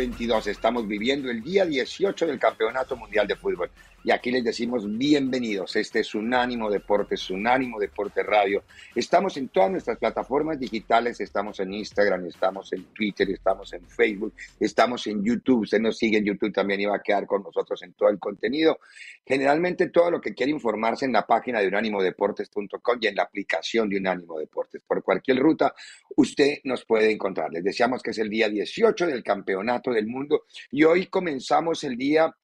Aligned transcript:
2022. 0.00 0.46
Estamos 0.46 0.88
viviendo 0.88 1.30
el 1.30 1.42
día 1.42 1.66
18 1.66 2.26
del 2.26 2.38
Campeonato 2.38 2.96
Mundial 2.96 3.26
de 3.26 3.36
Fútbol. 3.36 3.70
Y 4.02 4.12
aquí 4.12 4.30
les 4.30 4.42
decimos 4.42 4.86
bienvenidos. 4.96 5.76
Este 5.76 6.00
es 6.00 6.14
Unánimo 6.14 6.70
Deportes, 6.70 7.28
Unánimo 7.28 7.78
Deporte 7.78 8.22
Radio. 8.22 8.64
Estamos 8.94 9.36
en 9.36 9.48
todas 9.48 9.70
nuestras 9.70 9.98
plataformas 9.98 10.58
digitales. 10.58 11.20
Estamos 11.20 11.60
en 11.60 11.74
Instagram, 11.74 12.24
estamos 12.24 12.72
en 12.72 12.84
Twitter, 12.94 13.28
estamos 13.28 13.70
en 13.74 13.86
Facebook, 13.86 14.32
estamos 14.58 15.06
en 15.06 15.22
YouTube. 15.22 15.64
Usted 15.64 15.80
nos 15.80 15.98
sigue 15.98 16.16
en 16.16 16.24
YouTube 16.24 16.50
también 16.50 16.80
y 16.80 16.86
va 16.86 16.96
a 16.96 17.02
quedar 17.02 17.26
con 17.26 17.42
nosotros 17.42 17.82
en 17.82 17.92
todo 17.92 18.08
el 18.08 18.18
contenido. 18.18 18.78
Generalmente 19.26 19.90
todo 19.90 20.10
lo 20.10 20.20
que 20.20 20.32
quiere 20.32 20.50
informarse 20.50 21.04
en 21.04 21.12
la 21.12 21.26
página 21.26 21.60
de 21.60 21.68
unánimodeportes.com 21.68 22.98
y 23.02 23.06
en 23.06 23.16
la 23.16 23.24
aplicación 23.24 23.90
de 23.90 23.98
Unánimo 23.98 24.38
Deportes. 24.38 24.80
Por 24.86 25.02
cualquier 25.02 25.38
ruta, 25.40 25.74
usted 26.16 26.60
nos 26.64 26.86
puede 26.86 27.12
encontrar. 27.12 27.52
Les 27.52 27.62
deseamos 27.62 28.02
que 28.02 28.12
es 28.12 28.18
el 28.18 28.30
día 28.30 28.48
18 28.48 29.06
del 29.06 29.22
Campeonato 29.22 29.89
del 29.92 30.06
Mundo 30.06 30.44
y 30.70 30.84
hoy 30.84 31.06
comenzamos 31.06 31.84
el 31.84 31.96
día 31.96 32.34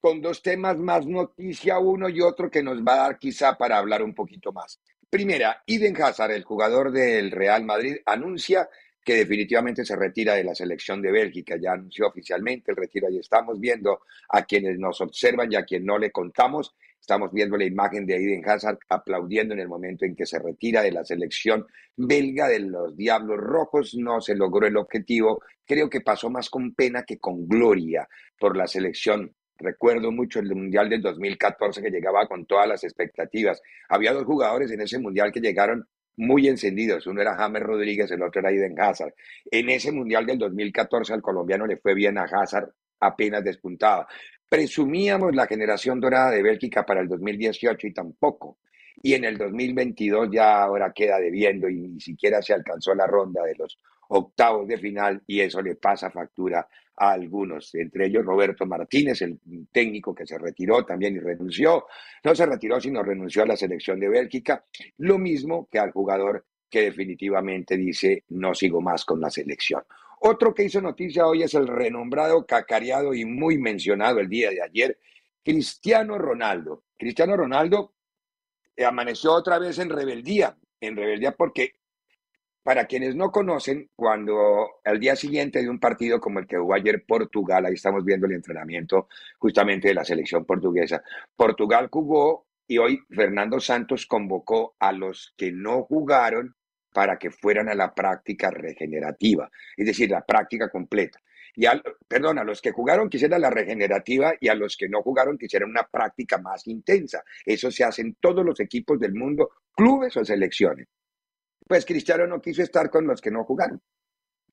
con 0.00 0.20
dos 0.20 0.42
temas 0.42 0.76
más 0.78 1.06
noticia 1.06 1.78
uno 1.78 2.08
y 2.08 2.20
otro 2.20 2.50
que 2.50 2.62
nos 2.62 2.78
va 2.82 2.94
a 2.94 3.02
dar 3.08 3.18
quizá 3.18 3.56
para 3.56 3.78
hablar 3.78 4.02
un 4.02 4.14
poquito 4.14 4.52
más. 4.52 4.80
Primera, 5.08 5.62
Eden 5.66 6.00
Hazard, 6.02 6.32
el 6.32 6.42
jugador 6.42 6.90
del 6.90 7.30
Real 7.30 7.64
Madrid, 7.64 7.98
anuncia 8.06 8.68
que 9.04 9.14
definitivamente 9.14 9.84
se 9.84 9.96
retira 9.96 10.34
de 10.34 10.44
la 10.44 10.54
selección 10.54 11.02
de 11.02 11.12
Bélgica. 11.12 11.56
Ya 11.60 11.72
anunció 11.72 12.08
oficialmente 12.08 12.70
el 12.70 12.76
retiro 12.76 13.10
y 13.10 13.18
estamos 13.18 13.60
viendo 13.60 14.02
a 14.28 14.44
quienes 14.44 14.78
nos 14.78 15.00
observan 15.00 15.52
y 15.52 15.56
a 15.56 15.64
quien 15.64 15.84
no 15.84 15.98
le 15.98 16.10
contamos. 16.10 16.74
Estamos 17.02 17.32
viendo 17.32 17.56
la 17.56 17.64
imagen 17.64 18.06
de 18.06 18.14
Eden 18.14 18.48
Hazard 18.48 18.78
aplaudiendo 18.88 19.54
en 19.54 19.60
el 19.60 19.66
momento 19.66 20.04
en 20.04 20.14
que 20.14 20.24
se 20.24 20.38
retira 20.38 20.82
de 20.82 20.92
la 20.92 21.04
selección 21.04 21.66
belga 21.96 22.46
de 22.46 22.60
los 22.60 22.96
Diablos 22.96 23.38
Rojos. 23.38 23.96
No 23.96 24.20
se 24.20 24.36
logró 24.36 24.68
el 24.68 24.76
objetivo. 24.76 25.42
Creo 25.66 25.90
que 25.90 26.00
pasó 26.00 26.30
más 26.30 26.48
con 26.48 26.74
pena 26.74 27.02
que 27.02 27.18
con 27.18 27.48
gloria 27.48 28.08
por 28.38 28.56
la 28.56 28.68
selección 28.68 29.34
Recuerdo 29.58 30.10
mucho 30.10 30.40
el 30.40 30.54
Mundial 30.54 30.88
del 30.88 31.02
2014 31.02 31.82
que 31.82 31.90
llegaba 31.90 32.26
con 32.26 32.46
todas 32.46 32.68
las 32.68 32.82
expectativas. 32.84 33.60
Había 33.88 34.12
dos 34.12 34.24
jugadores 34.24 34.70
en 34.70 34.80
ese 34.80 34.98
Mundial 34.98 35.30
que 35.30 35.40
llegaron 35.40 35.86
muy 36.16 36.48
encendidos. 36.48 37.06
Uno 37.06 37.20
era 37.20 37.36
James 37.36 37.62
Rodríguez, 37.62 38.10
el 38.10 38.22
otro 38.22 38.40
era 38.40 38.50
Eden 38.50 38.80
Hazard. 38.80 39.14
En 39.50 39.70
ese 39.70 39.92
Mundial 39.92 40.26
del 40.26 40.38
2014 40.38 41.14
al 41.14 41.22
colombiano 41.22 41.66
le 41.66 41.76
fue 41.76 41.94
bien 41.94 42.18
a 42.18 42.24
Hazard, 42.24 42.70
apenas 43.00 43.44
despuntaba. 43.44 44.06
Presumíamos 44.52 45.34
la 45.34 45.46
generación 45.46 45.98
dorada 45.98 46.30
de 46.32 46.42
Bélgica 46.42 46.84
para 46.84 47.00
el 47.00 47.08
2018 47.08 47.86
y 47.86 47.94
tampoco. 47.94 48.58
Y 49.02 49.14
en 49.14 49.24
el 49.24 49.38
2022 49.38 50.28
ya 50.30 50.62
ahora 50.62 50.92
queda 50.92 51.18
debiendo 51.18 51.70
y 51.70 51.76
ni 51.76 51.98
siquiera 51.98 52.42
se 52.42 52.52
alcanzó 52.52 52.94
la 52.94 53.06
ronda 53.06 53.42
de 53.44 53.54
los 53.54 53.78
octavos 54.08 54.68
de 54.68 54.76
final 54.76 55.22
y 55.26 55.40
eso 55.40 55.62
le 55.62 55.76
pasa 55.76 56.10
factura 56.10 56.68
a 56.98 57.12
algunos, 57.12 57.74
entre 57.76 58.08
ellos 58.08 58.26
Roberto 58.26 58.66
Martínez, 58.66 59.22
el 59.22 59.38
técnico 59.72 60.14
que 60.14 60.26
se 60.26 60.36
retiró 60.36 60.84
también 60.84 61.16
y 61.16 61.20
renunció, 61.20 61.86
no 62.22 62.34
se 62.34 62.44
retiró 62.44 62.78
sino 62.78 63.02
renunció 63.02 63.44
a 63.44 63.46
la 63.46 63.56
selección 63.56 63.98
de 64.00 64.10
Bélgica, 64.10 64.66
lo 64.98 65.16
mismo 65.16 65.66
que 65.70 65.78
al 65.78 65.92
jugador 65.92 66.44
que 66.68 66.82
definitivamente 66.82 67.78
dice 67.78 68.24
no 68.28 68.54
sigo 68.54 68.82
más 68.82 69.06
con 69.06 69.18
la 69.18 69.30
selección. 69.30 69.82
Otro 70.24 70.54
que 70.54 70.62
hizo 70.62 70.80
noticia 70.80 71.26
hoy 71.26 71.42
es 71.42 71.52
el 71.54 71.66
renombrado, 71.66 72.46
cacareado 72.46 73.12
y 73.12 73.24
muy 73.24 73.58
mencionado 73.58 74.20
el 74.20 74.28
día 74.28 74.50
de 74.50 74.62
ayer, 74.62 74.96
Cristiano 75.42 76.16
Ronaldo. 76.16 76.84
Cristiano 76.96 77.36
Ronaldo 77.36 77.92
amaneció 78.86 79.32
otra 79.32 79.58
vez 79.58 79.80
en 79.80 79.90
rebeldía, 79.90 80.56
en 80.80 80.94
rebeldía 80.94 81.32
porque 81.32 81.74
para 82.62 82.86
quienes 82.86 83.16
no 83.16 83.32
conocen, 83.32 83.90
cuando 83.96 84.68
al 84.84 85.00
día 85.00 85.16
siguiente 85.16 85.60
de 85.60 85.68
un 85.68 85.80
partido 85.80 86.20
como 86.20 86.38
el 86.38 86.46
que 86.46 86.56
jugó 86.56 86.74
ayer 86.74 87.04
Portugal, 87.04 87.66
ahí 87.66 87.74
estamos 87.74 88.04
viendo 88.04 88.26
el 88.26 88.34
entrenamiento 88.34 89.08
justamente 89.38 89.88
de 89.88 89.94
la 89.94 90.04
selección 90.04 90.44
portuguesa, 90.44 91.02
Portugal 91.34 91.88
jugó 91.90 92.46
y 92.68 92.78
hoy 92.78 93.00
Fernando 93.10 93.58
Santos 93.58 94.06
convocó 94.06 94.76
a 94.78 94.92
los 94.92 95.34
que 95.36 95.50
no 95.50 95.82
jugaron 95.82 96.54
para 96.92 97.18
que 97.18 97.30
fueran 97.30 97.68
a 97.68 97.74
la 97.74 97.94
práctica 97.94 98.50
regenerativa, 98.50 99.50
es 99.76 99.86
decir, 99.86 100.10
la 100.10 100.24
práctica 100.24 100.68
completa. 100.68 101.20
Y 101.54 101.66
perdón, 102.08 102.38
a 102.38 102.44
los 102.44 102.62
que 102.62 102.72
jugaron 102.72 103.10
quisiera 103.10 103.38
la 103.38 103.50
regenerativa 103.50 104.32
y 104.40 104.48
a 104.48 104.54
los 104.54 104.76
que 104.76 104.88
no 104.88 105.02
jugaron 105.02 105.36
quisieran 105.36 105.70
una 105.70 105.86
práctica 105.86 106.38
más 106.38 106.66
intensa. 106.66 107.22
Eso 107.44 107.70
se 107.70 107.84
hace 107.84 108.02
en 108.02 108.14
todos 108.14 108.44
los 108.44 108.58
equipos 108.60 108.98
del 108.98 109.14
mundo, 109.14 109.50
clubes 109.74 110.16
o 110.16 110.24
selecciones. 110.24 110.88
Pues 111.66 111.84
Cristiano 111.84 112.26
no 112.26 112.40
quiso 112.40 112.62
estar 112.62 112.90
con 112.90 113.06
los 113.06 113.20
que 113.20 113.30
no 113.30 113.44
jugaron, 113.44 113.80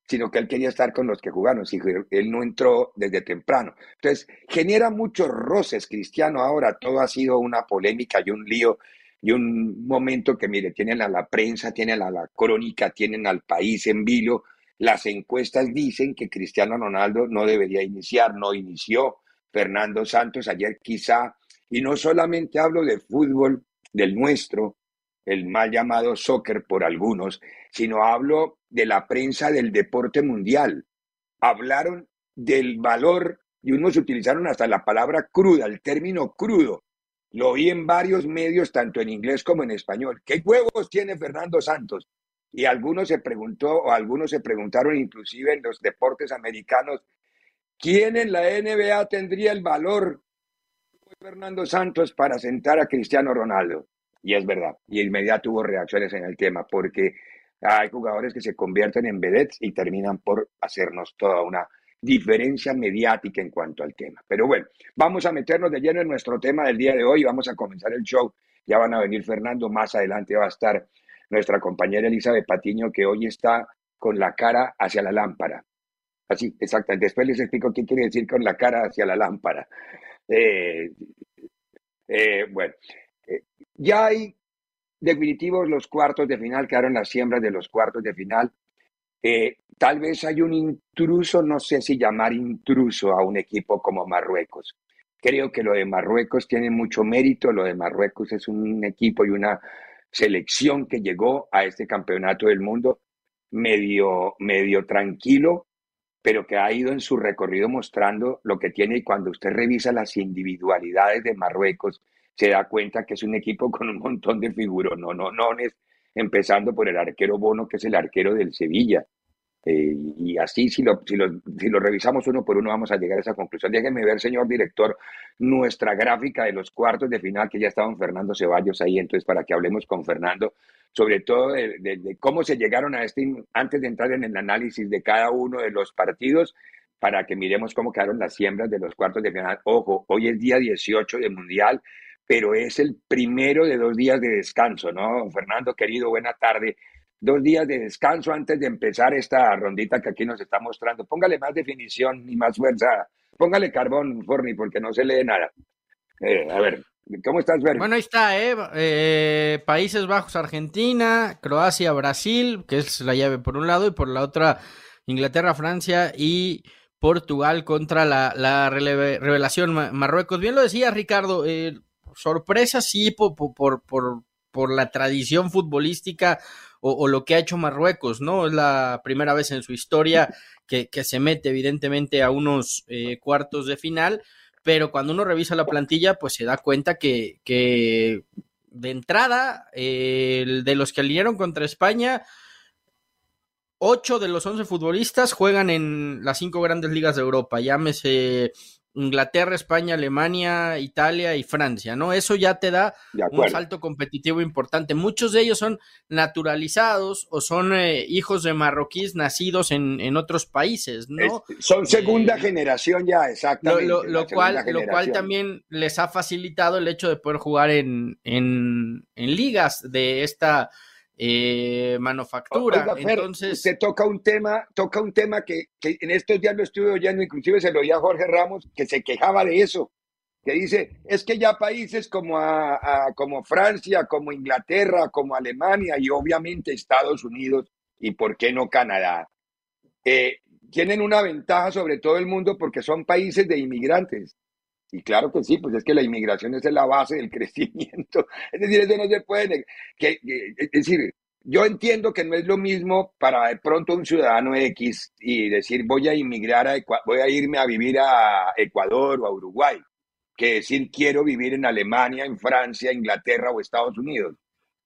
sino 0.07 0.29
que 0.29 0.39
él 0.39 0.47
quería 0.47 0.69
estar 0.69 0.91
con 0.93 1.07
los 1.07 1.21
que 1.21 1.31
jugaron. 1.31 1.65
Si 1.65 1.79
él 2.11 2.31
no 2.31 2.43
entró 2.43 2.91
desde 2.95 3.21
temprano. 3.21 3.75
Entonces, 3.95 4.27
genera 4.49 4.89
muchos 4.89 5.29
roces 5.29 5.87
Cristiano 5.87 6.41
ahora. 6.41 6.77
Todo 6.79 6.99
ha 6.99 7.07
sido 7.07 7.39
una 7.39 7.65
polémica 7.65 8.21
y 8.25 8.31
un 8.31 8.43
lío 8.43 8.77
y 9.21 9.31
un 9.31 9.85
momento 9.85 10.37
que, 10.37 10.47
mire, 10.47 10.71
tienen 10.71 11.01
a 11.01 11.09
la 11.09 11.27
prensa, 11.27 11.71
tienen 11.73 12.01
a 12.01 12.09
la 12.09 12.29
crónica, 12.33 12.91
tienen 12.91 13.27
al 13.27 13.41
país 13.41 13.87
en 13.87 14.05
vilo. 14.05 14.43
Las 14.77 15.05
encuestas 15.05 15.73
dicen 15.73 16.15
que 16.15 16.29
Cristiano 16.29 16.77
Ronaldo 16.77 17.27
no 17.27 17.45
debería 17.45 17.83
iniciar, 17.83 18.33
no 18.35 18.53
inició. 18.53 19.17
Fernando 19.51 20.05
Santos 20.05 20.47
ayer 20.47 20.79
quizá, 20.81 21.35
y 21.69 21.81
no 21.81 21.97
solamente 21.97 22.59
hablo 22.59 22.85
de 22.85 22.99
fútbol, 22.99 23.65
del 23.91 24.15
nuestro, 24.15 24.77
el 25.25 25.47
mal 25.47 25.71
llamado 25.71 26.15
soccer 26.15 26.65
por 26.67 26.83
algunos, 26.83 27.41
sino 27.71 28.03
hablo 28.03 28.59
de 28.69 28.85
la 28.85 29.07
prensa 29.07 29.51
del 29.51 29.71
deporte 29.71 30.21
mundial. 30.21 30.85
Hablaron 31.41 32.07
del 32.35 32.77
valor 32.77 33.39
y 33.61 33.71
unos 33.71 33.97
utilizaron 33.97 34.47
hasta 34.47 34.67
la 34.67 34.85
palabra 34.85 35.27
cruda, 35.31 35.65
el 35.65 35.81
término 35.81 36.31
crudo. 36.31 36.83
Lo 37.31 37.49
oí 37.49 37.69
en 37.69 37.85
varios 37.85 38.25
medios, 38.25 38.71
tanto 38.71 39.01
en 39.01 39.09
inglés 39.09 39.43
como 39.43 39.63
en 39.63 39.71
español. 39.71 40.21
¿Qué 40.25 40.41
huevos 40.43 40.89
tiene 40.89 41.17
Fernando 41.17 41.61
Santos? 41.61 42.07
Y 42.51 42.65
algunos 42.65 43.07
se 43.07 43.19
preguntó, 43.19 43.83
o 43.83 43.91
algunos 43.91 44.31
se 44.31 44.39
preguntaron 44.39 44.95
inclusive 44.95 45.53
en 45.53 45.61
los 45.61 45.79
deportes 45.79 46.31
americanos, 46.31 47.03
¿quién 47.77 48.17
en 48.17 48.31
la 48.31 48.41
NBA 48.41 49.05
tendría 49.07 49.51
el 49.51 49.61
valor 49.61 50.23
Fernando 51.19 51.65
Santos 51.65 52.13
para 52.13 52.39
sentar 52.39 52.79
a 52.79 52.87
Cristiano 52.87 53.33
Ronaldo? 53.33 53.87
Y 54.23 54.33
es 54.33 54.45
verdad. 54.45 54.75
Y 54.87 55.01
inmediato 55.01 55.51
hubo 55.51 55.63
reacciones 55.63 56.11
en 56.13 56.25
el 56.25 56.35
tema, 56.35 56.65
porque 56.65 57.13
hay 57.61 57.89
jugadores 57.89 58.33
que 58.33 58.41
se 58.41 58.55
convierten 58.55 59.05
en 59.05 59.19
vedettes 59.19 59.57
y 59.59 59.71
terminan 59.71 60.17
por 60.17 60.49
hacernos 60.61 61.15
toda 61.17 61.43
una 61.43 61.67
diferencia 62.01 62.73
mediática 62.73 63.41
en 63.41 63.49
cuanto 63.49 63.83
al 63.83 63.93
tema. 63.93 64.21
Pero 64.27 64.47
bueno, 64.47 64.65
vamos 64.95 65.25
a 65.25 65.31
meternos 65.31 65.71
de 65.71 65.79
lleno 65.79 66.01
en 66.01 66.07
nuestro 66.07 66.39
tema 66.39 66.65
del 66.65 66.77
día 66.77 66.93
de 66.93 67.03
hoy. 67.03 67.23
Vamos 67.23 67.47
a 67.47 67.55
comenzar 67.55 67.93
el 67.93 68.03
show. 68.03 68.33
Ya 68.65 68.77
van 68.77 68.93
a 68.93 69.01
venir 69.01 69.23
Fernando, 69.23 69.69
más 69.69 69.95
adelante 69.95 70.35
va 70.35 70.45
a 70.45 70.49
estar 70.49 70.87
nuestra 71.29 71.59
compañera 71.59 72.07
Elizabeth 72.07 72.45
Patiño, 72.45 72.91
que 72.91 73.05
hoy 73.05 73.25
está 73.25 73.67
con 73.97 74.17
la 74.17 74.33
cara 74.33 74.75
hacia 74.77 75.01
la 75.01 75.11
lámpara. 75.11 75.63
así, 76.27 76.55
exactamente. 76.59 77.07
Después 77.07 77.27
les 77.27 77.39
explico 77.39 77.73
qué 77.73 77.85
quiere 77.85 78.05
decir 78.05 78.27
con 78.27 78.43
la 78.43 78.55
cara 78.55 78.83
hacia 78.83 79.05
la 79.05 79.15
lámpara. 79.15 79.67
Eh, 80.27 80.91
eh, 82.07 82.45
bueno, 82.51 82.73
eh, 83.27 83.43
ya 83.75 84.05
hay 84.05 84.35
definitivos 84.99 85.67
los 85.67 85.87
cuartos 85.87 86.27
de 86.27 86.37
final, 86.37 86.67
quedaron 86.67 86.93
las 86.93 87.09
siembras 87.09 87.41
de 87.41 87.51
los 87.51 87.67
cuartos 87.69 88.03
de 88.03 88.13
final. 88.13 88.51
Tal 89.79 89.99
vez 89.99 90.25
hay 90.25 90.41
un 90.41 90.53
intruso, 90.53 91.41
no 91.41 91.59
sé 91.59 91.81
si 91.81 91.97
llamar 91.97 92.33
intruso 92.33 93.13
a 93.13 93.25
un 93.25 93.37
equipo 93.37 93.81
como 93.81 94.05
Marruecos. 94.05 94.75
Creo 95.17 95.51
que 95.51 95.63
lo 95.63 95.73
de 95.73 95.85
Marruecos 95.85 96.47
tiene 96.47 96.69
mucho 96.69 97.03
mérito, 97.03 97.51
lo 97.51 97.63
de 97.63 97.75
Marruecos 97.75 98.31
es 98.33 98.47
un 98.49 98.83
equipo 98.83 99.25
y 99.25 99.29
una 99.29 99.59
selección 100.11 100.85
que 100.85 101.01
llegó 101.01 101.47
a 101.51 101.63
este 101.63 101.87
campeonato 101.87 102.47
del 102.47 102.59
mundo 102.59 102.99
medio, 103.51 104.35
medio 104.39 104.85
tranquilo, 104.85 105.67
pero 106.21 106.45
que 106.45 106.57
ha 106.57 106.71
ido 106.73 106.91
en 106.91 106.99
su 106.99 107.15
recorrido 107.15 107.69
mostrando 107.69 108.41
lo 108.43 108.59
que 108.59 108.71
tiene 108.71 108.97
y 108.97 109.03
cuando 109.03 109.31
usted 109.31 109.51
revisa 109.51 109.93
las 109.93 110.17
individualidades 110.17 111.23
de 111.23 111.35
Marruecos, 111.35 112.01
se 112.35 112.49
da 112.49 112.67
cuenta 112.67 113.05
que 113.05 113.13
es 113.13 113.23
un 113.23 113.35
equipo 113.35 113.71
con 113.71 113.87
un 113.87 113.97
montón 113.97 114.41
de 114.41 114.51
figuras, 114.51 114.97
no, 114.97 115.13
no, 115.13 115.31
no, 115.31 115.49
empezando 116.15 116.75
por 116.75 116.89
el 116.89 116.97
arquero 116.97 117.37
Bono, 117.37 117.65
que 117.65 117.77
es 117.77 117.85
el 117.85 117.95
arquero 117.95 118.33
del 118.33 118.53
Sevilla. 118.53 119.05
Eh, 119.65 119.93
y 120.17 120.37
así, 120.37 120.69
si 120.69 120.83
lo, 120.83 121.01
si, 121.05 121.17
lo, 121.17 121.41
si 121.57 121.67
lo 121.67 121.79
revisamos 121.79 122.25
uno 122.27 122.45
por 122.45 122.57
uno, 122.57 122.69
vamos 122.69 122.91
a 122.91 122.97
llegar 122.97 123.17
a 123.17 123.21
esa 123.21 123.33
conclusión. 123.33 123.71
Déjenme 123.71 124.05
ver, 124.05 124.19
señor 124.19 124.47
director, 124.47 124.97
nuestra 125.39 125.95
gráfica 125.95 126.45
de 126.45 126.53
los 126.53 126.71
cuartos 126.71 127.09
de 127.09 127.19
final, 127.19 127.49
que 127.49 127.59
ya 127.59 127.67
estaban 127.67 127.97
Fernando 127.97 128.33
Ceballos 128.33 128.81
ahí, 128.81 128.99
entonces 128.99 129.25
para 129.25 129.43
que 129.43 129.53
hablemos 129.53 129.85
con 129.85 130.05
Fernando, 130.05 130.53
sobre 130.91 131.19
todo 131.21 131.51
de, 131.53 132.17
cómo 132.19 132.43
se 132.43 132.57
llegaron 132.57 132.95
a 132.95 133.03
este, 133.03 133.31
antes 133.53 133.81
de 133.81 133.87
entrar 133.87 134.11
en 134.13 134.23
el 134.23 134.35
análisis 134.35 134.89
de 134.89 135.01
cada 135.01 135.29
uno 135.29 135.61
de 135.61 135.71
los 135.71 135.91
partidos, 135.91 136.55
para 136.99 137.25
que 137.25 137.35
miremos 137.35 137.73
cómo 137.73 137.91
quedaron 137.91 138.19
las 138.19 138.35
siembras 138.35 138.69
de 138.69 138.79
los 138.79 138.93
cuartos 138.93 139.23
de 139.23 139.31
final. 139.31 139.59
Ojo, 139.63 140.05
hoy 140.07 140.27
es 140.27 140.39
día 140.39 140.57
18 140.57 141.17
de 141.19 141.29
Mundial, 141.29 141.81
pero 142.27 142.53
es 142.53 142.77
el 142.79 142.97
primero 143.07 143.65
de 143.65 143.77
dos 143.77 143.95
días 143.95 144.19
de 144.19 144.29
descanso, 144.29 144.91
¿no? 144.91 145.29
Fernando, 145.31 145.73
querido, 145.73 146.09
buena 146.09 146.33
tarde. 146.33 146.75
Dos 147.21 147.43
días 147.43 147.67
de 147.67 147.79
descanso 147.79 148.31
antes 148.31 148.59
de 148.59 148.67
empezar 148.67 149.13
esta 149.13 149.55
rondita 149.55 150.01
que 150.01 150.09
aquí 150.09 150.25
nos 150.25 150.39
está 150.39 150.59
mostrando. 150.59 151.05
Póngale 151.05 151.37
más 151.37 151.53
definición 151.53 152.29
y 152.29 152.35
más 152.35 152.55
fuerza. 152.55 152.87
Póngale 153.37 153.71
carbón, 153.71 154.23
Forni, 154.23 154.53
porque 154.53 154.79
no 154.79 154.93
se 154.93 155.03
lee 155.03 155.23
nada. 155.23 155.51
Eh, 156.21 156.49
a 156.51 156.59
ver, 156.59 156.83
¿Cómo 157.23 157.39
estás, 157.39 157.59
Ver? 157.63 157.77
Bueno, 157.77 157.95
ahí 157.95 158.01
está, 158.01 158.39
¿eh? 158.39 158.55
¿eh? 158.75 159.63
Países 159.65 160.05
Bajos, 160.05 160.35
Argentina, 160.35 161.39
Croacia, 161.41 161.91
Brasil, 161.91 162.65
que 162.67 162.77
es 162.77 163.01
la 163.01 163.15
llave 163.15 163.39
por 163.39 163.57
un 163.57 163.65
lado, 163.65 163.87
y 163.87 163.91
por 163.91 164.07
la 164.07 164.21
otra 164.21 164.59
Inglaterra, 165.07 165.55
Francia 165.55 166.13
y 166.15 166.63
Portugal 166.99 167.63
contra 167.63 168.05
la, 168.05 168.69
revelación 168.69 169.73
Marruecos. 169.73 170.39
Bien 170.39 170.53
lo 170.53 170.61
decía 170.61 170.91
Ricardo, 170.91 171.45
eh, 171.47 171.79
sorpresa 172.13 172.81
sí 172.81 173.09
por, 173.09 173.33
por, 173.35 173.81
por, 173.83 174.23
la 174.71 174.91
tradición 174.91 175.49
futbolística 175.49 176.39
o, 176.81 177.07
lo 177.07 177.25
que 177.25 177.35
ha 177.35 177.39
hecho 177.39 177.57
Marruecos, 177.57 178.21
¿no? 178.21 178.47
Es 178.47 178.53
la 178.53 179.01
primera 179.03 179.33
vez 179.33 179.51
en 179.51 179.63
su 179.63 179.73
historia 179.73 180.33
que, 180.67 180.87
que 180.89 181.03
se 181.03 181.19
mete 181.19 181.49
evidentemente 181.49 182.23
a 182.23 182.31
unos 182.31 182.83
eh, 182.87 183.19
cuartos 183.19 183.65
de 183.65 183.77
final 183.77 184.21
pero 184.63 184.91
cuando 184.91 185.13
uno 185.13 185.25
revisa 185.25 185.55
la 185.55 185.65
plantilla, 185.65 186.15
pues 186.15 186.33
se 186.33 186.45
da 186.45 186.57
cuenta 186.57 186.95
que, 186.95 187.39
de 187.45 188.89
entrada, 188.89 189.65
de 189.73 190.73
los 190.75 190.93
que 190.93 191.01
alinearon 191.01 191.37
contra 191.37 191.65
España, 191.65 192.23
ocho 193.77 194.19
de 194.19 194.27
los 194.27 194.45
once 194.45 194.65
futbolistas 194.65 195.33
juegan 195.33 195.69
en 195.69 196.19
las 196.23 196.37
cinco 196.37 196.61
grandes 196.61 196.91
ligas 196.91 197.15
de 197.15 197.21
Europa, 197.21 197.59
llámese 197.61 198.51
Inglaterra, 198.99 199.55
España, 199.55 199.93
Alemania, 199.93 200.77
Italia 200.77 201.35
y 201.35 201.43
Francia, 201.43 201.95
¿no? 201.95 202.11
Eso 202.11 202.35
ya 202.35 202.55
te 202.55 202.69
da 202.69 202.93
un 203.31 203.49
salto 203.49 203.79
competitivo 203.79 204.41
importante. 204.41 204.93
Muchos 204.93 205.31
de 205.31 205.41
ellos 205.41 205.57
son 205.57 205.79
naturalizados 206.09 207.27
o 207.31 207.39
son 207.39 207.73
eh, 207.73 208.05
hijos 208.07 208.43
de 208.43 208.53
marroquíes 208.53 209.15
nacidos 209.15 209.71
en, 209.71 210.17
otros 210.17 210.45
países, 210.45 211.07
¿no? 211.09 211.43
son 211.59 211.85
segunda 211.85 212.35
eh, 212.35 212.41
generación 212.41 213.05
ya, 213.05 213.29
exactamente. 213.29 213.85
Lo, 213.87 214.27
cual, 214.27 214.65
lo 214.67 214.85
cual 214.85 215.11
también 215.11 215.63
les 215.69 215.97
ha 215.97 216.07
facilitado 216.09 216.77
el 216.77 216.87
hecho 216.87 217.07
de 217.07 217.15
poder 217.15 217.37
jugar 217.37 217.69
en, 217.69 218.19
en, 218.23 219.07
en 219.15 219.35
ligas 219.35 219.81
de 219.89 220.23
esta 220.23 220.71
eh, 221.21 221.97
manufactura. 221.99 222.85
Entonces, 222.97 223.61
se 223.61 223.75
toca 223.75 224.05
un 224.05 224.23
tema, 224.23 224.65
toca 224.73 225.01
un 225.01 225.11
tema 225.11 225.43
que, 225.43 225.65
en 225.83 226.11
estos 226.11 226.39
días 226.39 226.55
lo 226.55 226.63
estuve 226.63 226.91
oyendo, 226.91 227.21
inclusive 227.21 227.59
se 227.59 227.73
lo 227.73 227.81
oía 227.81 227.97
a 227.97 227.99
Jorge 227.99 228.25
Ramos, 228.25 228.69
que 228.73 228.85
se 228.85 229.03
quejaba 229.03 229.43
de 229.43 229.59
eso, 229.59 229.91
que 230.45 230.53
dice, 230.53 231.01
es 231.03 231.25
que 231.25 231.37
ya 231.37 231.57
países 231.57 232.07
como, 232.07 232.37
a, 232.39 232.79
como 233.15 233.43
Francia, 233.43 234.05
como 234.05 234.31
Inglaterra, 234.31 235.09
como 235.11 235.35
Alemania 235.35 235.95
y 235.99 236.09
obviamente 236.09 236.71
Estados 236.71 237.25
Unidos 237.25 237.69
y 237.99 238.11
por 238.11 238.37
qué 238.37 238.53
no 238.53 238.69
Canadá, 238.69 239.27
eh, 240.05 240.37
tienen 240.71 241.01
una 241.01 241.21
ventaja 241.21 241.73
sobre 241.73 241.99
todo 241.99 242.17
el 242.17 242.27
mundo 242.27 242.57
porque 242.57 242.81
son 242.81 243.03
países 243.03 243.45
de 243.45 243.59
inmigrantes. 243.59 244.37
Y 244.91 245.03
claro 245.03 245.31
que 245.31 245.43
sí, 245.43 245.57
pues 245.57 245.75
es 245.75 245.83
que 245.83 245.93
la 245.93 246.01
inmigración 246.01 246.55
es 246.55 246.63
la 246.65 246.85
base 246.85 247.15
del 247.15 247.29
crecimiento. 247.31 248.25
Es 248.51 248.59
decir, 248.59 248.81
eso 248.81 248.97
no 248.97 249.07
se 249.07 249.21
puede. 249.21 249.65
Que, 249.97 250.19
es 250.57 250.71
decir, 250.71 251.13
yo 251.43 251.65
entiendo 251.65 252.13
que 252.13 252.23
no 252.23 252.35
es 252.35 252.45
lo 252.45 252.57
mismo 252.57 253.13
para 253.17 253.49
de 253.49 253.57
pronto 253.57 253.93
un 253.93 254.05
ciudadano 254.05 254.55
X 254.55 255.13
y 255.19 255.49
decir 255.49 255.83
voy 255.85 256.07
a 256.07 256.13
inmigrar 256.13 256.67
a 256.67 256.75
voy 257.05 257.19
a 257.19 257.29
irme 257.29 257.57
a 257.57 257.65
vivir 257.65 257.97
a 257.99 258.53
Ecuador 258.57 259.19
o 259.21 259.25
a 259.25 259.31
Uruguay, 259.31 259.77
que 260.35 260.55
decir 260.55 260.89
quiero 260.91 261.23
vivir 261.23 261.53
en 261.53 261.65
Alemania, 261.65 262.25
en 262.25 262.37
Francia, 262.37 262.91
Inglaterra 262.91 263.51
o 263.51 263.61
Estados 263.61 263.97
Unidos. 263.97 264.35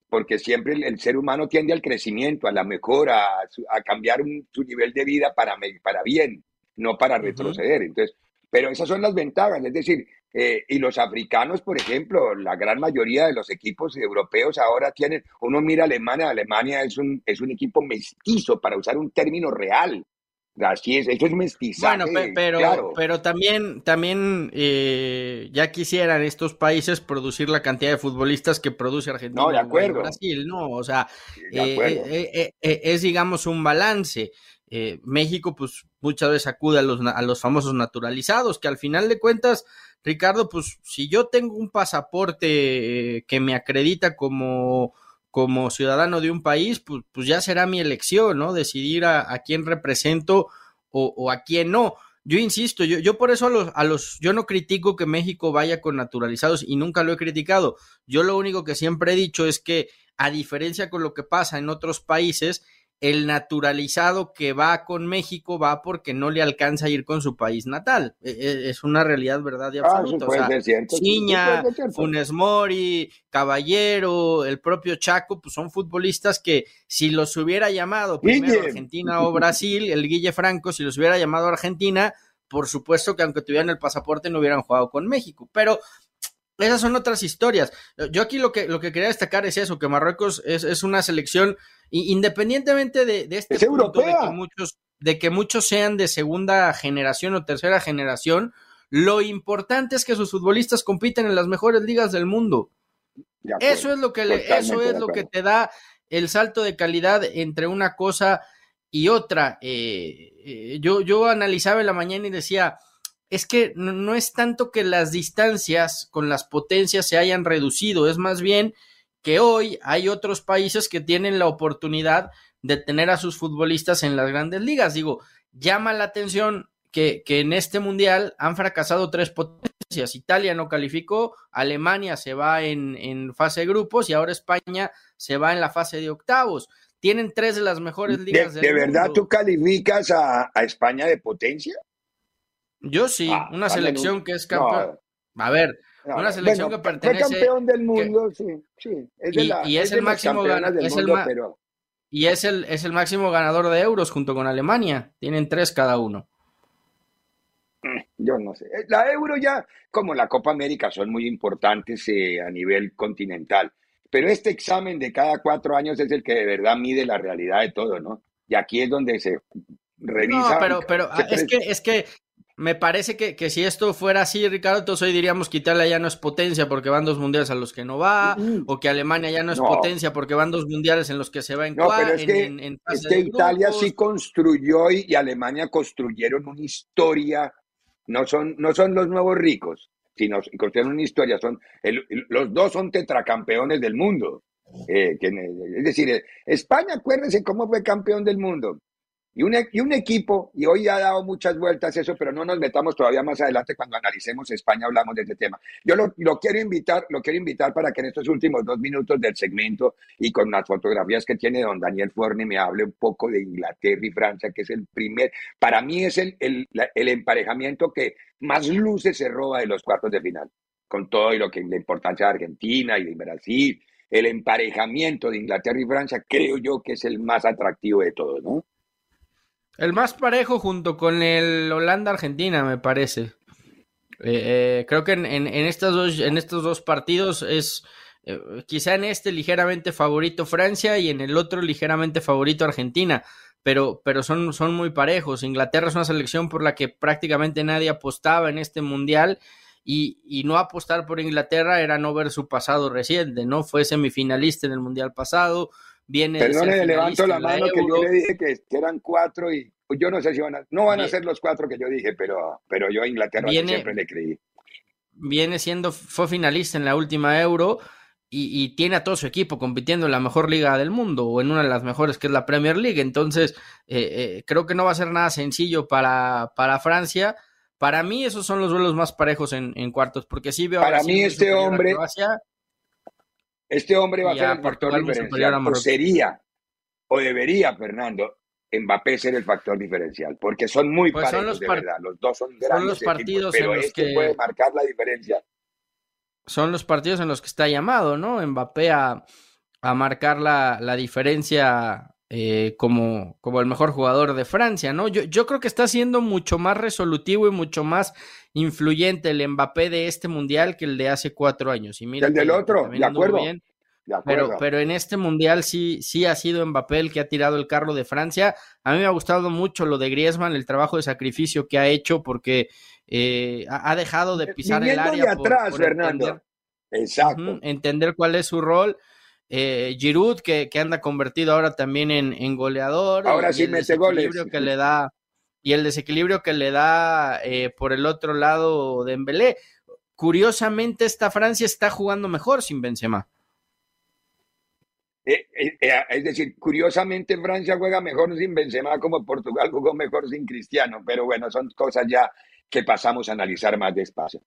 Porque 0.09 0.37
siempre 0.37 0.73
el, 0.75 0.99
ser 0.99 1.17
humano 1.17 1.47
tiende 1.47 1.73
al 1.73 1.81
crecimiento, 1.81 2.47
a 2.47 2.51
la 2.51 2.63
mejora, 2.63 3.39
a, 3.39 3.81
cambiar 3.81 4.21
su 4.51 4.63
nivel 4.63 4.93
de 4.93 5.05
vida 5.05 5.33
para, 5.33 5.55
para 5.81 6.03
bien, 6.03 6.43
no 6.75 6.97
para 6.99 7.17
retroceder. 7.17 7.81
Entonces, 7.81 8.15
pero 8.53 8.69
esas 8.69 8.87
son 8.87 9.01
las 9.01 9.15
ventajas, 9.15 9.65
es 9.65 9.73
decir, 9.73 10.05
eh, 10.31 10.63
y 10.67 10.77
los 10.77 10.99
africanos, 10.99 11.61
por 11.61 11.75
ejemplo, 11.75 12.35
la 12.35 12.55
gran 12.55 12.79
mayoría 12.79 13.25
de 13.25 13.33
los 13.33 13.49
equipos 13.49 13.97
europeos 13.97 14.59
ahora 14.59 14.91
tienen, 14.91 15.23
uno 15.41 15.59
mira 15.59 15.85
Alemania, 15.85 16.29
Alemania 16.29 16.83
es 16.83 16.99
un, 16.99 17.19
es 17.25 17.41
un 17.41 17.49
equipo 17.49 17.81
mestizo, 17.81 18.61
para 18.61 18.77
usar 18.77 18.95
un 18.95 19.09
término 19.09 19.49
real. 19.49 20.05
Así 20.61 20.97
es, 20.97 21.07
eso 21.07 21.25
es 21.25 21.31
mestizaje. 21.31 22.03
Bueno, 22.11 22.31
pero, 22.35 22.93
pero 22.95 23.21
también, 23.23 23.81
también 23.81 24.51
eh, 24.53 25.49
ya 25.51 25.71
quisieran 25.71 26.21
estos 26.21 26.53
países 26.53 27.01
producir 27.01 27.49
la 27.49 27.63
cantidad 27.63 27.89
de 27.89 27.97
futbolistas 27.97 28.59
que 28.59 28.69
produce 28.69 29.09
Argentina 29.09 29.41
no, 29.41 29.49
de 29.49 29.57
acuerdo. 29.57 30.01
Brasil, 30.01 30.45
¿no? 30.45 30.69
O 30.69 30.83
sea, 30.83 31.07
eh, 31.51 32.51
es 32.61 33.01
digamos 33.01 33.47
un 33.47 33.63
balance. 33.63 34.29
Eh, 34.75 34.99
México, 35.03 35.55
pues 35.55 35.85
muchas 36.01 36.31
veces 36.31 36.47
acude 36.47 36.79
a 36.79 36.81
los, 36.81 36.99
a 37.05 37.21
los 37.21 37.39
famosos 37.39 37.75
naturalizados, 37.75 38.57
que 38.57 38.67
al 38.67 38.79
final 38.79 39.07
de 39.07 39.19
cuentas, 39.19 39.65
Ricardo, 40.03 40.49
pues 40.49 40.79
si 40.81 41.07
yo 41.07 41.27
tengo 41.27 41.57
un 41.57 41.69
pasaporte 41.69 43.17
eh, 43.17 43.25
que 43.27 43.39
me 43.39 43.53
acredita 43.53 44.15
como, 44.15 44.95
como 45.29 45.69
ciudadano 45.69 46.21
de 46.21 46.31
un 46.31 46.41
país, 46.41 46.79
pues, 46.79 47.03
pues 47.11 47.27
ya 47.27 47.39
será 47.39 47.67
mi 47.67 47.81
elección, 47.81 48.39
¿no? 48.39 48.51
Decidir 48.51 49.05
a, 49.05 49.43
quién 49.45 49.63
represento 49.63 50.47
o, 50.89 51.29
a 51.29 51.43
quién 51.43 51.69
no. 51.69 51.93
Yo 52.23 52.39
insisto, 52.39 52.83
yo, 52.83 52.97
yo 52.97 53.19
por 53.19 53.29
eso 53.29 53.45
a 53.45 53.49
los, 53.51 53.71
a 53.75 53.83
los, 53.83 54.17
yo 54.21 54.33
no 54.33 54.47
critico 54.47 54.95
que 54.95 55.05
México 55.05 55.51
vaya 55.51 55.81
con 55.81 55.97
naturalizados 55.97 56.65
y 56.67 56.77
nunca 56.77 57.03
lo 57.03 57.13
he 57.13 57.17
criticado. 57.17 57.75
Yo 58.07 58.23
lo 58.23 58.35
único 58.37 58.63
que 58.63 58.73
siempre 58.73 59.13
he 59.13 59.15
dicho 59.15 59.45
es 59.45 59.59
que, 59.59 59.89
a 60.17 60.29
diferencia 60.29 60.89
con 60.89 61.03
lo 61.03 61.13
que 61.13 61.23
pasa 61.23 61.57
en 61.57 61.69
otros 61.69 61.99
países, 61.99 62.63
el 63.03 63.27
naturalizado 63.27 64.31
que 64.31 64.53
va 64.53 64.85
con 64.85 65.07
México 65.07 65.59
va 65.59 65.81
porque 65.81 66.13
no 66.13 66.31
le 66.31 66.41
alcanza 66.41 66.85
a 66.85 66.89
ir 66.89 67.03
con 67.03 67.21
su 67.21 67.35
país 67.35 67.65
natal. 67.65 68.15
E, 68.21 68.29
e, 68.31 68.69
es 68.69 68.85
una 68.85 69.03
realidad 69.03 69.41
verdad 69.41 69.73
y 69.73 69.79
ah, 69.79 69.81
absoluta. 69.83 70.25
o 70.25 71.91
Funes 71.91 72.31
Mori, 72.31 73.11
Caballero, 73.29 74.45
el 74.45 74.61
propio 74.61 74.95
Chaco, 74.95 75.41
pues 75.41 75.53
son 75.53 75.69
futbolistas 75.69 76.39
que 76.39 76.63
si 76.87 77.09
los 77.09 77.35
hubiera 77.35 77.69
llamado 77.69 78.21
primero 78.21 78.61
Argentina 78.61 79.21
o 79.23 79.33
Brasil, 79.33 79.91
el 79.91 80.07
Guille 80.07 80.31
Franco, 80.31 80.71
si 80.71 80.83
los 80.83 80.97
hubiera 80.97 81.17
llamado 81.17 81.47
Argentina, 81.47 82.13
por 82.47 82.69
supuesto 82.69 83.17
que 83.17 83.23
aunque 83.23 83.41
tuvieran 83.41 83.69
el 83.69 83.79
pasaporte 83.79 84.29
no 84.29 84.39
hubieran 84.39 84.61
jugado 84.61 84.89
con 84.89 85.07
México. 85.07 85.49
Pero 85.51 85.77
esas 86.57 86.81
son 86.81 86.95
otras 86.95 87.23
historias. 87.23 87.71
Yo 88.11 88.21
aquí 88.21 88.37
lo 88.37 88.51
que, 88.51 88.67
lo 88.67 88.79
que 88.79 88.91
quería 88.91 89.07
destacar 89.07 89.45
es 89.45 89.57
eso, 89.57 89.79
que 89.79 89.87
Marruecos 89.87 90.41
es, 90.45 90.83
una 90.83 91.01
selección, 91.01 91.57
independientemente 91.89 93.05
de, 93.05 93.27
este 93.31 93.65
punto 93.65 93.91
de 93.99 94.15
que, 94.21 94.29
muchos, 94.29 94.77
de 94.99 95.19
que 95.19 95.29
muchos 95.29 95.67
sean 95.67 95.97
de 95.97 96.07
segunda 96.07 96.73
generación 96.73 97.35
o 97.35 97.45
tercera 97.45 97.79
generación, 97.79 98.53
lo 98.89 99.21
importante 99.21 99.95
es 99.95 100.05
que 100.05 100.15
sus 100.15 100.29
futbolistas 100.29 100.83
compiten 100.83 101.25
en 101.25 101.35
las 101.35 101.47
mejores 101.47 101.81
ligas 101.81 102.11
del 102.11 102.27
mundo. 102.27 102.69
eso 103.59 103.91
es 103.91 103.97
lo 103.97 104.13
que 104.13 104.25
le, 104.25 104.57
eso 104.57 104.81
es 104.81 104.99
lo 104.99 105.07
que 105.07 105.23
te 105.23 105.41
da 105.41 105.71
el 106.09 106.29
salto 106.29 106.61
de 106.61 106.75
calidad 106.75 107.23
entre 107.23 107.65
una 107.65 107.95
cosa 107.95 108.41
Y 108.91 109.07
otra, 109.07 109.57
eh, 109.61 110.33
eh, 110.45 110.77
yo, 110.79 111.01
yo 111.01 111.25
analizaba 111.25 111.79
en 111.79 111.87
la 111.87 111.93
mañana 111.93 112.27
y 112.27 112.29
decía, 112.29 112.77
es 113.33 113.47
que 113.47 113.73
no, 113.75 114.13
es 114.13 114.31
tanto 114.31 114.69
que 114.69 114.83
las 114.83 115.11
distancias 115.11 116.07
con 116.11 116.29
las 116.29 116.43
potencias 116.43 117.07
se 117.07 117.17
hayan 117.17 117.45
reducido, 117.45 118.07
es 118.07 118.19
más 118.19 118.41
bien 118.41 118.75
que 119.23 119.39
hoy 119.39 119.79
hay 119.81 120.07
otros 120.07 120.41
países 120.41 120.87
que 120.87 121.01
tienen 121.01 121.39
la 121.39 121.47
oportunidad 121.47 122.29
de 122.61 122.77
tener 122.77 123.09
a 123.09 123.17
sus 123.17 123.35
futbolistas 123.35 124.03
en 124.03 124.15
las 124.15 124.29
grandes 124.29 124.61
ligas. 124.61 124.93
Digo, 124.93 125.21
llama 125.51 125.93
la 125.93 126.03
atención 126.03 126.69
que, 126.91 127.23
que, 127.25 127.39
en 127.39 127.53
este 127.53 127.79
mundial 127.79 128.35
han 128.37 128.55
fracasado 128.55 129.09
tres 129.09 129.31
potencias. 129.31 130.13
Italia 130.13 130.53
no 130.53 130.69
calificó, 130.69 131.35
Alemania 131.51 132.17
se 132.17 132.35
va 132.35 132.61
en, 132.61 132.95
en, 132.97 133.33
fase 133.33 133.61
de 133.61 133.65
grupos 133.65 134.11
y 134.11 134.13
ahora 134.13 134.31
España 134.31 134.91
se 135.17 135.37
va 135.37 135.53
en 135.53 135.59
la 135.59 135.71
fase 135.71 136.01
de 136.01 136.11
octavos. 136.11 136.69
Tienen 136.99 137.33
tres 137.33 137.55
de 137.55 137.61
las 137.61 137.79
mejores 137.79 138.19
ligas 138.19 138.53
¿De, 138.53 138.61
¿De 138.61 138.73
verdad 138.73 139.09
tú 139.11 139.27
calificas 139.27 140.11
a, 140.11 140.51
a, 140.53 140.63
España 140.63 141.07
de 141.07 141.17
potencia? 141.17 141.73
Yo 142.83 143.07
sí, 143.07 143.29
ah, 143.31 143.49
una 143.51 143.69
selección 143.69 144.23
que 144.23 144.33
es 144.33 144.45
campeón. 144.45 144.99
A 145.35 145.49
ver, 145.49 145.79
una 146.05 146.31
selección 146.31 146.69
que 146.69 146.79
pertenece. 146.79 147.23
Fue 147.23 147.33
campeón 147.33 147.65
del 147.65 147.83
mundo, 147.83 148.31
sí, 148.33 148.45
sí. 148.77 149.09
Es 149.17 149.35
y, 149.35 149.47
la, 149.47 149.67
y, 149.67 149.77
es, 149.77 149.85
es, 149.85 149.91
el 149.93 150.01
máximo 150.01 150.43
ganador. 150.43 151.23
Pero... 151.25 151.59
Y 152.09 152.27
es 152.27 152.43
el, 152.43 152.65
es 152.65 152.83
el 152.83 152.91
máximo 152.91 153.31
ganador 153.31 153.69
de 153.69 153.79
euros 153.79 154.11
junto 154.11 154.35
con 154.35 154.47
Alemania. 154.47 155.13
Tienen 155.19 155.47
tres 155.47 155.71
cada 155.71 155.97
uno. 155.97 156.27
Mm, 157.81 158.01
yo 158.17 158.37
no 158.37 158.53
sé. 158.53 158.65
La 158.89 159.11
euro 159.11 159.37
ya, 159.37 159.65
como 159.89 160.13
la 160.13 160.27
Copa 160.27 160.51
América, 160.51 160.91
son 160.91 161.09
muy 161.09 161.25
importantes 161.25 162.07
eh, 162.09 162.41
a 162.41 162.49
nivel 162.49 162.93
continental. 162.95 163.71
Pero 164.09 164.27
este 164.27 164.49
examen 164.49 164.99
de 164.99 165.11
cada 165.11 165.41
cuatro 165.41 165.75
años 165.75 165.99
es 165.99 166.11
el 166.11 166.21
que 166.21 166.33
de 166.33 166.45
verdad 166.45 166.75
mide 166.75 167.05
la 167.05 167.17
realidad 167.17 167.61
de 167.61 167.71
todo, 167.71 167.99
¿no? 167.99 168.21
Y 168.47 168.55
aquí 168.55 168.81
es 168.81 168.89
donde 168.89 169.19
se 169.19 169.39
revisa. 169.97 170.55
No, 170.55 170.59
pero, 170.59 170.79
pero 170.87 171.09
es, 171.31 171.45
que, 171.45 171.57
es 171.57 171.81
que 171.81 172.05
me 172.63 172.75
parece 172.75 173.17
que, 173.17 173.35
que, 173.35 173.49
si 173.49 173.63
esto 173.63 173.93
fuera 173.93 174.21
así, 174.21 174.47
Ricardo, 174.47 174.79
entonces 174.79 175.05
hoy 175.05 175.13
diríamos 175.13 175.49
que 175.49 175.57
Italia 175.57 175.85
ya 175.85 175.99
no 175.99 176.07
es 176.07 176.15
potencia 176.15 176.69
porque 176.69 176.89
van 176.89 177.03
dos 177.03 177.19
mundiales 177.19 177.49
a 177.49 177.55
los 177.55 177.73
que 177.73 177.83
no 177.83 177.97
va, 177.97 178.37
o 178.65 178.79
que 178.79 178.87
Alemania 178.87 179.29
ya 179.31 179.43
no 179.43 179.51
es 179.51 179.59
potencia 179.59 180.13
porque 180.13 180.33
van 180.33 180.49
dos 180.49 180.65
mundiales 180.67 181.09
en 181.09 181.17
los 181.17 181.29
que 181.29 181.41
se 181.41 181.57
va 181.57 181.67
en 181.67 181.75
No, 181.75 181.89
pero 181.89 182.13
es 182.13 182.25
que, 182.25 182.77
es 182.87 183.07
que 183.07 183.19
Italia 183.19 183.69
sí 183.73 183.91
construyó 183.91 184.89
y, 184.89 185.05
y, 185.09 185.15
Alemania 185.15 185.67
construyeron 185.67 186.47
una 186.47 186.61
historia. 186.61 187.53
No 188.07 188.25
son, 188.25 188.55
no 188.57 188.73
son 188.73 188.95
los 188.95 189.09
nuevos 189.09 189.37
ricos, 189.37 189.89
sino 190.15 190.39
construyeron 190.57 190.93
una 190.93 191.03
historia. 191.03 191.37
Son, 191.39 191.59
el, 191.81 192.05
los 192.29 192.53
dos 192.53 192.71
son 192.71 192.91
tetracampeones 192.91 193.81
del 193.81 193.95
mundo. 193.95 194.43
Eh, 194.87 195.17
que, 195.19 195.27
es 195.27 195.83
decir, 195.83 196.23
España, 196.45 196.95
acuérdense 196.95 197.43
cómo 197.43 197.67
fue 197.67 197.83
campeón 197.83 198.23
del 198.23 198.37
mundo. 198.37 198.79
Y 199.35 199.41
un, 199.41 199.55
y 199.71 199.79
un 199.79 199.91
equipo, 199.93 200.51
y 200.53 200.65
hoy 200.65 200.87
ha 200.87 200.99
dado 200.99 201.23
muchas 201.23 201.57
vueltas 201.57 201.97
eso, 201.97 202.15
pero 202.15 202.31
no 202.31 202.45
nos 202.45 202.59
metamos 202.59 202.95
todavía 202.95 203.23
más 203.23 203.41
adelante 203.41 203.75
cuando 203.75 203.97
analicemos 203.97 204.49
España, 204.51 204.85
hablamos 204.85 205.15
de 205.15 205.23
este 205.23 205.35
tema. 205.35 205.59
Yo 205.83 205.95
lo, 205.95 206.13
lo, 206.17 206.39
quiero 206.39 206.59
invitar, 206.59 207.07
lo 207.09 207.21
quiero 207.21 207.37
invitar 207.37 207.73
para 207.73 207.91
que 207.91 208.01
en 208.01 208.07
estos 208.07 208.27
últimos 208.27 208.63
dos 208.63 208.77
minutos 208.77 209.19
del 209.19 209.35
segmento 209.35 209.95
y 210.19 210.31
con 210.31 210.51
las 210.51 210.67
fotografías 210.67 211.25
que 211.25 211.35
tiene 211.35 211.61
don 211.61 211.79
Daniel 211.79 212.11
Forne 212.11 212.45
me 212.45 212.59
hable 212.59 212.83
un 212.83 212.91
poco 212.93 213.29
de 213.29 213.41
Inglaterra 213.41 214.01
y 214.05 214.11
Francia, 214.11 214.51
que 214.51 214.61
es 214.61 214.69
el 214.69 214.85
primer, 214.85 215.31
para 215.57 215.81
mí 215.81 216.05
es 216.05 216.17
el, 216.19 216.37
el, 216.39 216.67
el 216.93 217.07
emparejamiento 217.07 217.91
que 217.91 218.15
más 218.41 218.67
luces 218.67 219.17
se 219.17 219.29
roba 219.29 219.61
de 219.61 219.65
los 219.65 219.81
cuartos 219.81 220.11
de 220.11 220.21
final, 220.21 220.49
con 220.87 221.09
todo 221.09 221.33
y 221.33 221.39
lo 221.39 221.49
que 221.49 221.63
la 221.63 221.75
importancia 221.75 222.27
de 222.27 222.33
Argentina 222.33 222.99
y 222.99 223.05
de 223.05 223.15
Brasil, 223.15 223.81
el 224.11 224.27
emparejamiento 224.27 225.31
de 225.31 225.37
Inglaterra 225.37 225.79
y 225.81 225.85
Francia, 225.85 226.23
creo 226.27 226.57
yo 226.59 226.81
que 226.83 226.93
es 226.93 227.03
el 227.05 227.17
más 227.17 227.45
atractivo 227.45 228.01
de 228.01 228.11
todos, 228.11 228.43
¿no? 228.43 228.63
El 229.77 229.93
más 229.93 230.13
parejo 230.13 230.59
junto 230.59 230.97
con 230.97 231.23
el 231.23 231.71
Holanda-Argentina, 231.71 232.63
me 232.63 232.77
parece. 232.77 233.33
Eh, 234.19 234.79
eh, 234.79 234.85
creo 234.87 235.03
que 235.03 235.13
en, 235.13 235.25
en, 235.25 235.47
en, 235.47 235.65
estos 235.65 235.93
dos, 235.93 236.19
en 236.19 236.37
estos 236.37 236.63
dos 236.63 236.81
partidos 236.81 237.41
es 237.41 237.83
eh, 238.25 238.39
quizá 238.67 238.95
en 238.95 239.03
este 239.03 239.31
ligeramente 239.31 239.91
favorito 239.91 240.45
Francia 240.45 240.97
y 240.97 241.09
en 241.09 241.19
el 241.19 241.35
otro 241.35 241.61
ligeramente 241.61 242.21
favorito 242.21 242.63
Argentina, 242.63 243.23
pero, 243.63 244.01
pero 244.03 244.23
son, 244.23 244.53
son 244.53 244.73
muy 244.73 244.91
parejos. 244.91 245.43
Inglaterra 245.43 245.89
es 245.89 245.95
una 245.95 246.05
selección 246.05 246.49
por 246.49 246.63
la 246.63 246.75
que 246.75 246.87
prácticamente 246.89 247.63
nadie 247.63 247.89
apostaba 247.89 248.49
en 248.49 248.57
este 248.57 248.81
mundial. 248.81 249.39
Y, 249.85 250.21
y, 250.23 250.45
no 250.45 250.57
apostar 250.57 251.05
por 251.05 251.19
Inglaterra 251.19 251.81
era 251.81 251.97
no 251.97 252.13
ver 252.13 252.31
su 252.31 252.47
pasado 252.47 252.89
reciente, 252.89 253.45
¿no? 253.45 253.65
Fue 253.65 253.83
semifinalista 253.83 254.65
en 254.65 254.71
el 254.71 254.79
Mundial 254.79 255.11
pasado, 255.11 255.71
viene. 256.07 256.39
Perdone, 256.39 256.85
levanto 256.85 257.27
la 257.27 257.39
mano 257.39 257.67
que 257.73 257.81
yo 257.87 258.03
le 258.03 258.09
dije 258.09 258.37
que, 258.37 258.55
eran 258.77 258.99
cuatro 258.99 259.51
y 259.51 259.71
yo 259.99 260.09
no 260.09 260.21
sé 260.21 260.33
si 260.33 260.41
van 260.41 260.55
a, 260.55 260.65
no 260.71 260.85
van 260.85 261.01
a 261.01 261.07
ser 261.07 261.25
los 261.25 261.39
cuatro 261.39 261.67
que 261.67 261.77
yo 261.77 261.87
dije, 261.87 262.13
pero, 262.13 262.61
pero 262.67 262.87
yo 262.89 263.03
a 263.03 263.07
Inglaterra 263.07 263.49
siempre 263.49 263.93
le 263.93 264.05
creí. 264.05 264.39
Viene 265.11 265.59
siendo, 265.59 265.91
fue 265.91 266.27
finalista 266.27 266.77
en 266.77 266.85
la 266.85 266.95
última 266.95 267.39
Euro 267.39 267.79
y, 268.29 268.63
y, 268.63 268.75
tiene 268.75 268.95
a 268.95 269.03
todo 269.03 269.15
su 269.15 269.27
equipo 269.27 269.59
compitiendo 269.59 270.07
en 270.07 270.11
la 270.11 270.19
mejor 270.19 270.49
liga 270.49 270.75
del 270.79 270.89
mundo 270.89 271.27
o 271.27 271.39
en 271.39 271.51
una 271.51 271.61
de 271.61 271.69
las 271.69 271.83
mejores 271.83 272.17
que 272.17 272.25
es 272.25 272.33
la 272.33 272.47
Premier 272.47 272.77
League. 272.77 272.99
Entonces, 272.99 273.53
eh, 273.85 274.09
eh, 274.11 274.43
creo 274.47 274.65
que 274.65 274.73
no 274.73 274.85
va 274.85 274.91
a 274.91 274.95
ser 274.95 275.11
nada 275.11 275.29
sencillo 275.29 275.87
para, 275.87 276.51
para 276.55 276.79
Francia. 276.79 277.35
Para 277.77 278.01
mí, 278.01 278.25
esos 278.25 278.47
son 278.47 278.59
los 278.59 278.71
duelos 278.71 278.95
más 278.95 279.13
parejos 279.13 279.53
en, 279.53 279.73
en 279.75 279.91
cuartos, 279.91 280.25
porque 280.25 280.51
sí 280.51 280.67
veo. 280.67 280.81
Para 280.81 281.03
mí, 281.03 281.21
este 281.21 281.53
hombre. 281.53 281.95
Este 283.73 283.97
hombre 283.97 284.23
va 284.23 284.33
a 284.33 284.35
ser 284.35 284.51
el 284.51 284.61
factor 284.61 285.03
diferencial, 285.03 285.67
o 285.67 285.75
sería, 285.75 286.41
o 287.07 287.19
debería, 287.19 287.75
Fernando, 287.75 288.37
Mbappé 288.71 289.17
ser 289.17 289.35
el 289.35 289.43
factor 289.43 289.77
diferencial, 289.77 290.37
porque 290.39 290.67
son 290.67 290.93
muy 290.93 291.11
pues 291.11 291.25
parejos, 291.25 291.59
de 291.59 291.67
verdad. 291.67 291.97
Los 291.99 292.19
dos 292.19 292.37
son 292.37 292.49
grandes 292.59 292.79
son 292.79 292.87
los 292.87 292.99
partidos 292.99 293.51
pero 293.51 293.71
en 293.71 293.77
los 293.77 293.85
este 293.85 294.05
que 294.05 294.13
puede 294.13 294.35
marcar 294.35 294.73
la 294.75 294.83
diferencia. 294.83 295.43
Son 296.45 296.71
los 296.71 296.83
partidos 296.83 297.19
en 297.19 297.27
los 297.27 297.41
que 297.41 297.47
está 297.47 297.67
llamado, 297.67 298.17
¿no? 298.17 298.45
Mbappé 298.45 298.91
a, 298.91 299.25
a 299.81 299.93
marcar 299.93 300.39
la, 300.39 300.77
la 300.79 300.95
diferencia 300.95 302.15
eh, 302.29 302.75
como, 302.77 303.37
como 303.41 303.59
el 303.59 303.65
mejor 303.65 303.91
jugador 303.91 304.33
de 304.33 304.45
Francia, 304.45 304.93
¿no? 304.93 305.07
Yo, 305.07 305.23
yo 305.23 305.45
creo 305.45 305.59
que 305.59 305.67
está 305.67 305.87
siendo 305.87 306.21
mucho 306.21 306.57
más 306.57 306.77
resolutivo 306.77 307.47
y 307.47 307.51
mucho 307.51 307.83
más 307.83 308.13
influyente 308.53 309.29
el 309.31 309.47
Mbappé 309.47 309.89
de 309.89 310.07
este 310.07 310.27
mundial 310.27 310.77
que 310.77 310.85
el 310.85 310.97
de 310.97 311.09
hace 311.09 311.33
cuatro 311.33 311.71
años. 311.71 312.01
Y 312.01 312.07
mira 312.07 312.27
el 312.27 312.33
del 312.33 312.51
otro, 312.51 312.89
de 312.89 313.03
acuerdo. 313.03 313.37
Bien, 313.37 313.61
de 314.05 314.15
pero, 314.25 314.55
pero 314.59 314.79
en 314.79 314.91
este 314.91 315.17
mundial 315.17 315.63
sí, 315.63 316.01
sí 316.01 316.25
ha 316.25 316.35
sido 316.35 316.65
Mbappé 316.65 316.99
el 316.99 317.11
que 317.11 317.19
ha 317.19 317.27
tirado 317.27 317.57
el 317.57 317.67
carro 317.67 317.93
de 317.93 318.05
Francia. 318.05 318.55
A 318.83 318.93
mí 318.93 318.99
me 318.99 319.05
ha 319.05 319.09
gustado 319.09 319.49
mucho 319.49 319.85
lo 319.85 319.97
de 319.97 320.09
Griezmann, 320.09 320.55
el 320.55 320.65
trabajo 320.65 320.97
de 320.97 321.03
sacrificio 321.03 321.67
que 321.67 321.79
ha 321.79 321.87
hecho 321.87 322.21
porque 322.21 322.69
eh, 323.07 323.65
ha 323.69 323.95
dejado 323.95 324.37
de 324.37 324.53
pisar 324.53 324.83
el 324.83 324.99
área. 324.99 325.23
De 325.23 325.29
atrás, 325.29 325.69
por, 325.69 325.71
por 325.71 325.79
Fernando. 325.79 326.25
Entender, 326.25 326.43
Exacto. 326.91 327.41
Uh 327.41 327.45
-huh, 327.45 327.59
entender 327.63 328.15
cuál 328.15 328.35
es 328.35 328.45
su 328.45 328.61
rol. 328.61 328.97
Eh, 329.49 329.95
Giroud, 329.99 330.39
que, 330.39 330.69
que, 330.69 330.79
anda 330.79 331.01
convertido 331.01 331.53
ahora 331.53 331.75
también 331.75 332.11
en, 332.11 332.33
en 332.33 332.55
goleador. 332.55 333.27
Ahora 333.27 333.53
sí 333.53 333.67
mete 333.67 333.95
goles. 333.97 334.33
Que 334.51 334.59
le 334.59 334.75
da, 334.75 335.13
y 335.63 335.73
el 335.73 335.83
desequilibrio 335.83 336.43
que 336.43 336.53
le 336.53 336.69
da 336.71 337.39
eh, 337.43 337.69
por 337.71 337.93
el 337.93 338.05
otro 338.05 338.33
lado 338.33 339.03
de 339.05 339.13
Embelé. 339.13 339.57
Curiosamente, 340.15 341.05
esta 341.05 341.31
Francia 341.31 341.65
está 341.65 341.89
jugando 341.89 342.27
mejor 342.27 342.61
sin 342.61 342.81
Benzema. 342.81 343.27
Eh, 345.25 345.47
eh, 345.57 345.77
eh, 345.79 346.03
es 346.09 346.23
decir, 346.23 346.55
curiosamente 346.59 347.37
Francia 347.37 347.77
juega 347.77 348.01
mejor 348.01 348.37
sin 348.37 348.53
Benzema 348.53 348.99
como 348.99 349.25
Portugal 349.25 349.71
jugó 349.71 349.93
mejor 349.93 350.27
sin 350.27 350.45
Cristiano, 350.45 351.01
pero 351.05 351.23
bueno, 351.23 351.49
son 351.49 351.69
cosas 351.69 352.05
ya 352.09 352.29
que 352.69 352.83
pasamos 352.83 353.29
a 353.29 353.31
analizar 353.31 353.77
más 353.77 353.95
despacio. 353.95 354.41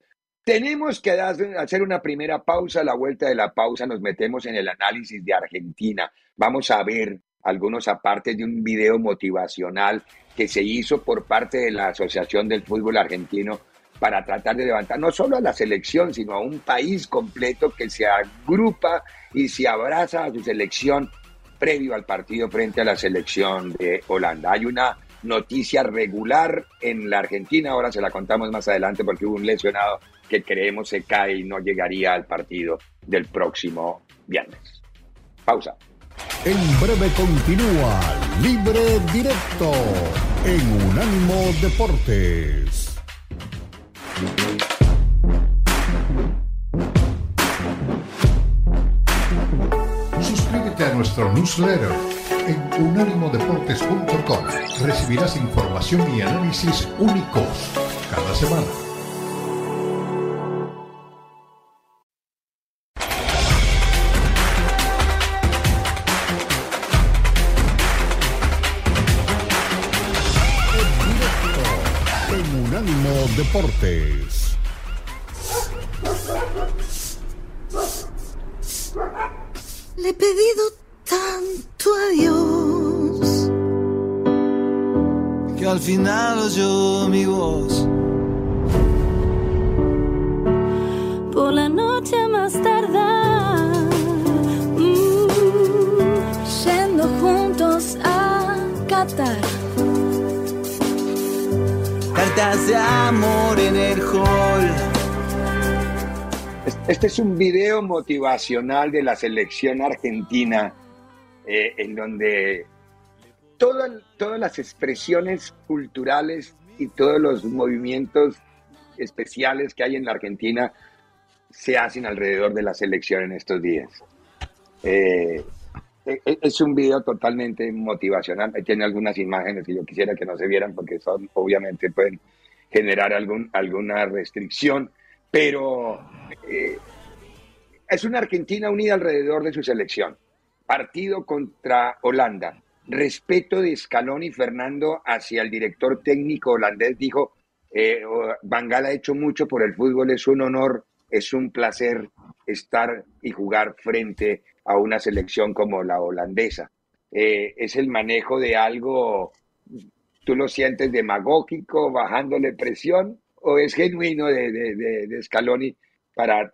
Tenemos 0.44 1.00
que 1.00 1.12
hacer 1.12 1.82
una 1.82 2.02
primera 2.02 2.44
pausa, 2.44 2.85
la 2.85 2.94
vuelta 2.94 3.28
de 3.28 3.35
la 3.35 3.52
pausa 3.52 3.87
nos 3.87 4.00
metemos 4.00 4.46
en 4.46 4.54
el 4.54 4.68
análisis 4.68 5.25
de 5.25 5.35
Argentina. 5.35 6.12
Vamos 6.37 6.70
a 6.70 6.85
ver 6.85 7.20
algunos 7.46 7.88
apartes 7.88 8.36
de 8.36 8.44
un 8.44 8.62
video 8.62 8.98
motivacional 8.98 10.02
que 10.36 10.48
se 10.48 10.62
hizo 10.62 11.02
por 11.02 11.24
parte 11.24 11.58
de 11.58 11.70
la 11.70 11.88
Asociación 11.88 12.48
del 12.48 12.62
Fútbol 12.62 12.96
Argentino 12.96 13.60
para 13.98 14.24
tratar 14.24 14.56
de 14.56 14.66
levantar 14.66 14.98
no 14.98 15.10
solo 15.10 15.36
a 15.36 15.40
la 15.40 15.52
selección, 15.52 16.12
sino 16.12 16.34
a 16.34 16.40
un 16.40 16.58
país 16.58 17.06
completo 17.06 17.70
que 17.70 17.88
se 17.88 18.06
agrupa 18.06 19.02
y 19.32 19.48
se 19.48 19.66
abraza 19.66 20.24
a 20.24 20.32
su 20.32 20.42
selección 20.42 21.10
previo 21.58 21.94
al 21.94 22.04
partido 22.04 22.50
frente 22.50 22.82
a 22.82 22.84
la 22.84 22.96
selección 22.96 23.72
de 23.72 24.02
Holanda. 24.08 24.52
Hay 24.52 24.66
una 24.66 24.98
noticia 25.22 25.82
regular 25.82 26.66
en 26.80 27.08
la 27.08 27.20
Argentina, 27.20 27.70
ahora 27.70 27.90
se 27.90 28.02
la 28.02 28.10
contamos 28.10 28.50
más 28.50 28.68
adelante 28.68 29.04
porque 29.04 29.24
hubo 29.24 29.36
un 29.36 29.46
lesionado 29.46 30.00
que 30.28 30.42
creemos 30.42 30.88
se 30.88 31.02
cae 31.04 31.38
y 31.38 31.44
no 31.44 31.58
llegaría 31.58 32.12
al 32.12 32.26
partido 32.26 32.78
del 33.06 33.26
próximo 33.26 34.02
viernes. 34.26 34.82
Pausa. 35.44 35.76
En 36.44 36.80
breve 36.80 37.11
continúa 37.16 38.00
Libre 38.40 39.00
Directo 39.12 39.73
en 40.44 40.88
Unánimo 40.88 41.52
Deportes. 41.61 42.96
Suscríbete 50.20 50.85
a 50.85 50.94
nuestro 50.94 51.32
newsletter 51.32 51.90
en 52.46 52.85
unánimodeportes.com 52.85 54.44
recibirás 54.85 55.37
información 55.37 56.16
y 56.16 56.20
análisis 56.23 56.88
únicos 56.99 57.73
cada 58.11 58.35
semana. 58.35 58.86
Le 79.96 80.08
he 80.08 80.14
pedido 80.14 80.62
tanto 81.04 81.90
a 81.94 82.08
Dios 82.10 83.50
que 85.58 85.66
al 85.66 85.80
final 85.80 86.38
oyó 86.38 87.08
mi 87.08 87.24
voz. 87.24 87.86
De 102.37 102.76
amor 102.76 103.59
en 103.59 103.76
el 103.76 103.99
hall. 103.99 104.71
Este 106.87 107.07
es 107.07 107.19
un 107.19 107.38
video 107.38 107.81
motivacional 107.81 108.93
de 108.93 109.02
la 109.02 109.16
selección 109.16 109.81
argentina, 109.81 110.75
eh, 111.47 111.73
en 111.78 111.95
donde 111.95 112.66
todas, 113.57 113.90
todas 114.19 114.38
las 114.38 114.59
expresiones 114.59 115.55
culturales 115.66 116.55
y 116.78 116.88
todos 116.88 117.19
los 117.19 117.43
movimientos 117.43 118.37
especiales 118.99 119.73
que 119.73 119.85
hay 119.85 119.97
en 119.97 120.05
la 120.05 120.12
Argentina 120.12 120.75
se 121.50 121.78
hacen 121.78 122.05
alrededor 122.05 122.52
de 122.52 122.62
la 122.62 122.75
selección 122.75 123.23
en 123.23 123.33
estos 123.33 123.62
días. 123.62 123.88
Eh, 124.83 125.43
es 126.06 126.60
un 126.60 126.75
video 126.75 127.02
totalmente 127.02 127.70
motivacional. 127.72 128.52
Tiene 128.64 128.84
algunas 128.84 129.18
imágenes 129.18 129.64
que 129.64 129.75
yo 129.75 129.84
quisiera 129.84 130.14
que 130.14 130.25
no 130.25 130.36
se 130.36 130.46
vieran 130.46 130.75
porque 130.75 130.98
son, 131.00 131.28
obviamente 131.34 131.90
pueden 131.90 132.20
generar 132.70 133.12
algún, 133.12 133.50
alguna 133.52 134.06
restricción, 134.06 134.90
pero 135.30 136.00
eh, 136.48 136.78
es 137.88 138.04
una 138.04 138.18
Argentina 138.18 138.70
unida 138.70 138.94
alrededor 138.94 139.42
de 139.44 139.52
su 139.52 139.62
selección. 139.62 140.16
Partido 140.64 141.25
contra 141.25 141.98
Holanda. 142.02 142.62
Respeto 142.88 143.60
de 143.60 143.76
Scaloni 143.76 144.30
Fernando 144.30 145.02
hacia 145.04 145.42
el 145.42 145.50
director 145.50 146.02
técnico 146.02 146.52
holandés 146.52 146.96
dijo, 146.98 147.34
eh, 147.72 148.02
ha 148.04 148.92
hecho 148.92 149.14
mucho 149.14 149.46
por 149.46 149.62
el 149.62 149.75
fútbol, 149.75 150.10
es 150.10 150.26
un 150.28 150.42
honor, 150.42 150.84
es 151.10 151.32
un 151.32 151.50
placer 151.50 152.10
estar 152.46 153.04
y 153.22 153.30
jugar 153.30 153.75
frente 153.78 154.42
a 154.64 154.76
una 154.76 154.98
selección 154.98 155.54
como 155.54 155.82
la 155.82 156.00
holandesa. 156.00 156.70
Eh, 157.10 157.54
es 157.56 157.76
el 157.76 157.88
manejo 157.88 158.38
de 158.38 158.56
algo, 158.56 159.32
tú 160.25 160.34
lo 160.34 160.48
sientes 160.48 160.90
demagógico, 160.92 161.90
bajándole 161.90 162.52
presión, 162.52 163.20
o 163.36 163.58
es 163.58 163.75
genuino 163.75 164.26
de, 164.26 164.50
de, 164.50 165.06
de, 165.06 165.22
Scaloni 165.22 165.76
para 166.14 166.52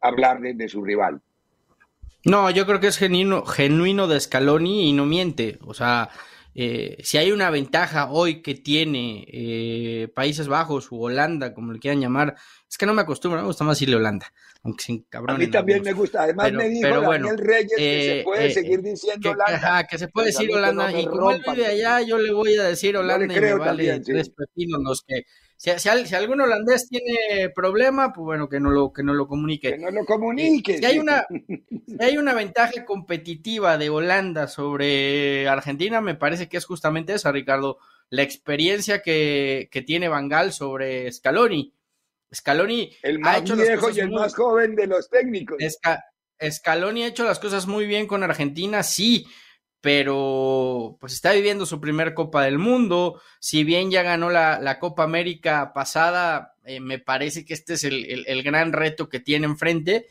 hablar 0.00 0.40
de, 0.40 0.54
de, 0.54 0.68
su 0.68 0.84
rival. 0.84 1.20
No, 2.24 2.48
yo 2.50 2.64
creo 2.64 2.78
que 2.78 2.86
es 2.86 2.98
genuino, 2.98 3.44
genuino 3.44 4.06
de 4.06 4.20
Scaloni 4.20 4.88
y 4.88 4.92
no 4.92 5.04
miente. 5.04 5.58
O 5.66 5.74
sea, 5.74 6.10
eh, 6.60 6.96
si 7.04 7.18
hay 7.18 7.30
una 7.30 7.50
ventaja 7.50 8.10
hoy 8.10 8.42
que 8.42 8.56
tiene 8.56 9.24
eh, 9.28 10.08
Países 10.12 10.48
Bajos 10.48 10.90
u 10.90 11.00
Holanda, 11.00 11.54
como 11.54 11.72
le 11.72 11.78
quieran 11.78 12.00
llamar, 12.00 12.34
es 12.68 12.76
que 12.76 12.84
no 12.84 12.94
me 12.94 13.02
acostumbro, 13.02 13.40
me 13.40 13.46
gusta 13.46 13.62
más 13.62 13.76
decirle 13.76 13.94
Holanda, 13.94 14.32
aunque 14.64 14.82
sin 14.82 15.04
cabrón. 15.04 15.36
A 15.36 15.38
mí 15.38 15.46
también 15.46 15.84
me 15.84 15.92
gusta, 15.92 16.24
además 16.24 16.46
pero, 16.46 16.58
me 16.58 16.68
dijo 16.68 16.82
pero 16.82 17.00
Daniel 17.02 17.22
bueno, 17.22 17.36
Reyes 17.36 17.72
que 17.76 18.00
eh, 18.00 18.18
se 18.18 18.24
puede 18.24 18.46
eh, 18.48 18.50
seguir 18.50 18.82
diciendo 18.82 19.20
que, 19.22 19.28
Holanda. 19.28 19.54
Ajá, 19.54 19.86
que 19.86 19.98
se 19.98 20.08
puede 20.08 20.26
decir 20.26 20.50
Holanda, 20.52 20.90
no 20.90 20.98
y 20.98 21.06
como 21.06 21.30
él 21.30 21.42
vive 21.48 21.66
allá, 21.66 22.00
yo 22.02 22.18
le 22.18 22.32
voy 22.32 22.56
a 22.56 22.64
decir 22.64 22.96
Holanda 22.96 23.32
y 23.32 23.40
me 23.40 23.54
vale 23.54 23.64
también, 23.64 24.04
sí. 24.04 24.12
tres 24.12 24.30
pepinos 24.30 24.82
los 24.82 25.02
que... 25.02 25.22
Si, 25.60 25.70
si, 25.76 25.88
al- 25.88 26.06
si 26.06 26.14
algún 26.14 26.40
holandés 26.40 26.88
tiene 26.88 27.50
problema, 27.52 28.12
pues 28.12 28.24
bueno, 28.24 28.48
que 28.48 28.60
no 28.60 28.70
lo, 28.70 28.92
que 28.92 29.02
no 29.02 29.12
lo 29.12 29.26
comunique. 29.26 29.72
Que 29.72 29.78
no 29.78 29.90
lo 29.90 30.04
comunique. 30.04 30.78
Si 30.78 30.84
hay 30.84 30.98
una, 31.00 31.26
si 31.28 31.96
hay 31.98 32.16
una 32.16 32.32
ventaja 32.32 32.84
competitiva 32.84 33.76
de 33.76 33.90
Holanda 33.90 34.46
sobre 34.46 35.48
Argentina, 35.48 36.00
me 36.00 36.14
parece 36.14 36.48
que 36.48 36.58
es 36.58 36.64
justamente 36.64 37.12
esa, 37.14 37.32
Ricardo. 37.32 37.78
La 38.08 38.22
experiencia 38.22 39.02
que, 39.02 39.68
que 39.72 39.82
tiene 39.82 40.08
Bangal 40.08 40.52
sobre 40.52 41.10
Scaloni. 41.12 41.74
Scaloni 42.32 42.90
el 43.02 43.16
ha 43.16 43.20
más 43.20 43.40
hecho 43.40 43.56
viejo 43.56 43.90
y 43.90 43.98
el 44.00 44.08
muy- 44.10 44.20
más 44.20 44.34
joven 44.34 44.76
de 44.76 44.86
los 44.86 45.10
técnicos. 45.10 45.58
Esca- 45.58 46.04
Scaloni 46.40 47.02
ha 47.02 47.08
hecho 47.08 47.24
las 47.24 47.38
cosas 47.40 47.66
muy 47.66 47.86
bien 47.86 48.06
con 48.06 48.22
Argentina, 48.22 48.82
sí, 48.84 49.26
pero 49.80 50.96
pues 51.00 51.12
está 51.14 51.32
viviendo 51.32 51.64
su 51.66 51.80
primer 51.80 52.14
Copa 52.14 52.42
del 52.44 52.58
Mundo. 52.58 53.20
Si 53.40 53.64
bien 53.64 53.90
ya 53.90 54.02
ganó 54.02 54.30
la, 54.30 54.58
la 54.60 54.78
Copa 54.78 55.04
América 55.04 55.72
pasada, 55.72 56.54
eh, 56.64 56.80
me 56.80 56.98
parece 56.98 57.44
que 57.44 57.54
este 57.54 57.74
es 57.74 57.84
el, 57.84 58.04
el- 58.06 58.24
el 58.26 58.42
gran 58.42 58.72
reto 58.72 59.08
que 59.08 59.20
tiene 59.20 59.46
enfrente 59.46 60.06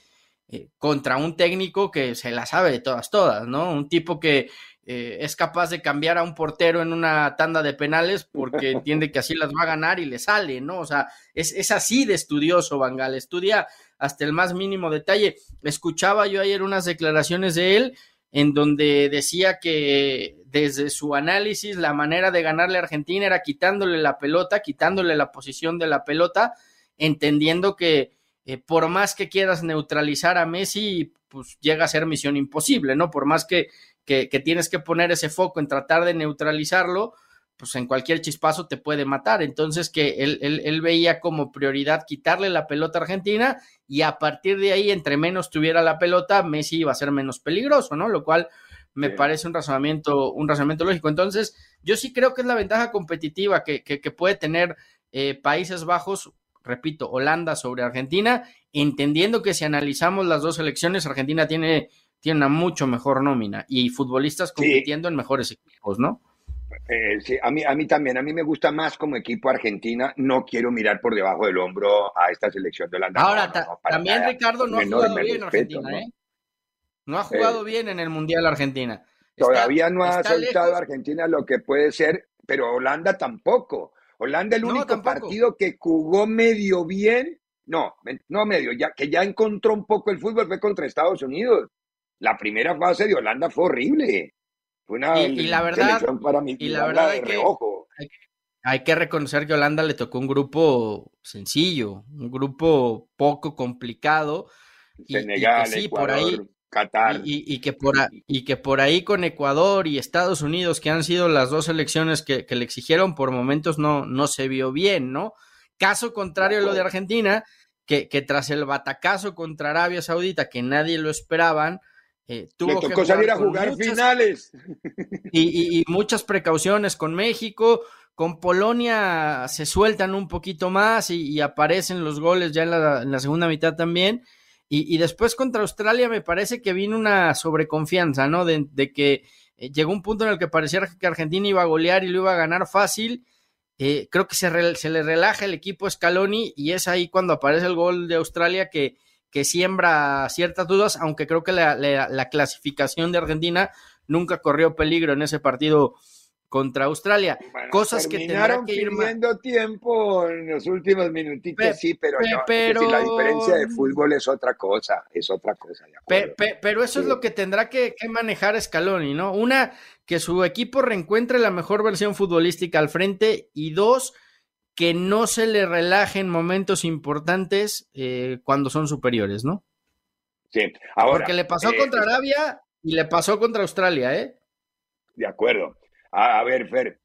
eh, 0.50 0.70
contra 0.78 1.18
un 1.18 1.36
técnico 1.36 1.92
que 1.92 2.16
se 2.16 2.32
la 2.32 2.46
sabe 2.46 2.72
de 2.72 2.80
todas, 2.80 3.10
todas, 3.10 3.46
¿no? 3.48 3.72
Un 3.72 3.90
tipo 3.90 4.20
que 4.20 4.50
eh, 4.86 5.18
es 5.20 5.36
capaz 5.36 5.70
de 5.70 5.82
cambiar 5.82 6.18
a 6.18 6.24
un 6.24 6.34
portero 6.34 6.82
en 6.82 6.94
una 6.94 7.36
tanda 7.36 7.62
de 7.62 7.74
penales 7.74 8.24
porque 8.24 8.72
entiende 8.72 9.12
que 9.12 9.20
así 9.20 9.36
las 9.36 9.50
va 9.50 9.64
a 9.64 9.68
ganar 9.68 10.00
y 10.00 10.06
le 10.06 10.18
sale, 10.20 10.62
¿no? 10.62 10.80
O 10.80 10.86
sea, 10.86 11.10
es, 11.34 11.52
es 11.54 11.72
así 11.72 12.06
de 12.06 12.14
estudioso 12.14 12.78
Bangal, 12.80 13.14
estudia 13.16 13.68
hasta 13.98 14.24
el 14.24 14.32
más 14.32 14.54
mínimo 14.54 14.90
detalle. 14.90 15.36
Escuchaba 15.64 16.28
yo 16.28 16.40
ayer 16.42 16.62
unas 16.64 16.86
declaraciones 16.86 17.56
de 17.56 17.76
él 17.76 17.98
en 18.32 18.54
donde 18.54 19.10
decía 19.10 19.60
que 19.60 20.38
desde 20.46 20.90
su 20.90 21.16
análisis 21.16 21.76
la 21.76 21.94
manera 21.94 22.32
de 22.32 22.42
ganarle 22.42 22.78
a 22.78 22.82
Argentina 22.82 23.26
era 23.26 23.42
quitándole 23.42 23.98
la 23.98 24.18
pelota, 24.18 24.62
quitándole 24.62 25.16
la 25.16 25.32
posición 25.32 25.78
de 25.78 25.88
la 25.88 26.04
pelota, 26.04 26.54
entendiendo 26.98 27.76
que 27.76 28.12
eh, 28.46 28.58
por 28.58 28.88
más 28.88 29.14
que 29.14 29.30
quieras 29.30 29.64
neutralizar 29.64 30.38
a 30.38 30.46
Messi, 30.46 31.14
pues 31.28 31.58
llega 31.60 31.86
a 31.86 31.90
ser 31.90 32.06
misión 32.06 32.38
imposible, 32.38 32.96
¿no? 32.96 33.12
Por 33.12 33.26
más 33.26 33.46
que, 33.46 33.68
que, 34.06 34.30
que 34.30 34.40
tienes 34.40 34.70
que 34.70 34.80
poner 34.80 35.12
ese 35.12 35.30
foco 35.30 35.60
en 35.60 35.68
tratar 35.68 36.06
de 36.06 36.14
neutralizarlo, 36.14 37.14
pues 37.58 37.76
en 37.76 37.88
cualquier 37.88 38.22
chispazo 38.22 38.68
te 38.68 38.78
puede 38.78 39.04
matar. 39.04 39.42
Entonces 39.42 39.90
que 39.90 40.24
él, 40.24 40.40
él, 40.42 40.62
él, 40.64 40.82
veía 40.82 41.20
como 41.20 41.52
prioridad 41.52 42.06
quitarle 42.08 42.50
la 42.50 42.68
pelota 42.68 43.00
a 43.00 43.02
Argentina 43.02 43.58
y 43.88 44.04
a 44.04 44.20
partir 44.20 44.60
de 44.60 44.72
ahí, 44.72 44.92
entre 44.92 45.18
menos 45.18 45.50
tuviera 45.50 45.82
la 45.82 45.98
pelota, 45.98 46.44
Messi 46.44 46.78
iba 46.78 46.92
a 46.92 46.96
ser 46.96 47.12
menos 47.12 47.40
peligroso, 47.40 47.96
¿no? 47.96 48.08
Lo 48.08 48.24
cual 48.24 48.48
me 48.94 49.10
sí. 49.10 49.14
parece 49.18 49.48
un 49.48 49.54
razonamiento, 49.54 50.32
un 50.32 50.48
razonamiento 50.48 50.86
lógico. 50.86 51.10
Entonces, 51.10 51.56
yo 51.82 51.98
sí 51.98 52.14
creo 52.14 52.34
que 52.34 52.42
es 52.42 52.48
la 52.48 52.56
ventaja 52.56 52.92
competitiva 52.92 53.64
que, 53.64 53.84
que, 53.84 54.00
que 54.00 54.12
puede 54.12 54.36
tener 54.36 54.76
eh, 55.12 55.40
Países 55.42 55.86
Bajos, 55.86 56.32
repito, 56.64 57.10
Holanda 57.10 57.56
sobre 57.56 57.84
Argentina, 57.84 58.44
entendiendo 58.74 59.42
que 59.42 59.54
si 59.54 59.66
analizamos 59.66 60.26
las 60.26 60.42
dos 60.42 60.58
selecciones, 60.58 61.06
Argentina 61.06 61.48
tiene, 61.48 61.90
tiene 62.20 62.38
una 62.38 62.50
mucho 62.50 62.88
mejor 62.88 63.24
nómina 63.24 63.66
y 63.68 63.90
futbolistas 63.90 64.52
compitiendo 64.52 65.08
sí. 65.08 65.14
en 65.14 65.18
mejores 65.18 65.52
equipos, 65.52 65.98
¿no? 65.98 66.22
Eh, 66.90 67.20
sí, 67.22 67.38
a 67.42 67.52
mí, 67.52 67.64
a 67.64 67.76
mí 67.76 67.86
también, 67.86 68.18
a 68.18 68.22
mí 68.22 68.34
me 68.34 68.44
gusta 68.44 68.72
más 68.72 68.98
como 68.98 69.16
equipo 69.16 69.50
Argentina, 69.50 70.14
no 70.18 70.46
quiero 70.46 70.72
mirar 70.72 71.00
por 71.02 71.16
debajo 71.16 71.46
del 71.46 71.58
hombro 71.58 72.18
a 72.18 72.32
esta 72.32 72.50
selección 72.50 72.90
de 72.90 72.98
Holanda. 72.98 73.22
Ahora, 73.22 73.48
no, 73.48 73.54
no, 73.54 73.68
no, 73.68 73.80
también 73.84 74.20
nada. 74.20 74.30
Ricardo 74.30 74.68
no 74.68 74.78
ha 74.78 74.84
jugado 74.86 75.16
bien 75.16 75.42
respeto, 75.42 75.46
Argentina, 75.80 76.00
¿eh? 76.00 76.08
No 77.06 77.20
ha 77.20 77.24
jugado 77.24 77.62
eh, 77.62 77.72
bien 77.72 77.90
en 77.90 78.00
el 78.00 78.10
Mundial 78.10 78.46
Argentina. 78.46 79.04
Todavía 79.36 79.90
no 79.90 80.04
ha 80.04 80.24
soltado 80.24 80.68
lejos. 80.68 80.82
Argentina 80.82 81.28
lo 81.28 81.46
que 81.46 81.60
puede 81.60 81.92
ser, 81.92 82.30
pero 82.46 82.74
Holanda 82.74 83.18
tampoco. 83.18 83.94
Holanda 84.18 84.58
el 84.58 84.66
único 84.66 85.02
partido 85.02 85.56
que 85.56 85.78
jugó 85.80 86.26
medio 86.26 86.86
bien, 86.86 87.40
no, 87.68 87.96
no 88.30 88.46
medio, 88.46 88.72
ya 88.74 88.92
que 88.94 89.10
ya 89.10 89.24
encontró 89.24 89.74
un 89.74 89.86
poco 89.86 90.10
el 90.10 90.20
fútbol 90.20 90.48
fue 90.48 90.60
contra 90.60 90.86
Estados 90.86 91.22
Unidos. 91.22 91.70
La 92.20 92.36
primera 92.36 92.76
fase 92.76 93.08
de 93.08 93.14
Holanda 93.14 93.50
fue 93.50 93.66
horrible. 93.66 94.34
Una 94.88 95.22
y, 95.22 95.40
y 95.40 95.48
la 95.48 95.62
verdad, 95.62 96.02
para 96.22 96.42
y 96.46 96.70
la 96.70 96.88
verdad 96.88 97.10
hay 97.10 97.22
que, 97.22 97.34
hay, 97.34 98.08
hay 98.64 98.84
que 98.84 98.96
reconocer 98.96 99.46
que 99.46 99.54
Holanda 99.54 99.84
le 99.84 99.94
tocó 99.94 100.18
un 100.18 100.28
grupo 100.28 101.12
sencillo, 101.22 102.06
un 102.12 102.32
grupo 102.32 103.10
poco 103.18 103.56
complicado. 103.56 104.50
Senegal, 105.06 105.68
y, 105.68 105.72
que 105.72 105.80
sí, 105.80 105.86
Ecuador, 105.86 106.10
por 106.10 106.18
ahí, 106.18 106.40
Qatar. 106.70 107.22
Y, 107.26 107.44
y, 107.54 107.60
que 107.60 107.74
por 107.74 108.00
a, 108.00 108.10
y 108.28 108.46
que 108.46 108.56
por 108.56 108.80
ahí 108.80 109.04
con 109.04 109.26
Ecuador 109.26 109.88
y 109.88 109.98
Estados 109.98 110.42
Unidos, 110.42 110.80
que 110.80 110.90
han 110.90 111.04
sido 111.04 111.28
las 111.28 111.50
dos 111.50 111.68
elecciones 111.68 112.22
que, 112.22 112.46
que 112.46 112.56
le 112.56 112.64
exigieron, 112.64 113.14
por 113.14 113.32
momentos 113.32 113.78
no, 113.78 114.06
no 114.06 114.28
se 114.28 114.48
vio 114.48 114.72
bien, 114.72 115.12
¿no? 115.12 115.34
Caso 115.78 116.14
contrario 116.14 116.60
a 116.60 116.62
lo 116.62 116.74
de 116.74 116.80
Argentina, 116.80 117.44
que, 117.86 118.08
que 118.08 118.22
tras 118.22 118.50
el 118.50 118.66
batacazo 118.66 119.36
contra 119.36 119.72
Arabia 119.72 120.02
Saudita, 120.02 120.50
que 120.50 120.62
nadie 120.62 120.98
lo 120.98 121.10
esperaban, 121.10 121.80
Eh, 122.30 122.50
tuvo 122.58 122.82
que 122.82 123.06
salir 123.06 123.32
a 123.32 123.38
jugar 123.38 123.76
finales. 123.76 124.52
Y, 125.32 125.84
muchas 125.88 126.24
precauciones 126.24 126.96
con 126.96 127.14
México. 127.16 127.82
Con 128.16 128.40
Polonia 128.40 129.48
se 129.48 129.66
sueltan 129.66 130.16
un 130.16 130.28
poquito 130.28 130.70
más 130.70 131.10
y, 131.10 131.40
aparecen 131.40 132.04
los 132.04 132.20
goles 132.20 132.52
ya 132.52 132.64
en 132.64 132.72
la, 133.12 133.20
segunda 133.20 133.48
mitad 133.48 133.76
también. 133.76 134.24
Y, 134.68 134.98
después 134.98 135.36
contra 135.36 135.62
Australia 135.62 136.10
me 136.10 136.22
parece 136.22 136.62
que 136.62 136.74
vino 136.74 136.98
una 136.98 137.34
sobreconfianza, 137.34 138.28
¿no? 138.28 138.44
De, 138.44 138.92
que 138.94 139.24
eh, 139.56 139.72
llegó 139.72 139.94
un 139.94 140.02
punto 140.02 140.26
en 140.26 140.32
el 140.32 140.40
que 140.40 140.50
parecía 140.50 140.82
que 141.00 141.08
Argentina 141.08 141.48
iba 141.48 141.62
a 141.62 141.66
golear 141.66 142.04
y 142.04 142.08
lo 142.08 142.22
iba 142.22 142.34
a 142.34 142.38
ganar 142.38 142.68
fácil. 142.68 143.26
Eh, 143.78 144.10
creo 144.12 144.28
que 144.28 144.36
se, 144.36 144.76
se, 144.76 144.90
le 144.90 145.04
relaja 145.04 145.46
el 145.46 145.54
equipo 145.54 145.90
Scaloni 145.90 146.52
y 146.58 146.72
es 146.72 146.88
ahí 146.88 147.10
cuando 147.10 147.34
aparece 147.34 147.68
el 147.68 147.76
gol 147.76 148.08
de 148.08 148.16
Australia 148.16 148.70
que, 148.70 148.98
que 149.32 149.44
siembra 149.44 150.28
ciertas 150.30 150.68
dudas, 150.68 150.98
aunque 150.98 151.28
creo 151.28 151.44
que 151.44 151.52
la, 151.52 152.30
clasificación 152.30 153.12
de 153.12 153.18
Argentina 153.18 153.72
nunca 154.08 154.40
corrió 154.40 154.76
peligro 154.76 155.14
en 155.14 155.22
ese 155.22 155.40
partido 155.40 155.96
contra 156.50 156.86
Australia. 156.86 157.38
Cosas 157.70 158.08
que 158.08 158.20
tendrán 158.20 158.66
que 158.66 158.76
ir 158.76 158.90
pidiendo 158.90 159.38
tiempo 159.38 160.30
en 160.30 160.50
los 160.50 160.66
últimos 160.66 161.12
minutitos, 161.12 161.78
sí, 161.78 161.94
pero, 161.94 162.20
no, 162.22 162.90
la 162.90 163.02
diferencia 163.02 163.56
de 163.56 163.68
fútbol 163.68 164.14
es 164.14 164.28
otra 164.30 164.54
cosa, 164.54 165.04
es 165.14 165.30
otra 165.30 165.56
cosa. 165.56 165.86
pero 166.08 166.84
eso 166.84 167.02
es 167.02 167.06
lo 167.06 167.20
que 167.20 167.32
tendrá 167.32 167.70
que, 167.70 167.96
que, 168.00 168.08
manejar 168.08 168.60
Scaloni, 168.62 169.14
¿no? 169.14 169.34
Una, 169.34 169.74
que 170.06 170.20
su 170.20 170.46
equipo 170.46 170.82
reencuentre 170.82 171.38
la 171.38 171.52
mejor 171.52 171.84
versión 171.84 172.16
futbolística 172.16 172.80
al 172.80 172.88
frente 172.88 173.50
y 173.54 173.74
dos, 173.74 174.14
que 174.78 174.94
no 174.94 175.26
se 175.26 175.48
le 175.48 175.66
relajen 175.66 176.30
momentos 176.30 176.86
importantes 176.86 177.90
eh, 177.96 178.38
cuando 178.44 178.70
son 178.70 178.88
superiores, 178.88 179.44
¿no? 179.44 179.64
Sí, 180.52 180.72
ahora. 180.96 181.18
Porque 181.18 181.34
le 181.34 181.46
pasó 181.46 181.72
eh, 181.72 181.78
contra 181.78 182.04
Arabia 182.04 182.62
y 182.84 182.94
le 182.94 183.06
pasó 183.06 183.40
contra 183.40 183.64
Australia, 183.64 184.16
¿eh? 184.16 184.36
De 185.16 185.26
acuerdo. 185.26 185.78
A, 186.12 186.44
ver, 186.44 186.70
Fer, 186.70 187.00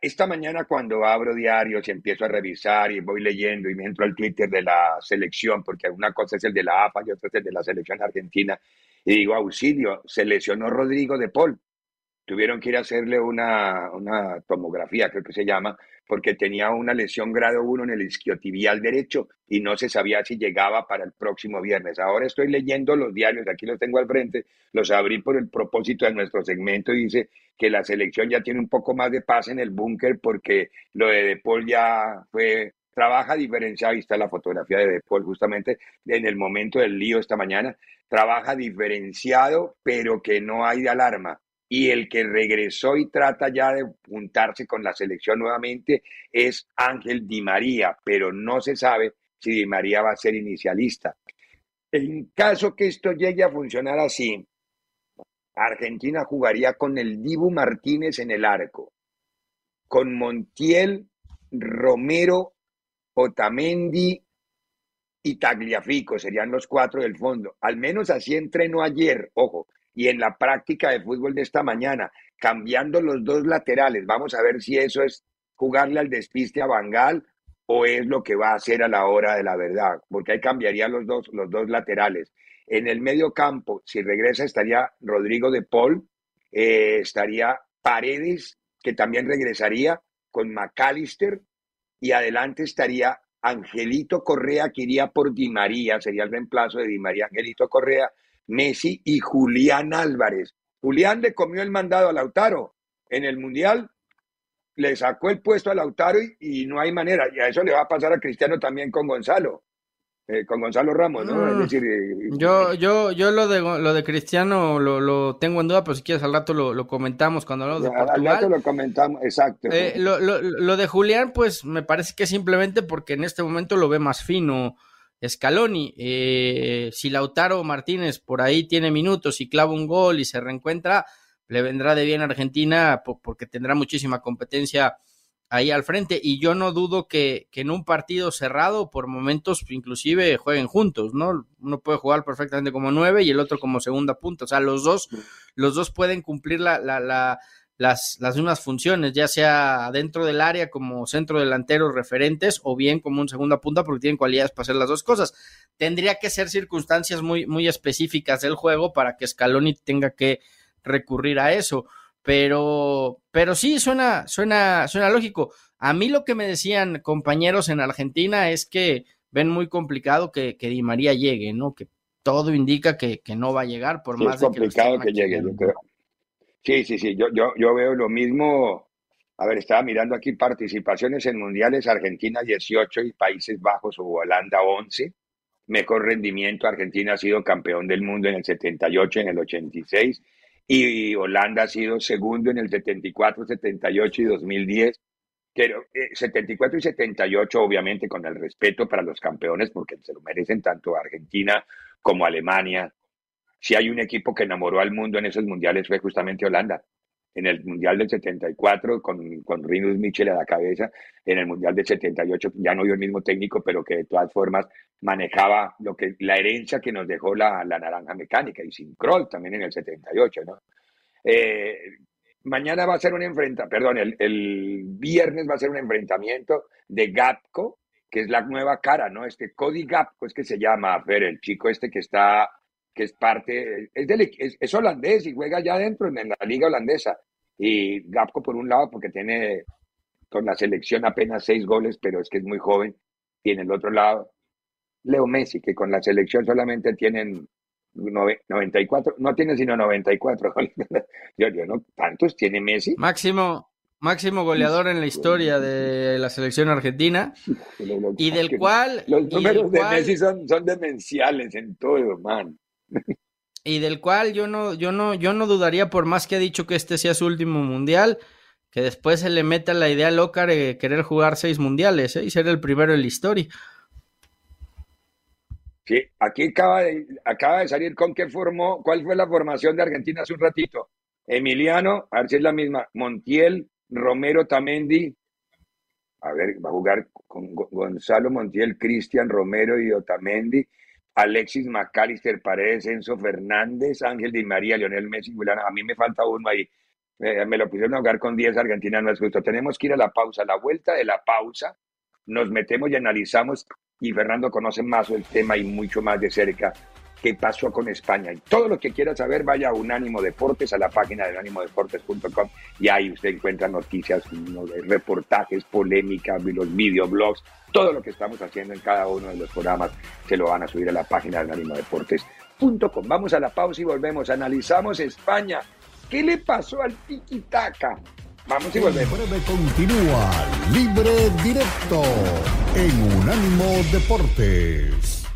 esta 0.00 0.26
mañana 0.26 0.64
cuando 0.64 1.04
abro 1.04 1.34
diarios 1.34 1.86
y 1.86 1.90
empiezo 1.90 2.24
a 2.24 2.28
revisar 2.28 2.90
y 2.92 3.00
voy 3.00 3.20
leyendo 3.20 3.68
y 3.68 3.74
me 3.74 3.84
entro 3.84 4.06
al 4.06 4.16
Twitter 4.16 4.48
de 4.48 4.62
la 4.62 4.96
selección, 5.00 5.62
porque 5.62 5.90
una 5.90 6.14
cosa 6.14 6.36
es 6.36 6.44
el 6.44 6.54
de 6.54 6.64
la 6.64 6.86
AFA 6.86 7.02
y 7.06 7.10
otra 7.10 7.28
es 7.28 7.34
el 7.34 7.44
de 7.44 7.52
la 7.52 7.62
selección 7.62 8.02
argentina, 8.02 8.58
y 9.04 9.16
digo, 9.16 9.34
auxilio, 9.34 10.00
se 10.06 10.24
lesionó 10.24 10.70
Rodrigo 10.70 11.18
de 11.18 11.28
Paul. 11.28 11.60
Tuvieron 12.28 12.60
que 12.60 12.68
ir 12.68 12.76
a 12.76 12.80
hacerle 12.80 13.18
una, 13.18 13.90
una 13.90 14.38
tomografía, 14.42 15.08
creo 15.08 15.22
que 15.22 15.32
se 15.32 15.46
llama, 15.46 15.78
porque 16.06 16.34
tenía 16.34 16.68
una 16.68 16.92
lesión 16.92 17.32
grado 17.32 17.62
1 17.62 17.84
en 17.84 17.90
el 17.90 18.02
isquiotibial 18.02 18.82
derecho 18.82 19.28
y 19.48 19.60
no 19.60 19.78
se 19.78 19.88
sabía 19.88 20.22
si 20.22 20.36
llegaba 20.36 20.86
para 20.86 21.04
el 21.04 21.12
próximo 21.12 21.62
viernes. 21.62 21.98
Ahora 21.98 22.26
estoy 22.26 22.48
leyendo 22.48 22.94
los 22.96 23.14
diarios, 23.14 23.48
aquí 23.48 23.64
los 23.64 23.78
tengo 23.78 23.98
al 23.98 24.06
frente, 24.06 24.44
los 24.74 24.90
abrí 24.90 25.22
por 25.22 25.38
el 25.38 25.48
propósito 25.48 26.04
de 26.04 26.12
nuestro 26.12 26.44
segmento 26.44 26.92
y 26.92 27.04
dice 27.04 27.30
que 27.56 27.70
la 27.70 27.82
selección 27.82 28.28
ya 28.28 28.42
tiene 28.42 28.60
un 28.60 28.68
poco 28.68 28.94
más 28.94 29.10
de 29.10 29.22
paz 29.22 29.48
en 29.48 29.58
el 29.58 29.70
búnker 29.70 30.18
porque 30.20 30.68
lo 30.92 31.08
de 31.08 31.22
De 31.24 31.36
Paul 31.38 31.66
ya 31.66 32.26
fue 32.30 32.74
trabaja 32.92 33.36
diferenciado, 33.36 33.94
ahí 33.94 34.00
está 34.00 34.18
la 34.18 34.28
fotografía 34.28 34.76
de 34.76 34.88
De 34.88 35.00
Paul 35.00 35.24
justamente 35.24 35.78
en 36.04 36.26
el 36.26 36.36
momento 36.36 36.78
del 36.78 36.98
lío 36.98 37.20
esta 37.20 37.36
mañana, 37.36 37.74
trabaja 38.06 38.54
diferenciado, 38.54 39.76
pero 39.82 40.20
que 40.20 40.42
no 40.42 40.66
hay 40.66 40.82
de 40.82 40.90
alarma 40.90 41.40
y 41.68 41.90
el 41.90 42.08
que 42.08 42.24
regresó 42.24 42.96
y 42.96 43.10
trata 43.10 43.52
ya 43.52 43.72
de 43.72 43.84
juntarse 44.08 44.66
con 44.66 44.82
la 44.82 44.94
selección 44.94 45.38
nuevamente 45.38 46.02
es 46.32 46.66
Ángel 46.76 47.26
Di 47.26 47.42
María, 47.42 47.96
pero 48.02 48.32
no 48.32 48.60
se 48.60 48.74
sabe 48.74 49.14
si 49.38 49.50
Di 49.50 49.66
María 49.66 50.02
va 50.02 50.12
a 50.12 50.16
ser 50.16 50.34
inicialista. 50.34 51.16
En 51.92 52.30
caso 52.34 52.74
que 52.74 52.86
esto 52.88 53.12
llegue 53.12 53.42
a 53.42 53.50
funcionar 53.50 53.98
así, 53.98 54.46
Argentina 55.54 56.24
jugaría 56.24 56.74
con 56.74 56.96
el 56.96 57.22
Dibu 57.22 57.50
Martínez 57.50 58.18
en 58.18 58.30
el 58.30 58.44
arco, 58.44 58.92
con 59.86 60.14
Montiel, 60.14 61.08
Romero, 61.50 62.54
Otamendi 63.14 64.22
y 65.22 65.36
Tagliafico, 65.36 66.18
serían 66.18 66.50
los 66.50 66.66
cuatro 66.66 67.02
del 67.02 67.16
fondo. 67.16 67.56
Al 67.60 67.76
menos 67.76 68.10
así 68.10 68.36
entrenó 68.36 68.82
ayer, 68.82 69.30
ojo, 69.34 69.66
y 69.98 70.06
en 70.06 70.20
la 70.20 70.38
práctica 70.38 70.90
de 70.90 71.00
fútbol 71.00 71.34
de 71.34 71.42
esta 71.42 71.64
mañana, 71.64 72.12
cambiando 72.36 73.02
los 73.02 73.24
dos 73.24 73.44
laterales. 73.44 74.06
Vamos 74.06 74.32
a 74.32 74.42
ver 74.42 74.62
si 74.62 74.78
eso 74.78 75.02
es 75.02 75.24
jugarle 75.56 75.98
al 75.98 76.08
despiste 76.08 76.62
a 76.62 76.66
Bangal 76.66 77.26
o 77.66 77.84
es 77.84 78.06
lo 78.06 78.22
que 78.22 78.36
va 78.36 78.52
a 78.52 78.54
hacer 78.54 78.84
a 78.84 78.86
la 78.86 79.06
hora 79.06 79.34
de 79.34 79.42
la 79.42 79.56
verdad, 79.56 80.00
porque 80.08 80.30
ahí 80.30 80.40
cambiaría 80.40 80.86
los 80.86 81.04
dos, 81.04 81.28
los 81.32 81.50
dos 81.50 81.68
laterales. 81.68 82.32
En 82.68 82.86
el 82.86 83.00
medio 83.00 83.32
campo, 83.32 83.82
si 83.84 84.00
regresa, 84.00 84.44
estaría 84.44 84.88
Rodrigo 85.00 85.50
de 85.50 85.62
Paul, 85.62 86.08
eh, 86.52 86.98
estaría 87.00 87.58
Paredes, 87.82 88.56
que 88.80 88.92
también 88.92 89.26
regresaría 89.26 90.00
con 90.30 90.54
McAllister, 90.54 91.40
y 91.98 92.12
adelante 92.12 92.62
estaría 92.62 93.18
Angelito 93.42 94.22
Correa, 94.22 94.70
que 94.70 94.82
iría 94.82 95.08
por 95.08 95.34
Di 95.34 95.48
María, 95.48 96.00
sería 96.00 96.22
el 96.22 96.30
reemplazo 96.30 96.78
de 96.78 96.86
Di 96.86 97.00
María 97.00 97.26
Angelito 97.26 97.68
Correa, 97.68 98.12
Messi 98.48 99.00
y 99.04 99.20
Julián 99.20 99.94
Álvarez. 99.94 100.54
Julián 100.80 101.20
le 101.20 101.34
comió 101.34 101.62
el 101.62 101.70
mandado 101.70 102.08
a 102.08 102.12
Lautaro 102.12 102.74
en 103.08 103.24
el 103.24 103.38
Mundial, 103.38 103.90
le 104.74 104.96
sacó 104.96 105.30
el 105.30 105.40
puesto 105.40 105.70
a 105.70 105.74
Lautaro 105.74 106.18
y, 106.40 106.66
no 106.66 106.80
hay 106.80 106.92
manera. 106.92 107.26
Y 107.34 107.40
a 107.40 107.48
eso 107.48 107.62
le 107.62 107.72
va 107.72 107.82
a 107.82 107.88
pasar 107.88 108.12
a 108.12 108.20
Cristiano 108.20 108.58
también 108.58 108.90
con 108.90 109.06
Gonzalo. 109.06 109.62
Eh, 110.30 110.44
con 110.44 110.60
Gonzalo 110.60 110.92
Ramos, 110.92 111.24
¿no? 111.24 111.48
es 111.48 111.54
mm. 111.54 111.60
decir, 111.62 111.82
eh, 111.86 112.28
yo, 112.32 112.74
yo, 112.74 113.12
yo 113.12 113.30
lo 113.30 113.48
de 113.48 113.60
lo 113.60 113.94
de 113.94 114.04
Cristiano 114.04 114.78
lo, 114.78 115.36
tengo 115.36 115.62
en 115.62 115.68
duda, 115.68 115.84
pero 115.84 115.94
si 115.94 116.02
quieres 116.02 116.22
al 116.22 116.34
rato 116.34 116.52
lo, 116.52 116.86
comentamos 116.86 117.46
cuando 117.46 117.64
hablamos 117.64 117.84
de 117.84 117.88
Portugal. 117.88 118.14
Al 118.14 118.24
rato 118.26 118.48
lo 118.50 118.60
comentamos, 118.60 119.22
exacto. 119.22 119.68
Eh, 119.72 119.94
lo, 119.96 120.18
lo, 120.20 120.76
de 120.76 120.86
Julián, 120.86 121.32
pues 121.32 121.64
me 121.64 121.82
parece 121.82 122.12
que 122.14 122.26
simplemente 122.26 122.82
porque 122.82 123.14
en 123.14 123.24
este 123.24 123.42
momento 123.42 123.78
lo 123.78 123.88
ve 123.88 124.00
más 124.00 124.22
fino 124.22 124.76
Scaloni. 125.26 125.94
Eh, 125.96 126.90
si 126.92 127.10
Lautaro 127.10 127.64
Martínez 127.64 128.18
por 128.20 128.40
ahí 128.40 128.68
tiene 128.68 128.90
minutos 128.90 129.40
y 129.40 129.48
clava 129.48 129.72
un 129.72 129.86
gol 129.86 130.20
y 130.20 130.24
se 130.24 130.40
reencuentra, 130.40 131.06
le 131.48 131.62
vendrá 131.62 131.94
de 131.94 132.04
bien 132.04 132.20
a 132.20 132.24
Argentina 132.24 133.02
porque 133.04 133.46
tendrá 133.46 133.74
muchísima 133.74 134.20
competencia 134.20 134.98
ahí 135.50 135.70
al 135.70 135.82
frente. 135.82 136.20
Y 136.22 136.40
yo 136.40 136.54
no 136.54 136.72
dudo 136.72 137.08
que, 137.08 137.48
que, 137.50 137.62
en 137.62 137.70
un 137.70 137.84
partido 137.84 138.30
cerrado, 138.30 138.90
por 138.90 139.06
momentos, 139.06 139.64
inclusive 139.68 140.36
jueguen 140.36 140.66
juntos, 140.66 141.14
¿no? 141.14 141.46
Uno 141.60 141.80
puede 141.80 141.98
jugar 141.98 142.24
perfectamente 142.24 142.72
como 142.72 142.92
nueve 142.92 143.22
y 143.22 143.30
el 143.30 143.40
otro 143.40 143.58
como 143.58 143.80
segunda 143.80 144.18
punta. 144.18 144.44
O 144.44 144.48
sea, 144.48 144.60
los 144.60 144.84
dos, 144.84 145.08
los 145.54 145.74
dos 145.74 145.90
pueden 145.90 146.22
cumplir 146.22 146.60
la, 146.60 146.78
la, 146.78 147.00
la 147.00 147.38
las, 147.78 148.18
las 148.20 148.34
mismas 148.34 148.60
funciones, 148.60 149.12
ya 149.12 149.28
sea 149.28 149.90
dentro 149.92 150.26
del 150.26 150.40
área 150.40 150.68
como 150.68 151.06
centro 151.06 151.38
delantero 151.38 151.92
referentes 151.92 152.60
o 152.64 152.74
bien 152.74 152.98
como 152.98 153.20
un 153.20 153.28
segunda 153.28 153.60
punta 153.60 153.84
porque 153.84 154.00
tienen 154.00 154.16
cualidades 154.16 154.50
para 154.50 154.62
hacer 154.62 154.76
las 154.76 154.88
dos 154.88 155.04
cosas. 155.04 155.32
Tendría 155.76 156.16
que 156.16 156.28
ser 156.28 156.50
circunstancias 156.50 157.22
muy, 157.22 157.46
muy 157.46 157.68
específicas 157.68 158.40
del 158.40 158.56
juego 158.56 158.92
para 158.92 159.16
que 159.16 159.28
Scaloni 159.28 159.74
tenga 159.74 160.10
que 160.10 160.40
recurrir 160.82 161.38
a 161.38 161.52
eso. 161.52 161.86
Pero, 162.22 163.20
pero 163.30 163.54
sí, 163.54 163.78
suena, 163.78 164.26
suena, 164.26 164.88
suena 164.88 165.08
lógico. 165.08 165.52
A 165.78 165.92
mí 165.92 166.08
lo 166.08 166.24
que 166.24 166.34
me 166.34 166.48
decían 166.48 167.00
compañeros 167.00 167.68
en 167.68 167.80
Argentina 167.80 168.50
es 168.50 168.66
que 168.66 169.04
ven 169.30 169.48
muy 169.48 169.68
complicado 169.68 170.32
que, 170.32 170.56
que 170.56 170.68
Di 170.68 170.82
María 170.82 171.14
llegue, 171.14 171.52
¿no? 171.52 171.74
Que 171.74 171.86
todo 172.24 172.52
indica 172.52 172.96
que, 172.96 173.20
que 173.20 173.36
no 173.36 173.54
va 173.54 173.62
a 173.62 173.66
llegar 173.66 174.02
por 174.02 174.18
más 174.18 174.40
de 174.40 174.50
que, 174.50 174.68
que 174.68 175.12
llegue, 175.12 175.40
yo 175.42 175.54
creo. 175.54 175.74
Sí, 176.64 176.84
sí, 176.84 176.98
sí, 176.98 177.16
yo, 177.16 177.28
yo, 177.32 177.52
yo 177.56 177.74
veo 177.74 177.94
lo 177.94 178.08
mismo. 178.08 178.88
A 179.38 179.46
ver, 179.46 179.58
estaba 179.58 179.82
mirando 179.82 180.14
aquí 180.14 180.32
participaciones 180.32 181.24
en 181.26 181.38
mundiales, 181.38 181.86
Argentina 181.86 182.42
18 182.42 183.02
y 183.02 183.12
Países 183.12 183.60
Bajos 183.60 183.98
o 183.98 184.04
Holanda 184.04 184.62
11. 184.62 185.12
Mejor 185.68 186.04
rendimiento, 186.06 186.66
Argentina 186.66 187.14
ha 187.14 187.16
sido 187.16 187.42
campeón 187.44 187.86
del 187.86 188.02
mundo 188.02 188.28
en 188.28 188.36
el 188.36 188.44
78, 188.44 189.20
en 189.20 189.28
el 189.28 189.38
86 189.38 190.22
y 190.70 191.14
Holanda 191.14 191.62
ha 191.62 191.68
sido 191.68 191.98
segundo 191.98 192.50
en 192.50 192.58
el 192.58 192.68
74, 192.68 193.46
78 193.46 194.22
y 194.22 194.24
2010. 194.26 195.00
Pero 195.54 195.84
74 196.12 196.76
eh, 196.76 196.78
y 196.78 196.82
78, 196.82 197.60
obviamente, 197.60 198.06
con 198.06 198.24
el 198.26 198.34
respeto 198.34 198.86
para 198.86 199.02
los 199.02 199.18
campeones, 199.18 199.70
porque 199.70 199.96
se 200.02 200.12
lo 200.12 200.20
merecen 200.20 200.60
tanto 200.60 200.94
Argentina 200.94 201.64
como 202.02 202.26
Alemania, 202.26 202.92
si 203.60 203.74
hay 203.74 203.90
un 203.90 204.00
equipo 204.00 204.34
que 204.34 204.44
enamoró 204.44 204.80
al 204.80 204.92
mundo 204.92 205.18
en 205.18 205.26
esos 205.26 205.44
mundiales 205.44 205.86
fue 205.86 205.98
justamente 205.98 206.46
Holanda. 206.46 206.82
En 207.34 207.46
el 207.46 207.62
Mundial 207.62 207.98
del 207.98 208.08
74, 208.08 209.00
con, 209.00 209.42
con 209.42 209.62
Rinus 209.62 209.96
Michel 209.96 210.30
a 210.30 210.34
la 210.34 210.44
cabeza, 210.44 210.90
en 211.24 211.38
el 211.38 211.46
Mundial 211.46 211.74
del 211.74 211.86
78 211.86 212.52
ya 212.56 212.74
no 212.74 212.82
vio 212.82 212.94
el 212.94 212.98
mismo 212.98 213.22
técnico, 213.22 213.62
pero 213.62 213.84
que 213.84 213.98
de 213.98 214.04
todas 214.06 214.32
formas 214.32 214.66
manejaba 215.02 215.76
lo 215.78 215.94
que, 215.94 216.16
la 216.20 216.36
herencia 216.36 216.80
que 216.80 216.90
nos 216.90 217.06
dejó 217.06 217.36
la, 217.36 217.64
la 217.64 217.78
naranja 217.78 218.14
mecánica, 218.14 218.64
y 218.64 218.72
sin 218.72 218.94
Kroll 218.96 219.28
también 219.28 219.54
en 219.54 219.62
el 219.62 219.72
78, 219.72 220.40
¿no? 220.46 220.58
Eh, 221.22 221.76
mañana 222.44 222.86
va 222.86 222.94
a 222.94 222.98
ser 222.98 223.12
un 223.12 223.22
enfrentamiento, 223.22 223.68
perdón, 223.68 223.98
el, 223.98 224.16
el, 224.18 224.82
viernes 224.84 225.46
va 225.48 225.54
a 225.54 225.58
ser 225.58 225.70
un 225.70 225.76
enfrentamiento 225.76 226.64
de 226.88 227.08
Gapco, 227.08 227.78
que 228.10 228.20
es 228.20 228.28
la 228.28 228.40
nueva 228.40 228.80
cara, 228.80 229.10
¿no? 229.10 229.26
Este 229.26 229.52
Cody 229.54 229.84
Gapco 229.84 230.26
es 230.26 230.34
que 230.34 230.44
se 230.44 230.58
llama, 230.58 230.98
ver, 231.06 231.22
el 231.22 231.40
chico 231.40 231.68
este 231.68 231.90
que 231.90 231.98
está 231.98 232.48
que 232.98 233.04
es 233.04 233.12
parte, 233.12 233.90
es, 233.94 234.56
es, 234.58 234.74
holandés 234.74 235.24
y 235.24 235.32
juega 235.32 235.60
ya 235.62 235.74
adentro 235.74 236.08
en 236.08 236.28
la 236.28 236.36
liga 236.44 236.66
holandesa. 236.66 237.16
Y 237.56 238.02
Gapco 238.10 238.42
por 238.42 238.56
un 238.56 238.68
lado, 238.68 238.90
porque 238.90 239.08
tiene 239.08 239.62
con 240.28 240.44
la 240.44 240.56
selección 240.56 241.06
apenas 241.06 241.44
seis 241.44 241.64
goles, 241.64 241.96
pero 242.02 242.20
es 242.20 242.28
que 242.28 242.38
es 242.38 242.44
muy 242.44 242.58
joven. 242.58 242.96
Y 243.44 243.52
en 243.52 243.60
el 243.60 243.70
otro 243.70 243.90
lado, 243.90 244.32
Leo 245.04 245.28
Messi, 245.28 245.60
que 245.60 245.76
con 245.76 245.92
la 245.92 246.02
selección 246.02 246.44
solamente 246.44 246.94
tienen 246.94 247.48
94, 247.94 249.14
no 249.18 249.34
tiene 249.36 249.56
sino 249.56 249.76
94 249.76 250.54
yo, 251.38 251.48
yo 251.48 251.66
no, 251.66 251.84
¿Tantos 251.94 252.34
tiene 252.34 252.60
Messi? 252.60 252.96
Máximo, 252.96 253.70
máximo 254.00 254.42
goleador 254.42 254.88
en 254.88 254.98
la 254.98 255.06
historia 255.06 255.60
de 255.60 256.18
la 256.18 256.30
selección 256.30 256.68
argentina 256.68 257.32
y 258.18 258.32
del 258.32 258.58
cual... 258.58 259.04
Los 259.06 259.28
números 259.32 259.70
de 259.70 259.84
Messi 259.84 260.16
son, 260.16 260.48
son 260.48 260.64
demenciales 260.64 261.54
en 261.54 261.76
todo, 261.76 262.18
man 262.18 262.58
y 263.64 263.80
del 263.80 264.00
cual 264.00 264.32
yo 264.32 264.46
no, 264.46 264.74
yo 264.74 264.92
no, 264.92 265.14
yo 265.14 265.32
no 265.32 265.46
dudaría 265.46 265.90
por 265.90 266.06
más 266.06 266.26
que 266.26 266.36
ha 266.36 266.38
dicho 266.38 266.66
que 266.66 266.74
este 266.74 266.98
sea 266.98 267.14
su 267.14 267.26
último 267.26 267.60
mundial, 267.60 268.18
que 268.70 268.80
después 268.80 269.20
se 269.20 269.30
le 269.30 269.42
meta 269.42 269.74
la 269.74 269.88
idea 269.88 270.10
loca 270.10 270.46
de 270.46 270.78
querer 270.78 271.02
jugar 271.02 271.36
seis 271.36 271.58
mundiales 271.58 272.16
¿eh? 272.16 272.24
y 272.24 272.30
ser 272.30 272.46
el 272.48 272.60
primero 272.60 272.94
en 272.94 273.00
la 273.00 273.06
historia. 273.06 273.46
Sí, 275.84 276.02
aquí 276.18 276.48
acaba 276.48 276.82
de, 276.82 277.06
acaba 277.24 277.60
de 277.60 277.68
salir 277.68 277.94
con 277.94 278.14
qué 278.14 278.28
formó, 278.28 278.82
cuál 278.82 279.02
fue 279.02 279.16
la 279.16 279.26
formación 279.26 279.74
de 279.74 279.82
Argentina 279.82 280.22
hace 280.22 280.34
un 280.34 280.40
ratito. 280.40 280.90
Emiliano, 281.26 282.08
a 282.10 282.20
ver 282.20 282.28
si 282.28 282.36
es 282.36 282.42
la 282.42 282.52
misma, 282.52 282.88
Montiel, 282.92 283.68
Romero 283.88 284.46
Tamendi, 284.46 285.14
a 286.20 286.32
ver, 286.32 286.64
va 286.64 286.70
a 286.70 286.72
jugar 286.72 287.08
con 287.26 287.54
Gonzalo 287.54 288.30
Montiel, 288.30 288.76
Cristian 288.76 289.28
Romero 289.28 289.80
y 289.80 289.92
Otamendi, 289.92 290.66
Alexis 291.18 291.66
McAllister, 291.66 292.40
Paredes, 292.40 292.86
Enzo 292.86 293.18
Fernández, 293.18 294.02
Ángel 294.02 294.30
Di 294.30 294.44
María, 294.44 294.76
Lionel 294.76 295.08
Messi, 295.08 295.34
A 295.66 295.70
mí 295.72 295.82
me 295.82 295.96
falta 295.96 296.24
uno 296.24 296.48
ahí. 296.48 296.68
Eh, 297.18 297.44
me 297.44 297.58
lo 297.58 297.68
pusieron 297.68 297.94
a 297.94 297.98
jugar 297.98 298.20
con 298.20 298.36
10 298.36 298.56
Argentina, 298.56 299.02
no 299.02 299.10
es 299.10 299.18
justo. 299.18 299.42
Tenemos 299.42 299.76
que 299.76 299.88
ir 299.88 299.94
a 299.94 299.96
la 299.96 300.10
pausa. 300.10 300.44
la 300.44 300.56
vuelta 300.56 300.94
de 300.94 301.04
la 301.04 301.20
pausa 301.24 301.76
nos 302.26 302.48
metemos 302.52 302.88
y 302.90 302.94
analizamos. 302.94 303.66
Y 304.00 304.12
Fernando 304.12 304.48
conoce 304.48 304.80
más 304.84 305.10
el 305.10 305.24
tema 305.24 305.56
y 305.56 305.64
mucho 305.64 306.00
más 306.00 306.20
de 306.20 306.30
cerca 306.30 306.72
qué 307.22 307.34
pasó 307.34 307.70
con 307.70 307.88
España. 307.88 308.32
Y 308.32 308.38
todo 308.38 308.68
lo 308.68 308.78
que 308.78 308.92
quiera 308.92 309.14
saber, 309.14 309.44
vaya 309.44 309.70
a 309.70 309.72
Unánimo 309.74 310.20
Deportes, 310.20 310.72
a 310.72 310.78
la 310.78 310.88
página 310.88 311.26
de 311.26 311.32
unánimodeportes.com 311.32 312.48
y 312.80 312.88
ahí 312.88 313.10
usted 313.10 313.30
encuentra 313.30 313.68
noticias, 313.68 314.22
reportajes, 314.86 315.64
polémicas, 315.64 316.42
los 316.42 316.74
videoblogs, 316.74 317.42
todo 317.72 317.92
lo 317.92 318.02
que 318.02 318.10
estamos 318.10 318.40
haciendo 318.40 318.74
en 318.74 318.80
cada 318.80 319.06
uno 319.06 319.28
de 319.28 319.36
los 319.36 319.50
programas 319.50 319.90
se 320.26 320.36
lo 320.36 320.46
van 320.46 320.62
a 320.62 320.68
subir 320.68 320.88
a 320.88 320.92
la 320.92 321.04
página 321.04 321.40
de 321.40 321.46
unánimodeportes.com. 321.46 323.06
Vamos 323.06 323.32
a 323.34 323.40
la 323.40 323.50
pausa 323.50 323.80
y 323.80 323.84
volvemos. 323.84 324.30
Analizamos 324.30 325.00
España. 325.00 325.60
¿Qué 326.08 326.22
le 326.22 326.38
pasó 326.38 326.80
al 326.80 326.94
tiki-taka? 327.06 328.00
Vamos 328.48 328.74
y 328.74 328.78
volvemos. 328.78 329.18
breve 329.18 329.42
continúa 329.44 330.30
Libre 330.72 331.30
Directo 331.44 332.02
en 332.74 333.18
Unánimo 333.18 333.64
Deportes. 333.92 335.27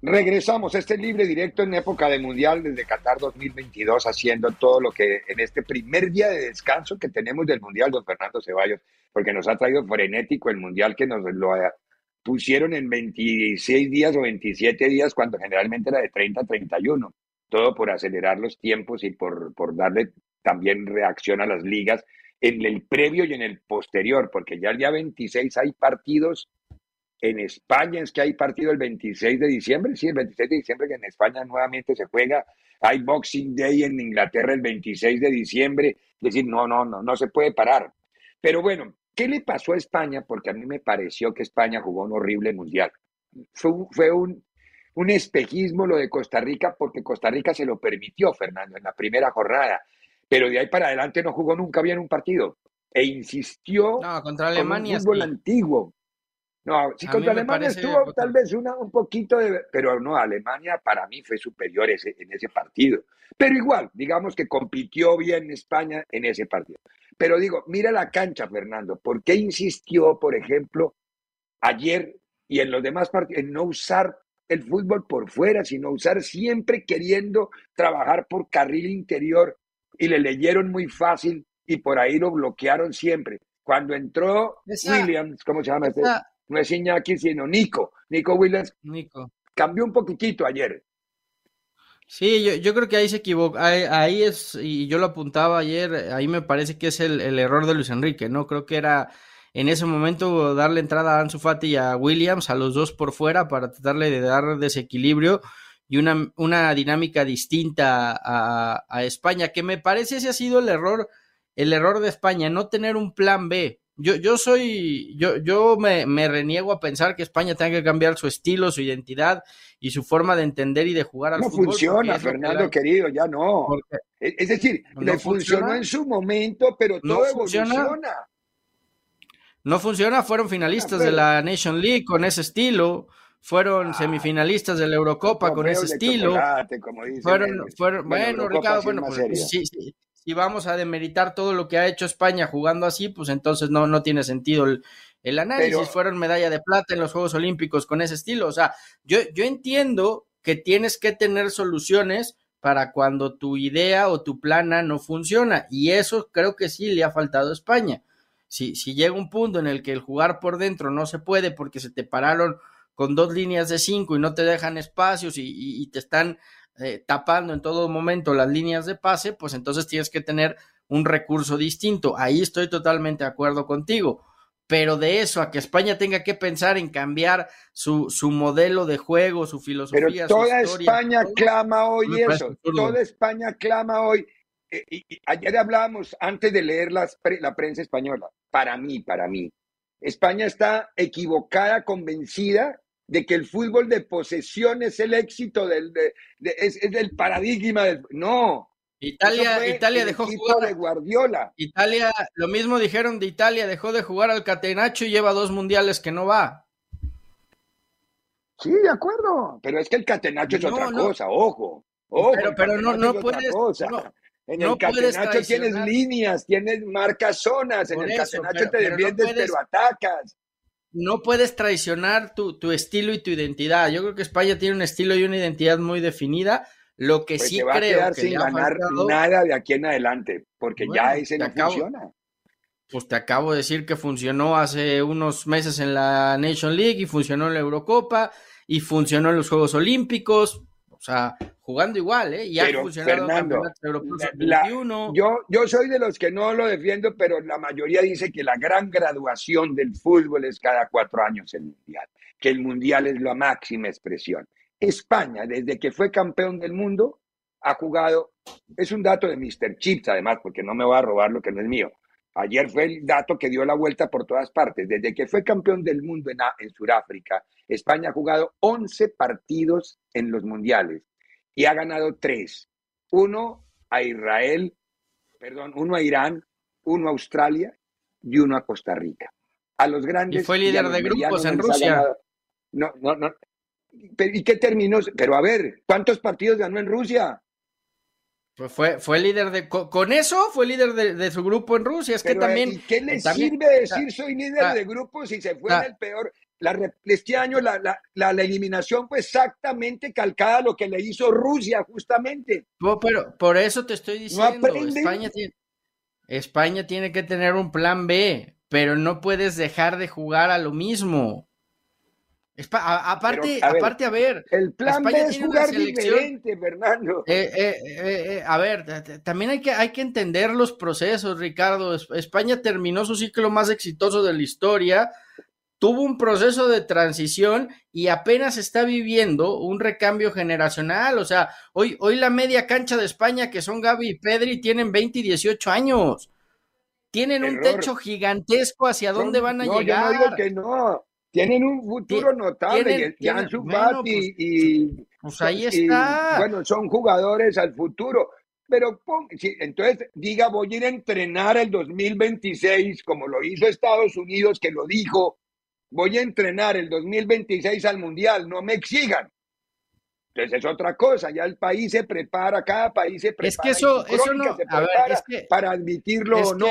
Regresamos 0.00 0.74
a 0.74 0.78
este 0.78 0.96
libre 0.96 1.26
directo 1.26 1.62
en 1.62 1.74
época 1.74 2.08
de 2.08 2.18
Mundial 2.18 2.62
desde 2.62 2.86
Qatar 2.86 3.18
2022, 3.18 4.04
haciendo 4.06 4.50
todo 4.52 4.80
lo 4.80 4.90
que 4.90 5.22
en 5.28 5.38
este 5.38 5.62
primer 5.62 6.10
día 6.10 6.28
de 6.28 6.48
descanso 6.48 6.98
que 6.98 7.08
tenemos 7.08 7.46
del 7.46 7.60
Mundial, 7.60 7.90
don 7.90 8.04
Fernando 8.04 8.40
Ceballos, 8.40 8.80
porque 9.12 9.32
nos 9.32 9.46
ha 9.48 9.56
traído 9.56 9.86
frenético 9.86 10.50
el 10.50 10.56
Mundial 10.56 10.96
que 10.96 11.06
nos 11.06 11.22
lo 11.22 11.52
pusieron 12.22 12.72
en 12.72 12.88
26 12.88 13.90
días 13.90 14.16
o 14.16 14.22
27 14.22 14.88
días 14.88 15.14
cuando 15.14 15.38
generalmente 15.38 15.90
era 15.90 16.00
de 16.00 16.08
30 16.08 16.40
a 16.40 16.44
31. 16.44 17.14
Todo 17.48 17.74
por 17.74 17.90
acelerar 17.90 18.38
los 18.38 18.58
tiempos 18.58 19.04
y 19.04 19.10
por, 19.10 19.54
por 19.54 19.76
darle 19.76 20.12
también 20.42 20.86
reacción 20.86 21.40
a 21.42 21.46
las 21.46 21.62
ligas 21.62 22.04
en 22.40 22.64
el 22.66 22.82
previo 22.82 23.24
y 23.24 23.34
en 23.34 23.42
el 23.42 23.60
posterior, 23.60 24.30
porque 24.32 24.58
ya 24.58 24.70
el 24.70 24.78
día 24.78 24.90
26 24.90 25.56
hay 25.58 25.72
partidos 25.72 26.48
en 27.22 27.40
España, 27.40 28.02
es 28.02 28.12
que 28.12 28.20
hay 28.20 28.34
partido 28.34 28.70
el 28.70 28.76
26 28.76 29.40
de 29.40 29.46
diciembre, 29.46 29.96
sí, 29.96 30.08
el 30.08 30.14
26 30.14 30.50
de 30.50 30.56
diciembre 30.56 30.88
que 30.88 30.94
en 30.94 31.04
España 31.04 31.44
nuevamente 31.44 31.96
se 31.96 32.04
juega, 32.04 32.44
hay 32.80 33.00
Boxing 33.02 33.56
Day 33.56 33.84
en 33.84 33.98
Inglaterra 33.98 34.52
el 34.52 34.60
26 34.60 35.20
de 35.20 35.30
diciembre, 35.30 35.88
es 35.88 36.20
decir, 36.20 36.44
no, 36.44 36.66
no, 36.66 36.84
no, 36.84 37.02
no 37.02 37.16
se 37.16 37.28
puede 37.28 37.52
parar. 37.52 37.92
Pero 38.40 38.60
bueno, 38.60 38.92
¿qué 39.14 39.28
le 39.28 39.40
pasó 39.40 39.72
a 39.72 39.76
España? 39.76 40.22
Porque 40.26 40.50
a 40.50 40.52
mí 40.52 40.66
me 40.66 40.80
pareció 40.80 41.32
que 41.32 41.44
España 41.44 41.80
jugó 41.80 42.02
un 42.02 42.12
horrible 42.12 42.52
mundial. 42.52 42.90
Fue, 43.54 43.70
fue 43.92 44.10
un, 44.10 44.44
un 44.94 45.10
espejismo 45.10 45.86
lo 45.86 45.96
de 45.96 46.10
Costa 46.10 46.40
Rica 46.40 46.74
porque 46.76 47.02
Costa 47.02 47.30
Rica 47.30 47.54
se 47.54 47.64
lo 47.64 47.78
permitió, 47.78 48.34
Fernando, 48.34 48.76
en 48.76 48.82
la 48.82 48.92
primera 48.92 49.30
jornada 49.30 49.80
pero 50.32 50.48
de 50.48 50.58
ahí 50.58 50.66
para 50.66 50.86
adelante 50.86 51.22
no 51.22 51.34
jugó 51.34 51.54
nunca 51.54 51.82
bien 51.82 51.98
un 51.98 52.08
partido 52.08 52.56
e 52.90 53.04
insistió 53.04 54.00
no, 54.00 54.22
contra 54.22 54.48
Alemania, 54.48 54.94
con 54.94 55.00
un 55.00 55.00
fútbol 55.02 55.22
antiguo. 55.22 55.94
No, 56.64 56.92
si 56.96 57.08
contra 57.08 57.32
Alemania 57.32 57.68
estuvo 57.68 58.12
tal 58.12 58.30
vez 58.30 58.52
una, 58.52 58.76
un 58.76 58.90
poquito 58.90 59.38
de... 59.38 59.62
Pero 59.72 59.98
no, 59.98 60.16
Alemania 60.16 60.80
para 60.82 61.08
mí 61.08 61.22
fue 61.22 61.36
superior 61.36 61.90
ese, 61.90 62.14
en 62.18 62.32
ese 62.32 62.48
partido. 62.48 63.02
Pero 63.36 63.56
igual, 63.56 63.90
digamos 63.92 64.36
que 64.36 64.46
compitió 64.46 65.16
bien 65.16 65.50
España 65.50 66.04
en 66.10 66.24
ese 66.24 66.46
partido. 66.46 66.78
Pero 67.18 67.38
digo, 67.38 67.64
mira 67.66 67.90
la 67.90 68.10
cancha, 68.10 68.48
Fernando. 68.48 68.96
¿Por 68.96 69.22
qué 69.24 69.34
insistió, 69.34 70.18
por 70.20 70.36
ejemplo, 70.36 70.94
ayer 71.60 72.16
y 72.48 72.60
en 72.60 72.70
los 72.70 72.82
demás 72.82 73.10
partidos 73.10 73.42
en 73.42 73.52
no 73.52 73.64
usar 73.64 74.18
el 74.48 74.62
fútbol 74.62 75.06
por 75.06 75.30
fuera, 75.30 75.64
sino 75.64 75.90
usar 75.90 76.22
siempre 76.22 76.84
queriendo 76.84 77.50
trabajar 77.74 78.26
por 78.28 78.50
carril 78.50 78.90
interior 78.90 79.58
y 79.98 80.08
le 80.08 80.18
leyeron 80.18 80.70
muy 80.70 80.86
fácil 80.86 81.46
y 81.66 81.78
por 81.78 81.98
ahí 81.98 82.18
lo 82.18 82.30
bloquearon 82.30 82.92
siempre. 82.92 83.40
Cuando 83.62 83.94
entró 83.94 84.62
Williams, 84.66 85.42
¿cómo 85.44 85.62
se 85.62 85.70
llama 85.70 85.88
este? 85.88 86.02
No 86.52 86.60
es 86.60 86.70
Iñaki, 86.70 87.18
sino 87.18 87.46
Nico. 87.46 87.92
Nico 88.10 88.34
Williams. 88.34 88.74
Nico. 88.82 89.32
Cambió 89.54 89.84
un 89.84 89.92
poquitito 89.92 90.46
ayer. 90.46 90.84
Sí, 92.06 92.44
yo, 92.44 92.54
yo 92.54 92.74
creo 92.74 92.88
que 92.88 92.96
ahí 92.96 93.08
se 93.08 93.16
equivocó. 93.16 93.58
Ahí, 93.58 94.22
es, 94.22 94.54
y 94.54 94.86
yo 94.86 94.98
lo 94.98 95.06
apuntaba 95.06 95.58
ayer, 95.58 96.12
ahí 96.12 96.28
me 96.28 96.42
parece 96.42 96.78
que 96.78 96.88
es 96.88 97.00
el, 97.00 97.20
el, 97.20 97.38
error 97.38 97.66
de 97.66 97.74
Luis 97.74 97.90
Enrique, 97.90 98.28
¿no? 98.28 98.46
Creo 98.46 98.66
que 98.66 98.76
era 98.76 99.10
en 99.54 99.68
ese 99.68 99.86
momento 99.86 100.54
darle 100.54 100.80
entrada 100.80 101.16
a 101.16 101.20
Ansu 101.20 101.38
Fati 101.38 101.68
y 101.68 101.76
a 101.76 101.96
Williams, 101.96 102.50
a 102.50 102.54
los 102.54 102.74
dos 102.74 102.92
por 102.92 103.12
fuera, 103.12 103.48
para 103.48 103.70
tratarle 103.70 104.10
de 104.10 104.20
dar 104.20 104.58
desequilibrio 104.58 105.40
y 105.88 105.98
una, 105.98 106.32
una 106.36 106.74
dinámica 106.74 107.24
distinta 107.24 108.18
a, 108.22 109.04
España, 109.04 109.48
que 109.48 109.62
me 109.62 109.76
parece 109.78 110.16
ese 110.16 110.30
ha 110.30 110.32
sido 110.32 110.60
el 110.60 110.68
error, 110.70 111.08
el 111.54 111.72
error 111.72 112.00
de 112.00 112.08
España, 112.08 112.48
no 112.48 112.68
tener 112.68 112.96
un 112.96 113.14
plan 113.14 113.48
B. 113.50 113.80
Yo, 114.02 114.16
yo 114.16 114.36
soy, 114.36 115.16
yo, 115.16 115.36
yo 115.36 115.76
me, 115.76 116.04
reniego 116.26 116.72
a 116.72 116.80
pensar 116.80 117.14
que 117.14 117.22
España 117.22 117.54
tenga 117.54 117.78
que 117.78 117.84
cambiar 117.84 118.18
su 118.18 118.26
estilo, 118.26 118.72
su 118.72 118.80
identidad 118.80 119.44
y 119.78 119.92
su 119.92 120.02
forma 120.02 120.34
de 120.34 120.42
entender 120.42 120.88
y 120.88 120.92
de 120.92 121.04
jugar 121.04 121.34
al 121.34 121.40
no 121.40 121.50
fútbol. 121.50 121.66
No 121.66 121.70
funciona, 121.70 122.18
Fernando 122.18 122.68
querido, 122.68 123.08
ya 123.08 123.28
no. 123.28 123.68
es 124.18 124.48
decir, 124.48 124.82
no 124.94 125.02
le 125.02 125.18
funcionó 125.20 125.72
en 125.72 125.84
su 125.84 126.04
momento, 126.04 126.76
pero 126.76 127.00
todo 127.00 127.26
evoluciona. 127.26 127.86
No 129.62 129.78
funciona, 129.78 130.24
fueron 130.24 130.48
finalistas 130.48 130.98
de 130.98 131.12
la 131.12 131.40
Nation 131.40 131.80
League 131.80 132.04
con 132.04 132.24
ese 132.24 132.40
estilo 132.40 133.06
fueron 133.42 133.88
ah, 133.88 133.92
semifinalistas 133.92 134.78
de 134.78 134.86
la 134.86 134.94
Eurocopa 134.96 135.52
con 135.52 135.68
ese 135.68 135.86
estilo. 135.86 136.36
fueron, 137.22 137.66
fueron 137.76 138.08
bueno, 138.08 138.48
Ricardo, 138.48 138.82
bueno, 138.82 139.02
pues, 139.04 139.18
si 140.24 140.34
vamos 140.34 140.66
a 140.66 140.76
demeritar 140.76 141.34
todo 141.34 141.52
lo 141.52 141.66
que 141.66 141.78
ha 141.78 141.86
hecho 141.86 142.04
España 142.04 142.46
jugando 142.46 142.86
así, 142.86 143.08
pues 143.08 143.28
entonces 143.28 143.70
no, 143.70 143.86
no 143.86 144.02
tiene 144.02 144.22
sentido 144.22 144.66
el, 144.66 145.38
análisis. 145.38 145.88
fueron 145.88 146.18
medalla 146.18 146.48
de 146.48 146.60
plata 146.60 146.94
en 146.94 147.00
los 147.00 147.12
Juegos 147.12 147.34
Olímpicos 147.34 147.86
con 147.86 148.02
ese 148.02 148.14
estilo. 148.14 148.46
O 148.46 148.52
sea, 148.52 148.74
yo, 149.02 149.18
yo 149.34 149.44
entiendo 149.44 150.26
que 150.42 150.54
tienes 150.54 150.98
que 150.98 151.12
tener 151.12 151.50
soluciones 151.50 152.36
para 152.60 152.92
cuando 152.92 153.36
tu 153.36 153.56
idea 153.56 154.08
o 154.08 154.22
tu 154.22 154.38
plana 154.38 154.82
no 154.82 155.00
funciona. 155.00 155.66
Y 155.70 155.90
eso 155.90 156.30
creo 156.32 156.54
que 156.54 156.68
sí 156.68 156.92
le 156.92 157.02
ha 157.02 157.10
faltado 157.10 157.50
a 157.50 157.54
España. 157.54 158.02
Si, 158.46 158.76
si 158.76 158.94
llega 158.94 159.14
un 159.14 159.30
punto 159.30 159.58
en 159.58 159.66
el 159.66 159.82
que 159.82 159.92
el 159.92 160.00
jugar 160.00 160.38
por 160.38 160.58
dentro 160.58 160.90
no 160.90 161.06
se 161.06 161.18
puede 161.18 161.50
porque 161.50 161.80
se 161.80 161.90
te 161.90 162.04
pararon 162.04 162.58
con 162.94 163.14
dos 163.14 163.32
líneas 163.32 163.68
de 163.68 163.78
cinco 163.78 164.16
y 164.16 164.20
no 164.20 164.34
te 164.34 164.44
dejan 164.44 164.78
espacios 164.78 165.34
y, 165.36 165.86
te 165.88 165.98
están 165.98 166.38
eh, 166.78 167.02
tapando 167.06 167.52
en 167.52 167.62
todo 167.62 167.88
momento 167.88 168.34
las 168.34 168.48
líneas 168.48 168.86
de 168.86 168.94
pase, 168.94 169.32
pues 169.32 169.54
entonces 169.54 169.86
tienes 169.86 170.10
que 170.10 170.20
tener 170.20 170.56
un 170.88 171.04
recurso 171.04 171.56
distinto. 171.56 172.18
Ahí 172.18 172.40
estoy 172.40 172.68
totalmente 172.68 173.24
de 173.24 173.30
acuerdo 173.30 173.66
contigo 173.66 174.24
pero 174.72 174.96
de 174.96 175.20
eso 175.20 175.42
a 175.42 175.50
que 175.50 175.58
España 175.58 175.98
tenga 175.98 176.24
que 176.24 176.34
pensar 176.34 176.78
en 176.78 176.88
cambiar 176.88 177.50
su, 177.72 178.08
su 178.08 178.30
modelo 178.30 178.86
de 178.86 178.96
juego, 178.96 179.46
su 179.46 179.60
filosofía. 179.60 180.26
Pero 180.26 180.28
toda 180.28 180.62
España 180.62 181.24
clama 181.36 181.90
hoy 181.90 182.22
eso, 182.22 182.56
toda 182.62 183.00
España 183.02 183.52
clama 183.52 184.00
hoy. 184.00 184.26
Eh, 184.70 184.82
y, 184.88 185.20
ayer 185.26 185.58
hablábamos, 185.58 186.16
antes 186.20 186.54
de 186.54 186.62
leer 186.62 186.90
las, 186.90 187.18
la 187.40 187.54
prensa 187.54 187.82
española, 187.82 188.30
para 188.50 188.78
mí, 188.78 189.00
para 189.00 189.28
mí, 189.28 189.52
España 190.00 190.46
está 190.46 190.90
equivocada, 190.96 191.84
convencida 191.84 192.80
de 193.12 193.26
que 193.26 193.34
el 193.34 193.44
fútbol 193.44 193.90
de 193.90 194.00
posesión 194.00 194.82
es 194.82 194.98
el 194.98 195.12
éxito 195.12 195.66
del, 195.66 195.92
es, 196.40 196.76
es 196.76 196.94
el 196.94 197.14
paradigma 197.14 197.84
del... 197.84 198.02
No, 198.08 198.70
Italia, 199.00 199.66
Italia 199.66 200.06
dejó 200.06 200.26
jugar 200.26 200.66
de 200.66 200.72
Guardiola. 200.72 201.52
Italia, 201.56 202.10
lo 202.34 202.48
mismo 202.48 202.78
dijeron 202.78 203.18
de 203.18 203.26
Italia, 203.26 203.66
dejó 203.66 203.92
de 203.92 204.02
jugar 204.02 204.30
al 204.30 204.44
Catenacho 204.44 205.04
y 205.04 205.10
lleva 205.10 205.34
dos 205.34 205.50
mundiales 205.50 206.00
que 206.00 206.10
no 206.10 206.24
va. 206.24 206.64
Sí, 208.58 208.70
de 208.70 208.88
acuerdo, 208.88 209.60
pero 209.62 209.78
es 209.78 209.90
que 209.90 209.96
el 209.96 210.06
Catenacho 210.06 210.56
es 210.56 210.64
otra 210.64 210.90
cosa, 210.90 211.28
ojo. 211.28 211.84
ojo 212.08 212.32
pero, 212.32 212.54
pero 212.56 212.80
no, 212.80 212.96
no 212.96 213.12
puedes. 213.20 213.52
en 214.46 214.62
el 214.62 214.78
Catenacho 214.78 215.42
tienes 215.42 215.74
líneas, 215.74 216.46
tienes 216.46 216.82
marcas 216.86 217.42
zonas, 217.42 217.90
en 217.90 218.00
el 218.00 218.16
Catenacho 218.16 218.70
te 218.70 218.78
defiendes, 218.78 219.32
pero 219.34 219.58
atacas 219.58 220.34
no 220.92 221.22
puedes 221.22 221.56
traicionar 221.56 222.34
tu, 222.34 222.58
tu, 222.58 222.72
estilo 222.72 223.12
y 223.12 223.22
tu 223.22 223.30
identidad. 223.30 223.90
Yo 223.90 224.02
creo 224.02 224.14
que 224.14 224.22
España 224.22 224.58
tiene 224.58 224.76
un 224.76 224.82
estilo 224.82 225.14
y 225.14 225.24
una 225.24 225.36
identidad 225.36 225.78
muy 225.78 226.00
definida. 226.00 226.66
Lo 226.96 227.24
que 227.24 227.36
pues 227.36 227.48
sí 227.48 227.62
va 227.62 227.72
creo 227.72 227.96
a 227.96 227.98
quedar 227.98 228.14
sin 228.14 228.34
ganar 228.34 228.76
nada 229.08 229.42
de 229.42 229.54
aquí 229.54 229.72
en 229.72 229.86
adelante, 229.86 230.46
porque 230.58 230.86
ya 230.94 231.16
ese 231.16 231.38
no 231.38 231.50
funciona. 231.50 232.10
Pues 232.88 233.08
te 233.08 233.16
acabo 233.16 233.52
de 233.52 233.58
decir 233.58 233.86
que 233.86 233.96
funcionó 233.96 234.56
hace 234.56 235.02
unos 235.02 235.46
meses 235.46 235.78
en 235.78 235.94
la 235.94 236.36
Nation 236.38 236.76
League 236.76 237.00
y 237.00 237.06
funcionó 237.06 237.48
en 237.48 237.54
la 237.54 237.60
Eurocopa 237.60 238.30
y 238.66 238.80
funcionó 238.80 239.30
en 239.30 239.36
los 239.36 239.48
Juegos 239.48 239.74
Olímpicos. 239.74 240.62
O 241.02 241.04
sea, 241.04 241.36
jugando 241.62 241.98
igual, 241.98 242.32
¿eh? 242.32 242.48
Ya 242.52 242.66
pero, 242.66 242.88
Fernando, 242.88 243.60
la, 244.34 244.68
yo, 244.68 245.40
yo 245.48 245.66
soy 245.66 245.88
de 245.88 245.98
los 245.98 246.16
que 246.16 246.30
no 246.30 246.54
lo 246.54 246.68
defiendo, 246.68 247.16
pero 247.16 247.40
la 247.40 247.58
mayoría 247.58 248.02
dice 248.02 248.30
que 248.30 248.44
la 248.44 248.54
gran 248.56 248.88
graduación 248.88 249.74
del 249.74 249.96
fútbol 249.96 250.44
es 250.44 250.60
cada 250.60 250.88
cuatro 250.88 251.24
años 251.24 251.52
el 251.54 251.62
Mundial, 251.62 252.06
que 252.38 252.50
el 252.50 252.60
Mundial 252.60 253.08
es 253.08 253.20
la 253.20 253.34
máxima 253.34 253.88
expresión. 253.88 254.48
España, 254.78 255.44
desde 255.44 255.76
que 255.76 255.90
fue 255.90 256.12
campeón 256.12 256.60
del 256.60 256.72
mundo, 256.72 257.18
ha 257.62 257.74
jugado, 257.74 258.34
es 258.76 258.92
un 258.92 259.02
dato 259.02 259.26
de 259.26 259.36
Mr. 259.36 259.78
Chips 259.78 260.08
además, 260.08 260.38
porque 260.40 260.62
no 260.62 260.72
me 260.72 260.84
va 260.84 260.98
a 260.98 261.02
robar 261.02 261.32
lo 261.32 261.42
que 261.42 261.50
no 261.50 261.62
es 261.62 261.66
mío. 261.66 261.90
Ayer 262.36 262.70
fue 262.70 262.84
el 262.84 263.04
dato 263.04 263.36
que 263.36 263.50
dio 263.50 263.64
la 263.64 263.74
vuelta 263.74 264.08
por 264.08 264.24
todas 264.24 264.52
partes. 264.52 264.88
Desde 264.88 265.12
que 265.12 265.26
fue 265.26 265.42
campeón 265.42 265.82
del 265.82 266.00
mundo 266.00 266.30
en, 266.30 266.38
en 266.60 266.70
Sudáfrica, 266.70 267.44
España 267.68 268.10
ha 268.10 268.12
jugado 268.12 268.54
11 268.60 269.08
partidos 269.10 269.98
en 270.12 270.30
los 270.30 270.44
mundiales 270.44 271.02
y 271.54 271.64
ha 271.66 271.74
ganado 271.74 272.16
3. 272.16 272.68
Uno 273.12 273.66
a 273.90 274.02
Israel, 274.02 274.74
perdón, 275.38 275.72
uno 275.76 275.96
a 275.96 276.02
Irán, 276.02 276.44
uno 276.84 277.08
a 277.08 277.12
Australia 277.12 277.76
y 278.22 278.38
uno 278.38 278.56
a 278.56 278.64
Costa 278.64 278.94
Rica. 278.94 279.32
A 279.78 279.86
los 279.86 280.06
grandes. 280.06 280.42
Y 280.42 280.44
fue 280.44 280.58
líder 280.58 280.88
de 280.88 281.02
grupos 281.02 281.44
en 281.44 281.58
Rusia. 281.58 282.04
No, 282.72 282.92
no, 283.00 283.16
no, 283.16 283.34
¿Y 283.92 284.42
qué 284.42 284.56
terminó? 284.56 285.00
Pero 285.16 285.34
a 285.34 285.42
ver, 285.42 285.82
¿cuántos 285.86 286.18
partidos 286.18 286.58
ganó 286.58 286.78
en 286.78 286.86
Rusia? 286.86 287.42
Pues 288.54 288.72
fue, 288.72 288.98
fue 288.98 289.18
líder 289.18 289.50
de. 289.50 289.68
Con, 289.68 290.12
eso 290.12 290.50
fue 290.52 290.66
líder 290.66 290.92
de, 290.92 291.30
su 291.30 291.42
grupo 291.42 291.76
en 291.76 291.84
Rusia. 291.84 292.16
Es 292.16 292.22
que 292.22 292.34
también. 292.34 292.72
¿y 292.72 292.78
¿Qué 292.78 293.00
le 293.00 293.20
sirve 293.20 293.80
decir 293.80 294.12
soy 294.12 294.34
líder 294.34 294.74
de 294.74 294.84
grupo 294.84 295.26
si 295.26 295.40
se 295.40 295.56
fue 295.56 295.72
en 295.72 295.84
el 295.84 295.96
peor? 295.96 296.32
La, 296.62 296.78
este 297.04 297.36
año 297.36 297.60
la, 297.60 297.78
la, 297.80 298.00
la, 298.14 298.42
eliminación 298.42 299.08
fue 299.08 299.18
exactamente 299.18 300.12
calcada 300.12 300.58
a 300.58 300.62
lo 300.62 300.76
que 300.76 300.88
le 300.88 301.00
hizo 301.00 301.32
Rusia, 301.32 301.84
justamente. 301.84 302.66
pero 303.00 303.36
por 303.36 303.56
eso 303.56 303.84
te 303.84 303.94
estoy 303.94 304.18
diciendo. 304.18 304.68
España, 304.68 305.28
tiene, 305.28 305.54
España 306.28 306.86
tiene 306.86 307.10
que 307.10 307.24
tener 307.24 307.54
un 307.54 307.72
plan 307.72 308.06
B, 308.06 308.56
pero 308.68 308.94
no 308.94 309.20
puedes 309.20 309.56
dejar 309.56 309.98
de 309.98 310.06
jugar 310.06 310.50
a 310.50 310.58
lo 310.58 310.72
mismo 310.72 311.48
aparte, 312.70 313.60
a 313.62 313.72
ver, 313.72 313.76
aparte, 313.78 314.04
a 314.04 314.10
ver. 314.10 314.44
El 314.50 314.72
plan 314.72 315.02
B 315.02 315.12
es 315.12 315.38
jugar 315.38 315.70
diferente, 315.70 316.56
Fernando. 316.56 317.24
Eh, 317.26 317.50
eh, 317.54 317.76
eh, 317.84 318.44
a 318.46 318.58
ver, 318.58 318.84
también 319.22 319.50
hay 319.52 319.60
que, 319.60 319.72
hay 319.72 319.90
que 319.90 320.02
entender 320.02 320.50
los 320.50 320.72
procesos, 320.72 321.38
Ricardo. 321.38 321.94
España 321.94 322.60
terminó 322.60 323.04
su 323.04 323.16
ciclo 323.16 323.50
más 323.50 323.70
exitoso 323.70 324.22
de 324.22 324.32
la 324.32 324.42
historia, 324.42 325.10
tuvo 325.82 326.02
un 326.02 326.16
proceso 326.16 326.68
de 326.68 326.80
transición 326.80 327.68
y 327.90 328.06
apenas 328.06 328.56
está 328.56 328.84
viviendo 328.84 329.58
un 329.58 329.80
recambio 329.80 330.30
generacional. 330.30 331.18
O 331.18 331.24
sea, 331.24 331.48
hoy, 331.72 331.96
hoy 331.98 332.14
la 332.14 332.30
media 332.30 332.68
cancha 332.68 332.96
de 332.96 333.04
España, 333.04 333.50
que 333.50 333.62
son 333.62 333.80
Gaby 333.80 334.10
y 334.10 334.14
Pedri, 334.14 334.60
tienen 334.60 334.92
20 334.92 335.18
y 335.18 335.22
18 335.22 335.70
años. 335.72 336.30
Tienen 337.10 337.42
un 337.42 337.60
techo 337.60 337.96
gigantesco 337.96 338.86
hacia 338.86 339.12
dónde 339.12 339.40
van 339.40 339.60
a 339.60 339.64
llegar. 339.64 340.12
Yo 340.12 340.18
no 340.18 340.24
digo 340.24 340.36
que 340.36 340.50
no 340.52 341.04
tienen 341.32 341.64
un 341.64 341.82
futuro 341.82 342.32
notable. 342.32 343.16
y 343.18 343.26
Ansu 343.26 343.64
Fati 343.64 344.34
y, 344.38 345.06
pues 345.20 345.42
ahí 345.42 345.66
está. 345.66 346.36
bueno, 346.38 346.64
son 346.64 346.86
jugadores 346.88 347.58
al 347.58 347.74
futuro. 347.74 348.30
Pero 348.68 349.00
entonces 349.58 350.10
diga, 350.14 350.46
voy 350.46 350.74
a 350.74 350.76
ir 350.76 350.84
a 350.84 350.88
entrenar 350.88 351.56
el 351.56 351.72
2026, 351.72 353.02
como 353.02 353.26
lo 353.26 353.42
hizo 353.42 353.66
Estados 353.66 354.16
Unidos, 354.16 354.60
que 354.60 354.70
lo 354.70 354.86
dijo, 354.86 355.40
voy 355.92 356.18
a 356.18 356.22
entrenar 356.22 356.76
el 356.76 356.88
2026 356.88 357.84
al 357.84 357.98
Mundial, 357.98 358.48
no 358.48 358.62
me 358.62 358.74
exigan. 358.74 359.30
Entonces 360.34 360.58
es 360.58 360.64
otra 360.64 360.96
cosa, 360.96 361.30
ya 361.30 361.44
el 361.44 361.56
país 361.56 361.92
se 361.92 362.04
prepara, 362.04 362.64
cada 362.64 362.92
país 362.92 363.20
se 363.20 363.34
prepara. 363.34 363.48
Es 363.48 363.58
que 363.58 363.70
eso, 363.70 364.06
eso 364.06 364.32
no, 364.32 364.56
a 364.68 364.80
ver, 364.80 364.88
es 365.10 365.22
que, 365.26 365.46
para 365.48 365.70
admitirlo 365.70 366.40
o 366.40 366.54
no. 366.54 366.68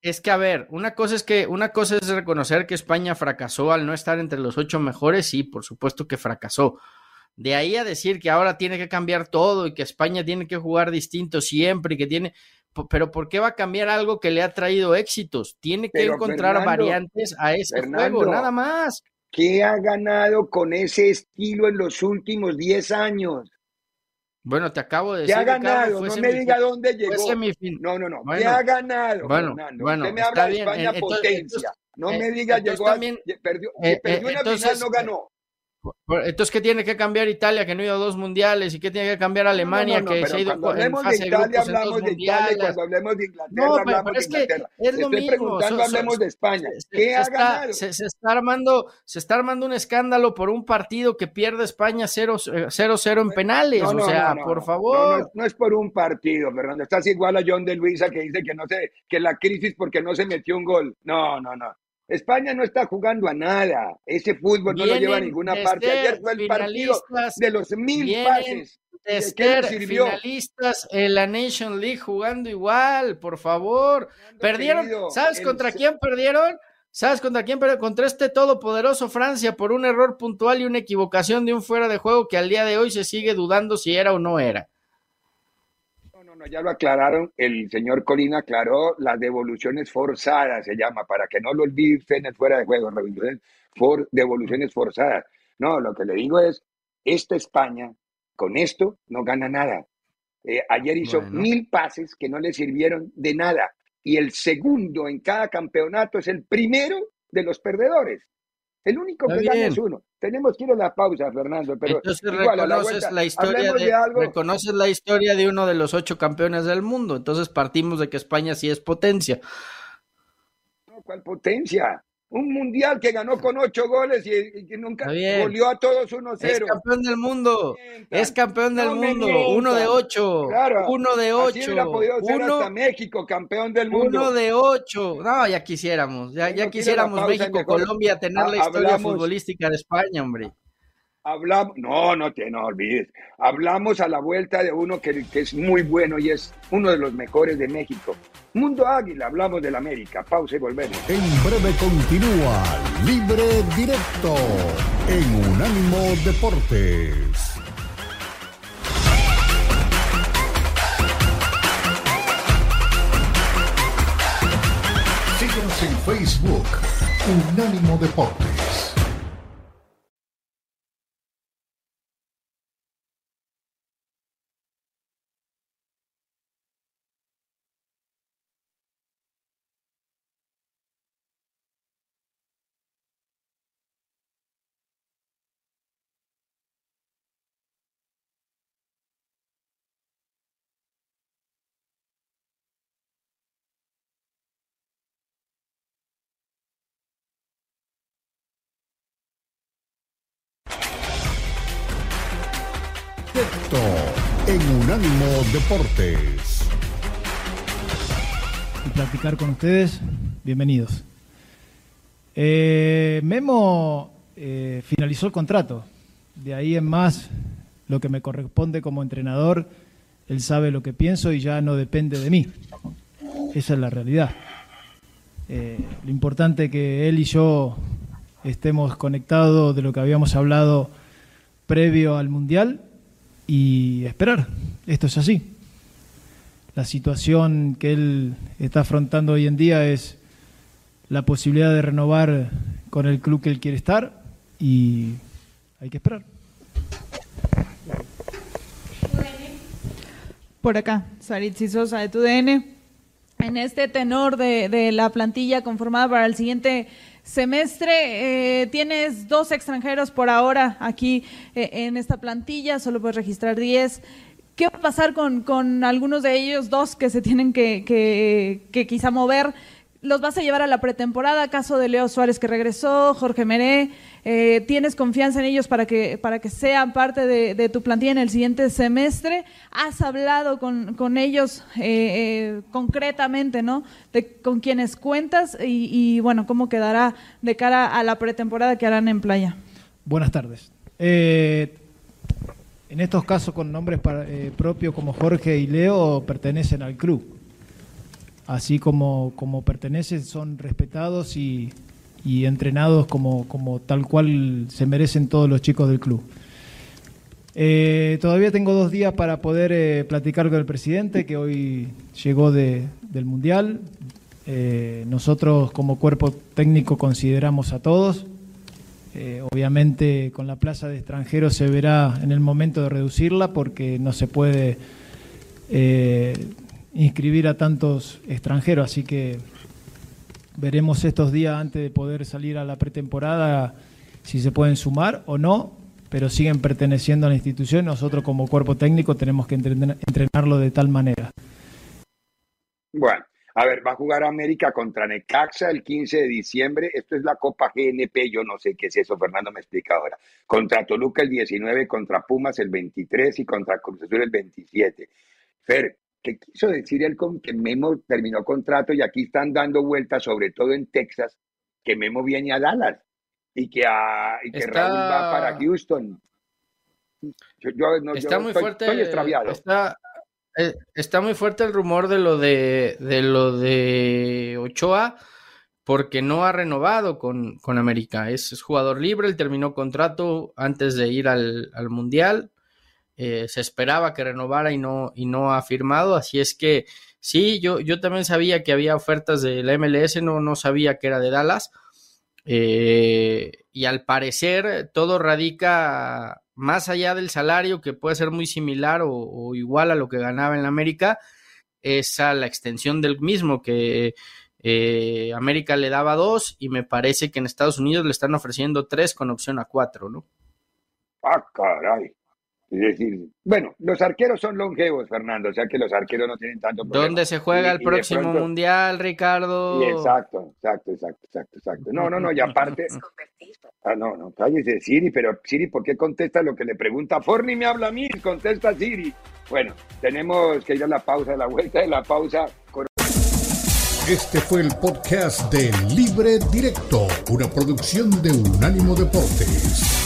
Es 0.00 0.20
que, 0.20 0.30
a 0.30 0.36
ver, 0.36 0.68
una 0.70 0.94
cosa 0.94 1.16
es 1.16 1.24
que, 1.24 1.48
una 1.48 1.72
cosa 1.72 1.96
es 1.96 2.08
reconocer 2.08 2.66
que 2.66 2.74
España 2.74 3.16
fracasó 3.16 3.72
al 3.72 3.84
no 3.84 3.92
estar 3.92 4.20
entre 4.20 4.38
los 4.38 4.56
ocho 4.56 4.78
mejores, 4.78 5.26
sí, 5.26 5.42
por 5.42 5.64
supuesto 5.64 6.06
que 6.06 6.16
fracasó. 6.16 6.78
De 7.34 7.56
ahí 7.56 7.74
a 7.74 7.82
decir 7.82 8.20
que 8.20 8.30
ahora 8.30 8.56
tiene 8.56 8.78
que 8.78 8.88
cambiar 8.88 9.26
todo 9.26 9.66
y 9.66 9.74
que 9.74 9.82
España 9.82 10.24
tiene 10.24 10.46
que 10.46 10.56
jugar 10.56 10.92
distinto 10.92 11.40
siempre 11.40 11.96
y 11.96 11.98
que 11.98 12.06
tiene. 12.06 12.34
Pero 12.90 13.10
¿por 13.10 13.28
qué 13.28 13.40
va 13.40 13.48
a 13.48 13.54
cambiar 13.54 13.88
algo 13.88 14.20
que 14.20 14.30
le 14.30 14.42
ha 14.42 14.52
traído 14.52 14.94
éxitos? 14.94 15.56
Tiene 15.60 15.90
que 15.90 16.04
encontrar 16.04 16.64
variantes 16.64 17.34
a 17.38 17.54
ese 17.54 17.82
juego, 17.82 18.26
nada 18.26 18.50
más. 18.50 19.02
¿Qué 19.30 19.62
ha 19.62 19.76
ganado 19.76 20.48
con 20.48 20.72
ese 20.72 21.10
estilo 21.10 21.68
en 21.68 21.76
los 21.76 22.02
últimos 22.02 22.56
diez 22.56 22.90
años? 22.90 23.50
Bueno, 24.42 24.72
te 24.72 24.80
acabo 24.80 25.14
de 25.14 25.22
decir. 25.22 25.34
¿Qué 25.34 25.40
ha 25.40 25.44
ganado? 25.44 26.00
no 26.00 26.16
me 26.16 26.32
diga 26.32 26.58
dónde 26.58 26.94
llegó. 26.94 27.34
No, 27.80 27.98
no, 27.98 28.08
no. 28.08 28.22
¿Qué 28.38 28.44
ha 28.44 28.62
ganado? 28.62 29.26
Bueno, 29.26 29.56
bueno. 29.78 30.04
Usted 30.04 30.14
me 30.14 30.22
habla 30.22 30.46
de 30.46 30.58
España 30.58 30.92
potencia. 30.92 31.72
no 31.96 32.10
me 32.10 32.30
diga 32.30 32.58
llegó 32.58 32.84
también, 32.84 33.18
perdió, 33.42 33.72
eh, 33.82 33.98
perdió 34.02 34.28
una 34.28 34.52
final, 34.52 34.78
no 34.78 34.90
ganó. 34.90 35.30
Entonces, 36.08 36.50
¿qué 36.50 36.60
tiene 36.60 36.84
que 36.84 36.96
cambiar 36.96 37.28
Italia 37.28 37.66
que 37.66 37.74
no 37.74 37.82
ha 37.82 37.84
ido 37.84 37.94
a 37.94 37.98
dos 37.98 38.16
mundiales? 38.16 38.74
¿Y 38.74 38.80
qué 38.80 38.90
tiene 38.90 39.10
que 39.10 39.18
cambiar 39.18 39.46
Alemania 39.46 40.04
que 40.04 40.26
se 40.26 40.36
ha 40.36 40.40
ido 40.40 40.50
cuando 40.52 40.70
hablemos 40.70 41.04
de 41.04 41.26
Italia, 41.26 41.60
hablamos 41.60 42.02
de 42.02 42.12
Italia, 42.12 42.74
cuando 42.74 42.82
hablemos 42.82 43.16
de 43.16 43.24
Inglaterra, 43.24 43.80
hablamos 43.80 44.12
de 44.12 44.24
Inglaterra. 44.24 44.70
Es, 44.78 44.88
es 44.88 44.98
lo 44.98 45.06
Estoy 45.06 45.26
preguntando, 45.26 45.82
hablemos 45.82 46.18
de 46.18 46.26
España. 46.26 46.68
¿Qué 46.90 47.14
ha 47.14 47.24
ganado? 47.24 47.72
Se, 47.72 47.88
está 47.88 48.32
armando, 48.32 48.86
se 49.04 49.18
está 49.18 49.34
armando 49.34 49.66
un 49.66 49.72
escándalo 49.72 50.34
por 50.34 50.50
un 50.50 50.64
partido 50.64 51.16
que 51.16 51.26
pierde 51.26 51.64
España 51.64 52.06
0-0 52.06 53.20
en 53.20 53.30
penales. 53.30 53.82
o 53.82 54.00
sea, 54.00 54.34
por 54.44 54.62
favor. 54.62 55.30
No, 55.34 55.44
es 55.44 55.54
por 55.54 55.74
un 55.74 55.92
partido, 55.92 56.52
Fernando. 56.52 56.82
Estás 56.82 57.06
igual 57.06 57.36
a 57.36 57.42
John 57.46 57.64
de 57.64 57.74
Luisa 57.74 58.10
que 58.10 58.20
dice 58.20 58.42
que 58.42 58.54
no 58.54 58.64
sé, 58.68 58.92
que 59.08 59.20
la 59.20 59.36
crisis 59.36 59.74
porque 59.76 60.02
no 60.02 60.14
se 60.14 60.26
metió 60.26 60.56
un 60.56 60.64
gol. 60.64 60.96
No, 61.04 61.40
no, 61.40 61.56
no. 61.56 61.74
España 62.08 62.54
no 62.54 62.62
está 62.62 62.86
jugando 62.86 63.28
a 63.28 63.34
nada. 63.34 63.96
Ese 64.06 64.34
fútbol 64.34 64.76
no 64.76 64.86
lo 64.86 64.96
lleva 64.96 65.16
a 65.16 65.20
ninguna 65.20 65.54
parte. 65.62 65.90
Ayer 65.90 66.20
fue 66.20 66.32
el 66.32 66.46
partido 66.46 67.02
de 67.36 67.50
los 67.50 67.70
mil 67.72 68.24
pases. 68.24 68.80
De 69.04 69.22
ser 69.22 69.64
finalistas 69.66 70.88
en 70.90 71.14
la 71.14 71.28
Nation 71.28 71.80
League 71.80 71.98
jugando 71.98 72.50
igual, 72.50 73.18
por 73.18 73.38
favor. 73.38 74.08
Perdieron, 74.40 74.88
¿sabes 75.10 75.40
contra 75.40 75.70
quién 75.70 75.96
perdieron? 76.00 76.58
¿Sabes 76.90 77.20
contra 77.20 77.44
quién? 77.44 77.60
Pero 77.60 77.78
contra 77.78 78.06
este 78.06 78.30
todopoderoso 78.30 79.08
Francia 79.08 79.54
por 79.54 79.70
un 79.70 79.84
error 79.84 80.16
puntual 80.16 80.60
y 80.60 80.64
una 80.64 80.78
equivocación 80.78 81.44
de 81.44 81.52
un 81.52 81.62
fuera 81.62 81.88
de 81.88 81.98
juego 81.98 82.26
que 82.26 82.38
al 82.38 82.48
día 82.48 82.64
de 82.64 82.78
hoy 82.78 82.90
se 82.90 83.04
sigue 83.04 83.34
dudando 83.34 83.76
si 83.76 83.94
era 83.94 84.12
o 84.12 84.18
no 84.18 84.40
era. 84.40 84.70
No, 86.36 86.46
ya 86.46 86.60
lo 86.60 86.70
aclararon. 86.70 87.32
El 87.36 87.70
señor 87.70 88.04
Colina 88.04 88.38
aclaró 88.38 88.94
las 88.98 89.18
devoluciones 89.18 89.90
forzadas, 89.90 90.64
se 90.64 90.76
llama, 90.76 91.04
para 91.04 91.26
que 91.26 91.40
no 91.40 91.52
lo 91.54 91.62
olvide 91.62 92.02
en 92.08 92.26
el 92.26 92.34
fuera 92.34 92.58
de 92.58 92.64
juego, 92.64 92.90
for, 93.74 94.08
devoluciones 94.12 94.72
forzadas. 94.72 95.24
No, 95.58 95.80
lo 95.80 95.94
que 95.94 96.04
le 96.04 96.14
digo 96.14 96.38
es, 96.40 96.62
esta 97.04 97.36
España, 97.36 97.92
con 98.34 98.56
esto, 98.56 98.98
no 99.08 99.24
gana 99.24 99.48
nada. 99.48 99.86
Eh, 100.44 100.62
ayer 100.68 100.96
hizo 100.98 101.22
mil 101.22 101.68
pases 101.68 102.14
que 102.14 102.28
no 102.28 102.38
le 102.38 102.52
sirvieron 102.52 103.12
de 103.16 103.34
nada 103.34 103.70
y 104.02 104.16
el 104.16 104.30
segundo 104.30 105.08
en 105.08 105.18
cada 105.18 105.48
campeonato 105.48 106.18
es 106.18 106.28
el 106.28 106.44
primero 106.44 106.96
de 107.30 107.42
los 107.42 107.58
perdedores. 107.58 108.22
El 108.84 108.98
único 108.98 109.26
que 109.26 109.42
gana 109.42 109.66
es 109.66 109.76
uno. 109.76 110.04
Tenemos 110.18 110.56
que 110.56 110.64
ir 110.64 110.70
a 110.72 110.76
la 110.76 110.94
pausa, 110.94 111.30
Fernando, 111.30 111.76
pero 111.78 111.96
Entonces 111.96 112.30
reconoces 112.30 113.12
la, 113.12 113.24
historia 113.24 113.72
de, 113.72 113.92
reconoces 114.14 114.72
la 114.72 114.88
historia 114.88 115.34
de 115.34 115.46
uno 115.48 115.66
de 115.66 115.74
los 115.74 115.92
ocho 115.92 116.16
campeones 116.16 116.64
del 116.64 116.80
mundo. 116.80 117.16
Entonces 117.16 117.50
partimos 117.50 118.00
de 118.00 118.08
que 118.08 118.16
España 118.16 118.54
sí 118.54 118.70
es 118.70 118.80
potencia. 118.80 119.40
No, 120.86 121.02
¿cuál 121.02 121.22
potencia? 121.22 122.02
Un 122.28 122.52
mundial 122.52 122.98
que 122.98 123.12
ganó 123.12 123.38
con 123.38 123.56
ocho 123.56 123.86
goles 123.88 124.26
y, 124.26 124.66
que 124.66 124.76
nunca 124.76 125.06
goleó 125.06 125.68
a 125.68 125.78
todos 125.78 126.10
1-0. 126.10 126.44
Es 126.44 126.60
campeón 126.60 127.02
del 127.02 127.16
mundo. 127.16 127.76
Es 128.10 128.32
campeón 128.32 128.74
del 128.74 128.90
mundo. 128.90 129.26
Uno 129.50 129.74
de 129.74 129.86
ocho. 129.86 130.48
uno 130.88 131.16
de 131.16 131.32
ocho. 131.32 131.72
uno, 131.72 132.54
hasta 132.56 132.70
México, 132.70 133.24
campeón 133.26 133.72
del 133.72 133.90
mundo. 133.90 134.18
Uno 134.18 134.32
de 134.32 134.52
ocho. 134.52 135.18
No, 135.22 135.46
ya 135.46 135.62
quisiéramos. 135.62 136.32
Ya, 136.32 136.50
ya 136.50 136.68
quisiéramos 136.68 137.28
México, 137.28 137.64
Colombia 137.64 138.18
tener 138.18 138.48
la 138.48 138.56
historia 138.56 138.98
futbolística 138.98 139.70
de 139.70 139.76
España, 139.76 140.22
hombre. 140.22 140.52
Hablamos, 141.28 141.76
no, 141.76 142.14
no 142.14 142.32
te 142.32 142.48
no 142.52 142.66
olvides. 142.66 143.08
Hablamos 143.38 144.00
a 144.00 144.06
la 144.06 144.20
vuelta 144.20 144.62
de 144.62 144.70
uno 144.70 145.00
que, 145.00 145.24
que, 145.24 145.40
es 145.40 145.54
muy 145.54 145.82
bueno 145.82 146.20
y 146.20 146.30
es 146.30 146.54
uno 146.70 146.88
de 146.88 146.98
los 146.98 147.12
mejores 147.14 147.58
de 147.58 147.66
México. 147.66 148.14
Mundo 148.54 148.86
Águila, 148.86 149.26
hablamos 149.26 149.60
del 149.60 149.74
América. 149.74 150.22
Pausa 150.22 150.54
y 150.54 150.60
volvemos. 150.60 150.96
En 151.10 151.20
breve 151.42 151.74
continúa 151.80 152.62
Libre 153.04 153.42
Directo 153.76 154.36
en 155.08 155.52
Unánimo 155.52 155.98
Deportes. 156.24 157.58
Síguenos 165.40 165.82
en 165.82 165.96
Facebook, 166.06 166.66
Unánimo 167.56 167.98
Deportes. 167.98 168.65
En 204.46 204.60
Unánimo 204.76 205.26
Deportes. 205.52 206.66
Y 208.86 208.88
platicar 208.88 209.36
con 209.36 209.50
ustedes, 209.50 210.00
bienvenidos. 210.42 211.04
Eh, 212.34 213.20
Memo 213.22 214.10
eh, 214.36 214.82
finalizó 214.86 215.26
el 215.26 215.32
contrato, 215.32 215.84
de 216.34 216.54
ahí 216.54 216.76
en 216.76 216.86
más 216.86 217.28
lo 217.88 218.00
que 218.00 218.08
me 218.08 218.22
corresponde 218.22 218.80
como 218.80 219.02
entrenador, 219.02 219.68
él 220.28 220.40
sabe 220.40 220.70
lo 220.70 220.82
que 220.82 220.94
pienso 220.94 221.30
y 221.30 221.40
ya 221.40 221.60
no 221.60 221.76
depende 221.76 222.18
de 222.18 222.30
mí. 222.30 222.46
Esa 223.54 223.74
es 223.74 223.78
la 223.78 223.90
realidad. 223.90 224.30
Eh, 225.50 225.78
lo 226.04 226.10
importante 226.10 226.70
que 226.70 227.06
él 227.06 227.18
y 227.18 227.24
yo 227.24 227.76
estemos 228.44 228.96
conectados 228.96 229.76
de 229.76 229.82
lo 229.82 229.92
que 229.92 230.00
habíamos 230.00 230.34
hablado 230.34 230.88
previo 231.66 232.16
al 232.16 232.30
Mundial 232.30 232.80
y 233.46 234.04
esperar. 234.04 234.48
Esto 234.86 235.06
es 235.06 235.18
así. 235.18 235.42
La 236.74 236.84
situación 236.84 237.76
que 237.78 237.92
él 237.92 238.34
está 238.58 238.80
afrontando 238.80 239.32
hoy 239.32 239.46
en 239.46 239.56
día 239.56 239.86
es 239.86 240.18
la 241.08 241.22
posibilidad 241.22 241.72
de 241.72 241.82
renovar 241.82 242.50
con 242.90 243.06
el 243.06 243.20
club 243.20 243.40
que 243.40 243.50
él 243.50 243.60
quiere 243.60 243.76
estar 243.76 244.22
y 244.58 245.14
hay 245.80 245.90
que 245.90 245.98
esperar. 245.98 246.22
Por 250.60 250.76
acá, 250.76 251.06
Sarit 251.20 251.56
Sosa 251.68 251.98
de 252.00 252.08
TUDN. 252.08 252.76
En 253.38 253.56
este 253.56 253.86
tenor 253.86 254.36
de, 254.36 254.68
de 254.68 254.90
la 254.92 255.10
plantilla 255.10 255.62
conformada 255.62 256.08
para 256.08 256.26
el 256.26 256.34
siguiente 256.34 256.88
semestre. 257.26 258.62
Eh, 258.62 258.66
tienes 258.68 259.28
dos 259.28 259.52
extranjeros 259.52 260.10
por 260.10 260.30
ahora 260.30 260.76
aquí 260.80 261.24
eh, 261.54 261.68
en 261.72 261.96
esta 261.96 262.18
plantilla, 262.18 262.78
solo 262.78 263.00
puedes 263.00 263.16
registrar 263.16 263.58
10. 263.58 264.00
¿Qué 264.54 264.68
va 264.68 264.78
a 264.78 264.80
pasar 264.80 265.12
con, 265.12 265.42
con 265.42 265.84
algunos 265.84 266.22
de 266.22 266.34
ellos, 266.34 266.70
dos 266.70 266.96
que 266.96 267.10
se 267.10 267.20
tienen 267.20 267.52
que, 267.52 267.84
que, 267.84 268.62
que 268.72 268.86
quizá 268.86 269.10
mover? 269.10 269.52
¿Los 270.06 270.20
vas 270.20 270.38
a 270.38 270.40
llevar 270.40 270.62
a 270.62 270.68
la 270.68 270.80
pretemporada? 270.80 271.48
Caso 271.48 271.78
de 271.78 271.88
Leo 271.88 272.08
Suárez 272.08 272.38
que 272.38 272.46
regresó, 272.46 273.12
Jorge 273.14 273.44
Meré. 273.44 273.90
Eh, 274.24 274.64
¿Tienes 274.68 274.94
confianza 274.94 275.40
en 275.40 275.46
ellos 275.46 275.66
para 275.66 275.84
que, 275.84 276.16
para 276.16 276.38
que 276.38 276.48
sean 276.48 276.92
parte 276.92 277.26
de, 277.26 277.68
tu 277.68 277.82
plantilla 277.82 278.12
en 278.12 278.18
el 278.18 278.30
siguiente 278.30 278.70
semestre? 278.70 279.44
¿Has 279.72 280.00
hablado 280.02 280.60
con, 280.60 281.18
ellos 281.18 281.64
eh, 281.74 281.80
eh, 281.84 282.62
concretamente, 282.70 283.64
¿no? 283.64 283.82
Con 284.42 284.60
quienes 284.60 284.94
cuentas 284.94 285.58
y, 285.60 286.20
bueno, 286.20 286.46
cómo 286.46 286.68
quedará 286.68 287.16
de 287.42 287.56
cara 287.56 287.86
a 287.86 288.04
la 288.04 288.16
pretemporada 288.16 288.78
que 288.78 288.86
harán 288.86 289.08
en 289.08 289.20
playa. 289.20 289.56
Buenas 290.04 290.30
tardes. 290.30 290.70
en 291.00 291.70
estos 292.88 293.24
casos 293.24 293.52
con 293.52 293.72
nombres 293.72 293.98
propios 294.56 294.94
como 294.94 295.12
Jorge 295.12 295.58
y 295.58 295.66
Leo 295.66 296.22
pertenecen 296.24 296.82
al 296.82 296.96
club. 296.96 297.35
Así 298.46 298.78
como, 298.78 299.32
como 299.36 299.62
pertenecen, 299.62 300.24
son 300.24 300.58
respetados 300.58 301.36
y, 301.36 301.70
y 302.24 302.44
entrenados 302.44 303.06
como, 303.06 303.46
como 303.48 303.80
tal 303.80 304.06
cual 304.06 304.66
se 304.68 304.86
merecen 304.86 305.28
todos 305.28 305.48
los 305.48 305.62
chicos 305.62 305.88
del 305.88 306.00
club. 306.00 306.22
Eh, 307.58 308.18
todavía 308.20 308.50
tengo 308.50 308.74
dos 308.74 308.90
días 308.90 309.14
para 309.14 309.40
poder 309.40 309.72
eh, 309.72 310.04
platicar 310.04 310.50
con 310.50 310.58
el 310.58 310.66
presidente 310.66 311.24
que 311.24 311.38
hoy 311.38 311.88
llegó 312.22 312.52
de, 312.52 312.86
del 313.00 313.24
Mundial. 313.24 313.80
Eh, 314.46 315.04
nosotros 315.08 315.72
como 315.72 315.98
cuerpo 315.98 316.32
técnico 316.54 316.98
consideramos 316.98 317.72
a 317.72 317.78
todos. 317.80 318.26
obviamente 319.50 320.30
con 320.34 320.46
la 320.46 320.56
plaza 320.56 320.88
de 320.88 320.98
extranjeros 320.98 321.54
se 321.54 321.66
verá 321.68 322.20
en 322.22 322.30
el 322.30 322.40
momento 322.40 322.82
de 322.82 322.90
reducirla 322.90 323.54
porque 323.54 323.98
no 323.98 324.12
se 324.12 324.26
puede 324.26 324.76
inscribir 326.96 327.46
a 327.46 327.56
tantos 327.56 328.20
extranjeros, 328.26 328.90
así 328.90 329.04
que 329.04 329.38
Veremos 330.58 331.04
estos 331.04 331.32
días 331.32 331.54
antes 331.54 331.82
de 331.82 331.90
poder 331.90 332.24
salir 332.24 332.56
a 332.56 332.64
la 332.64 332.76
pretemporada 332.76 333.74
si 334.22 334.40
se 334.40 334.52
pueden 334.52 334.76
sumar 334.76 335.22
o 335.26 335.36
no, 335.36 335.76
pero 336.08 336.30
siguen 336.30 336.62
perteneciendo 336.62 337.26
a 337.26 337.28
la 337.28 337.34
institución. 337.34 337.84
Nosotros 337.84 338.24
como 338.24 338.48
cuerpo 338.48 338.74
técnico 338.74 339.14
tenemos 339.14 339.46
que 339.46 339.56
entrenarlo 339.56 340.58
de 340.58 340.70
tal 340.70 340.88
manera. 340.88 341.30
Bueno, 342.90 343.22
a 343.54 343.66
ver, 343.66 343.86
va 343.86 343.92
a 343.92 343.96
jugar 343.96 344.24
América 344.24 344.72
contra 344.72 345.06
Necaxa 345.06 345.68
el 345.70 345.82
15 345.82 346.22
de 346.22 346.26
diciembre. 346.26 346.90
Esto 346.94 347.16
es 347.16 347.22
la 347.22 347.34
Copa 347.34 347.70
GNP, 347.74 348.30
yo 348.32 348.42
no 348.42 348.58
sé 348.58 348.74
qué 348.74 348.86
es 348.86 348.96
eso, 348.96 349.18
Fernando 349.18 349.52
me 349.52 349.60
explica 349.60 349.96
ahora. 349.96 350.16
Contra 350.46 350.86
Toluca 350.86 351.22
el 351.22 351.28
19, 351.28 351.86
contra 351.86 352.22
Pumas 352.22 352.58
el 352.60 352.70
23 352.70 353.40
y 353.40 353.44
contra 353.44 353.78
Cruz 353.80 354.02
Azul 354.02 354.22
el 354.22 354.30
27. 354.30 355.06
Fer, 355.64 355.98
¿Qué 356.26 356.38
quiso 356.38 356.66
decir 356.66 357.04
él 357.04 357.14
con 357.14 357.40
que 357.40 357.52
Memo 357.52 358.00
terminó 358.04 358.42
contrato 358.42 358.92
y 358.92 359.00
aquí 359.00 359.22
están 359.22 359.52
dando 359.52 359.84
vueltas, 359.84 360.24
sobre 360.24 360.50
todo 360.50 360.72
en 360.72 360.90
Texas, 360.90 361.38
que 361.84 361.94
Memo 361.94 362.24
viene 362.24 362.52
a 362.52 362.58
Dallas 362.58 363.00
y 363.54 363.70
que, 363.70 363.82
a, 363.86 364.40
y 364.42 364.50
que 364.50 364.66
Raúl 364.66 364.98
va 364.98 365.30
para 365.30 365.56
Houston? 365.56 366.20
está 368.16 368.40
muy 368.40 368.52
fuerte, 368.52 368.86
eh, 370.58 370.74
Está, 370.94 371.20
muy 371.20 371.34
fuerte 371.34 371.62
el 371.62 371.72
rumor 371.72 372.08
de 372.08 372.18
lo 372.18 372.38
de, 372.38 372.96
de 372.98 373.22
lo 373.22 373.56
de 373.56 374.56
Ochoa, 374.58 375.16
porque 375.84 376.22
no 376.22 376.44
ha 376.44 376.50
renovado 376.50 377.20
con, 377.20 377.58
con 377.58 377.78
América. 377.78 378.30
Es, 378.30 378.60
jugador 378.60 379.00
libre, 379.00 379.28
él 379.28 379.36
terminó 379.36 379.74
contrato 379.74 380.52
antes 380.56 380.96
de 380.96 381.06
ir 381.06 381.28
al, 381.28 381.70
Mundial. 381.88 382.50
Eh, 383.16 383.46
se 383.48 383.60
esperaba 383.60 384.12
que 384.12 384.24
renovara 384.24 384.72
y 384.72 384.78
no, 384.78 385.12
y 385.14 385.26
no 385.26 385.54
ha 385.54 385.62
firmado, 385.62 386.16
así 386.16 386.38
es 386.38 386.54
que 386.54 386.84
sí, 387.18 387.60
yo, 387.60 387.80
yo 387.80 387.98
también 388.00 388.24
sabía 388.26 388.62
que 388.62 388.72
había 388.72 388.94
ofertas 388.94 389.40
de 389.40 389.62
la 389.62 389.78
MLS, 389.78 390.22
no, 390.22 390.40
no 390.40 390.54
sabía 390.54 390.98
que 390.98 391.06
era 391.06 391.18
de 391.18 391.30
Dallas. 391.30 391.70
Eh, 392.44 393.64
y 393.72 393.86
al 393.86 394.04
parecer 394.04 394.90
todo 394.94 395.18
radica 395.18 396.42
más 396.54 396.88
allá 396.88 397.14
del 397.14 397.30
salario, 397.30 397.80
que 397.80 397.92
puede 397.92 398.16
ser 398.16 398.30
muy 398.30 398.46
similar 398.46 399.02
o, 399.04 399.54
igual 399.54 399.90
a 399.90 399.94
lo 399.94 400.08
que 400.08 400.18
ganaba 400.18 400.54
en 400.54 400.62
la 400.62 400.68
América, 400.68 401.18
es 401.82 402.20
a 402.20 402.34
la 402.34 402.46
extensión 402.46 403.02
del 403.02 403.20
mismo, 403.20 403.62
que 403.62 404.14
eh, 404.62 405.32
América 405.34 405.76
le 405.76 405.90
daba 405.90 406.16
dos 406.16 406.56
y 406.58 406.68
me 406.68 406.82
parece 406.82 407.30
que 407.30 407.38
en 407.38 407.46
Estados 407.46 407.78
Unidos 407.78 408.04
le 408.04 408.10
están 408.10 408.34
ofreciendo 408.34 408.86
tres 408.86 409.14
con 409.14 409.30
opción 409.30 409.58
a 409.58 409.64
cuatro, 409.64 410.08
¿no? 410.08 410.24
Ah, 411.22 411.44
caray. 411.52 412.14
Es 412.68 412.80
decir, 412.80 413.28
bueno, 413.44 413.74
los 413.78 414.02
arqueros 414.02 414.40
son 414.40 414.58
longevos, 414.58 415.08
Fernando, 415.08 415.50
o 415.50 415.52
sea 415.52 415.66
que 415.66 415.78
los 415.78 415.92
arqueros 415.92 416.26
no 416.26 416.36
tienen 416.36 416.60
tanto 416.60 416.82
problema. 416.82 417.06
¿Dónde 417.06 417.24
se 417.24 417.38
juega 417.38 417.70
el 417.70 417.80
próximo 417.80 418.32
mundial, 418.32 418.98
Ricardo? 418.98 419.80
exacto, 419.82 420.52
exacto, 420.56 420.90
exacto, 420.90 421.20
exacto, 421.26 421.58
exacto. 421.58 421.90
No, 421.92 422.10
no, 422.10 422.18
no, 422.18 422.32
y 422.32 422.40
aparte. 422.40 422.88
ah, 423.84 423.94
no, 423.94 424.16
no, 424.16 424.32
cállese, 424.32 424.80
Siri, 424.80 425.12
pero 425.12 425.38
Siri, 425.44 425.68
¿por 425.68 425.84
qué 425.84 425.96
contesta 425.96 426.42
lo 426.42 426.56
que 426.56 426.64
le 426.64 426.74
pregunta 426.74 427.20
Forni? 427.20 427.54
Me 427.54 427.66
habla 427.66 427.88
a 427.88 427.92
mí, 427.92 428.08
contesta 428.20 428.74
Siri. 428.74 429.14
Bueno, 429.48 429.72
tenemos 430.00 430.64
que 430.64 430.74
ir 430.74 430.82
a 430.82 430.88
la 430.88 430.98
pausa, 430.98 431.36
la 431.36 431.46
vuelta 431.46 431.80
de 431.80 431.86
la 431.86 432.02
pausa. 432.02 432.46
Este 434.08 434.40
fue 434.40 434.60
el 434.60 434.68
podcast 434.80 435.52
de 435.52 435.70
Libre 435.92 436.38
Directo, 436.52 437.08
una 437.30 437.48
producción 437.48 438.10
de 438.22 438.30
Unánimo 438.30 438.94
Deportes. 438.94 440.05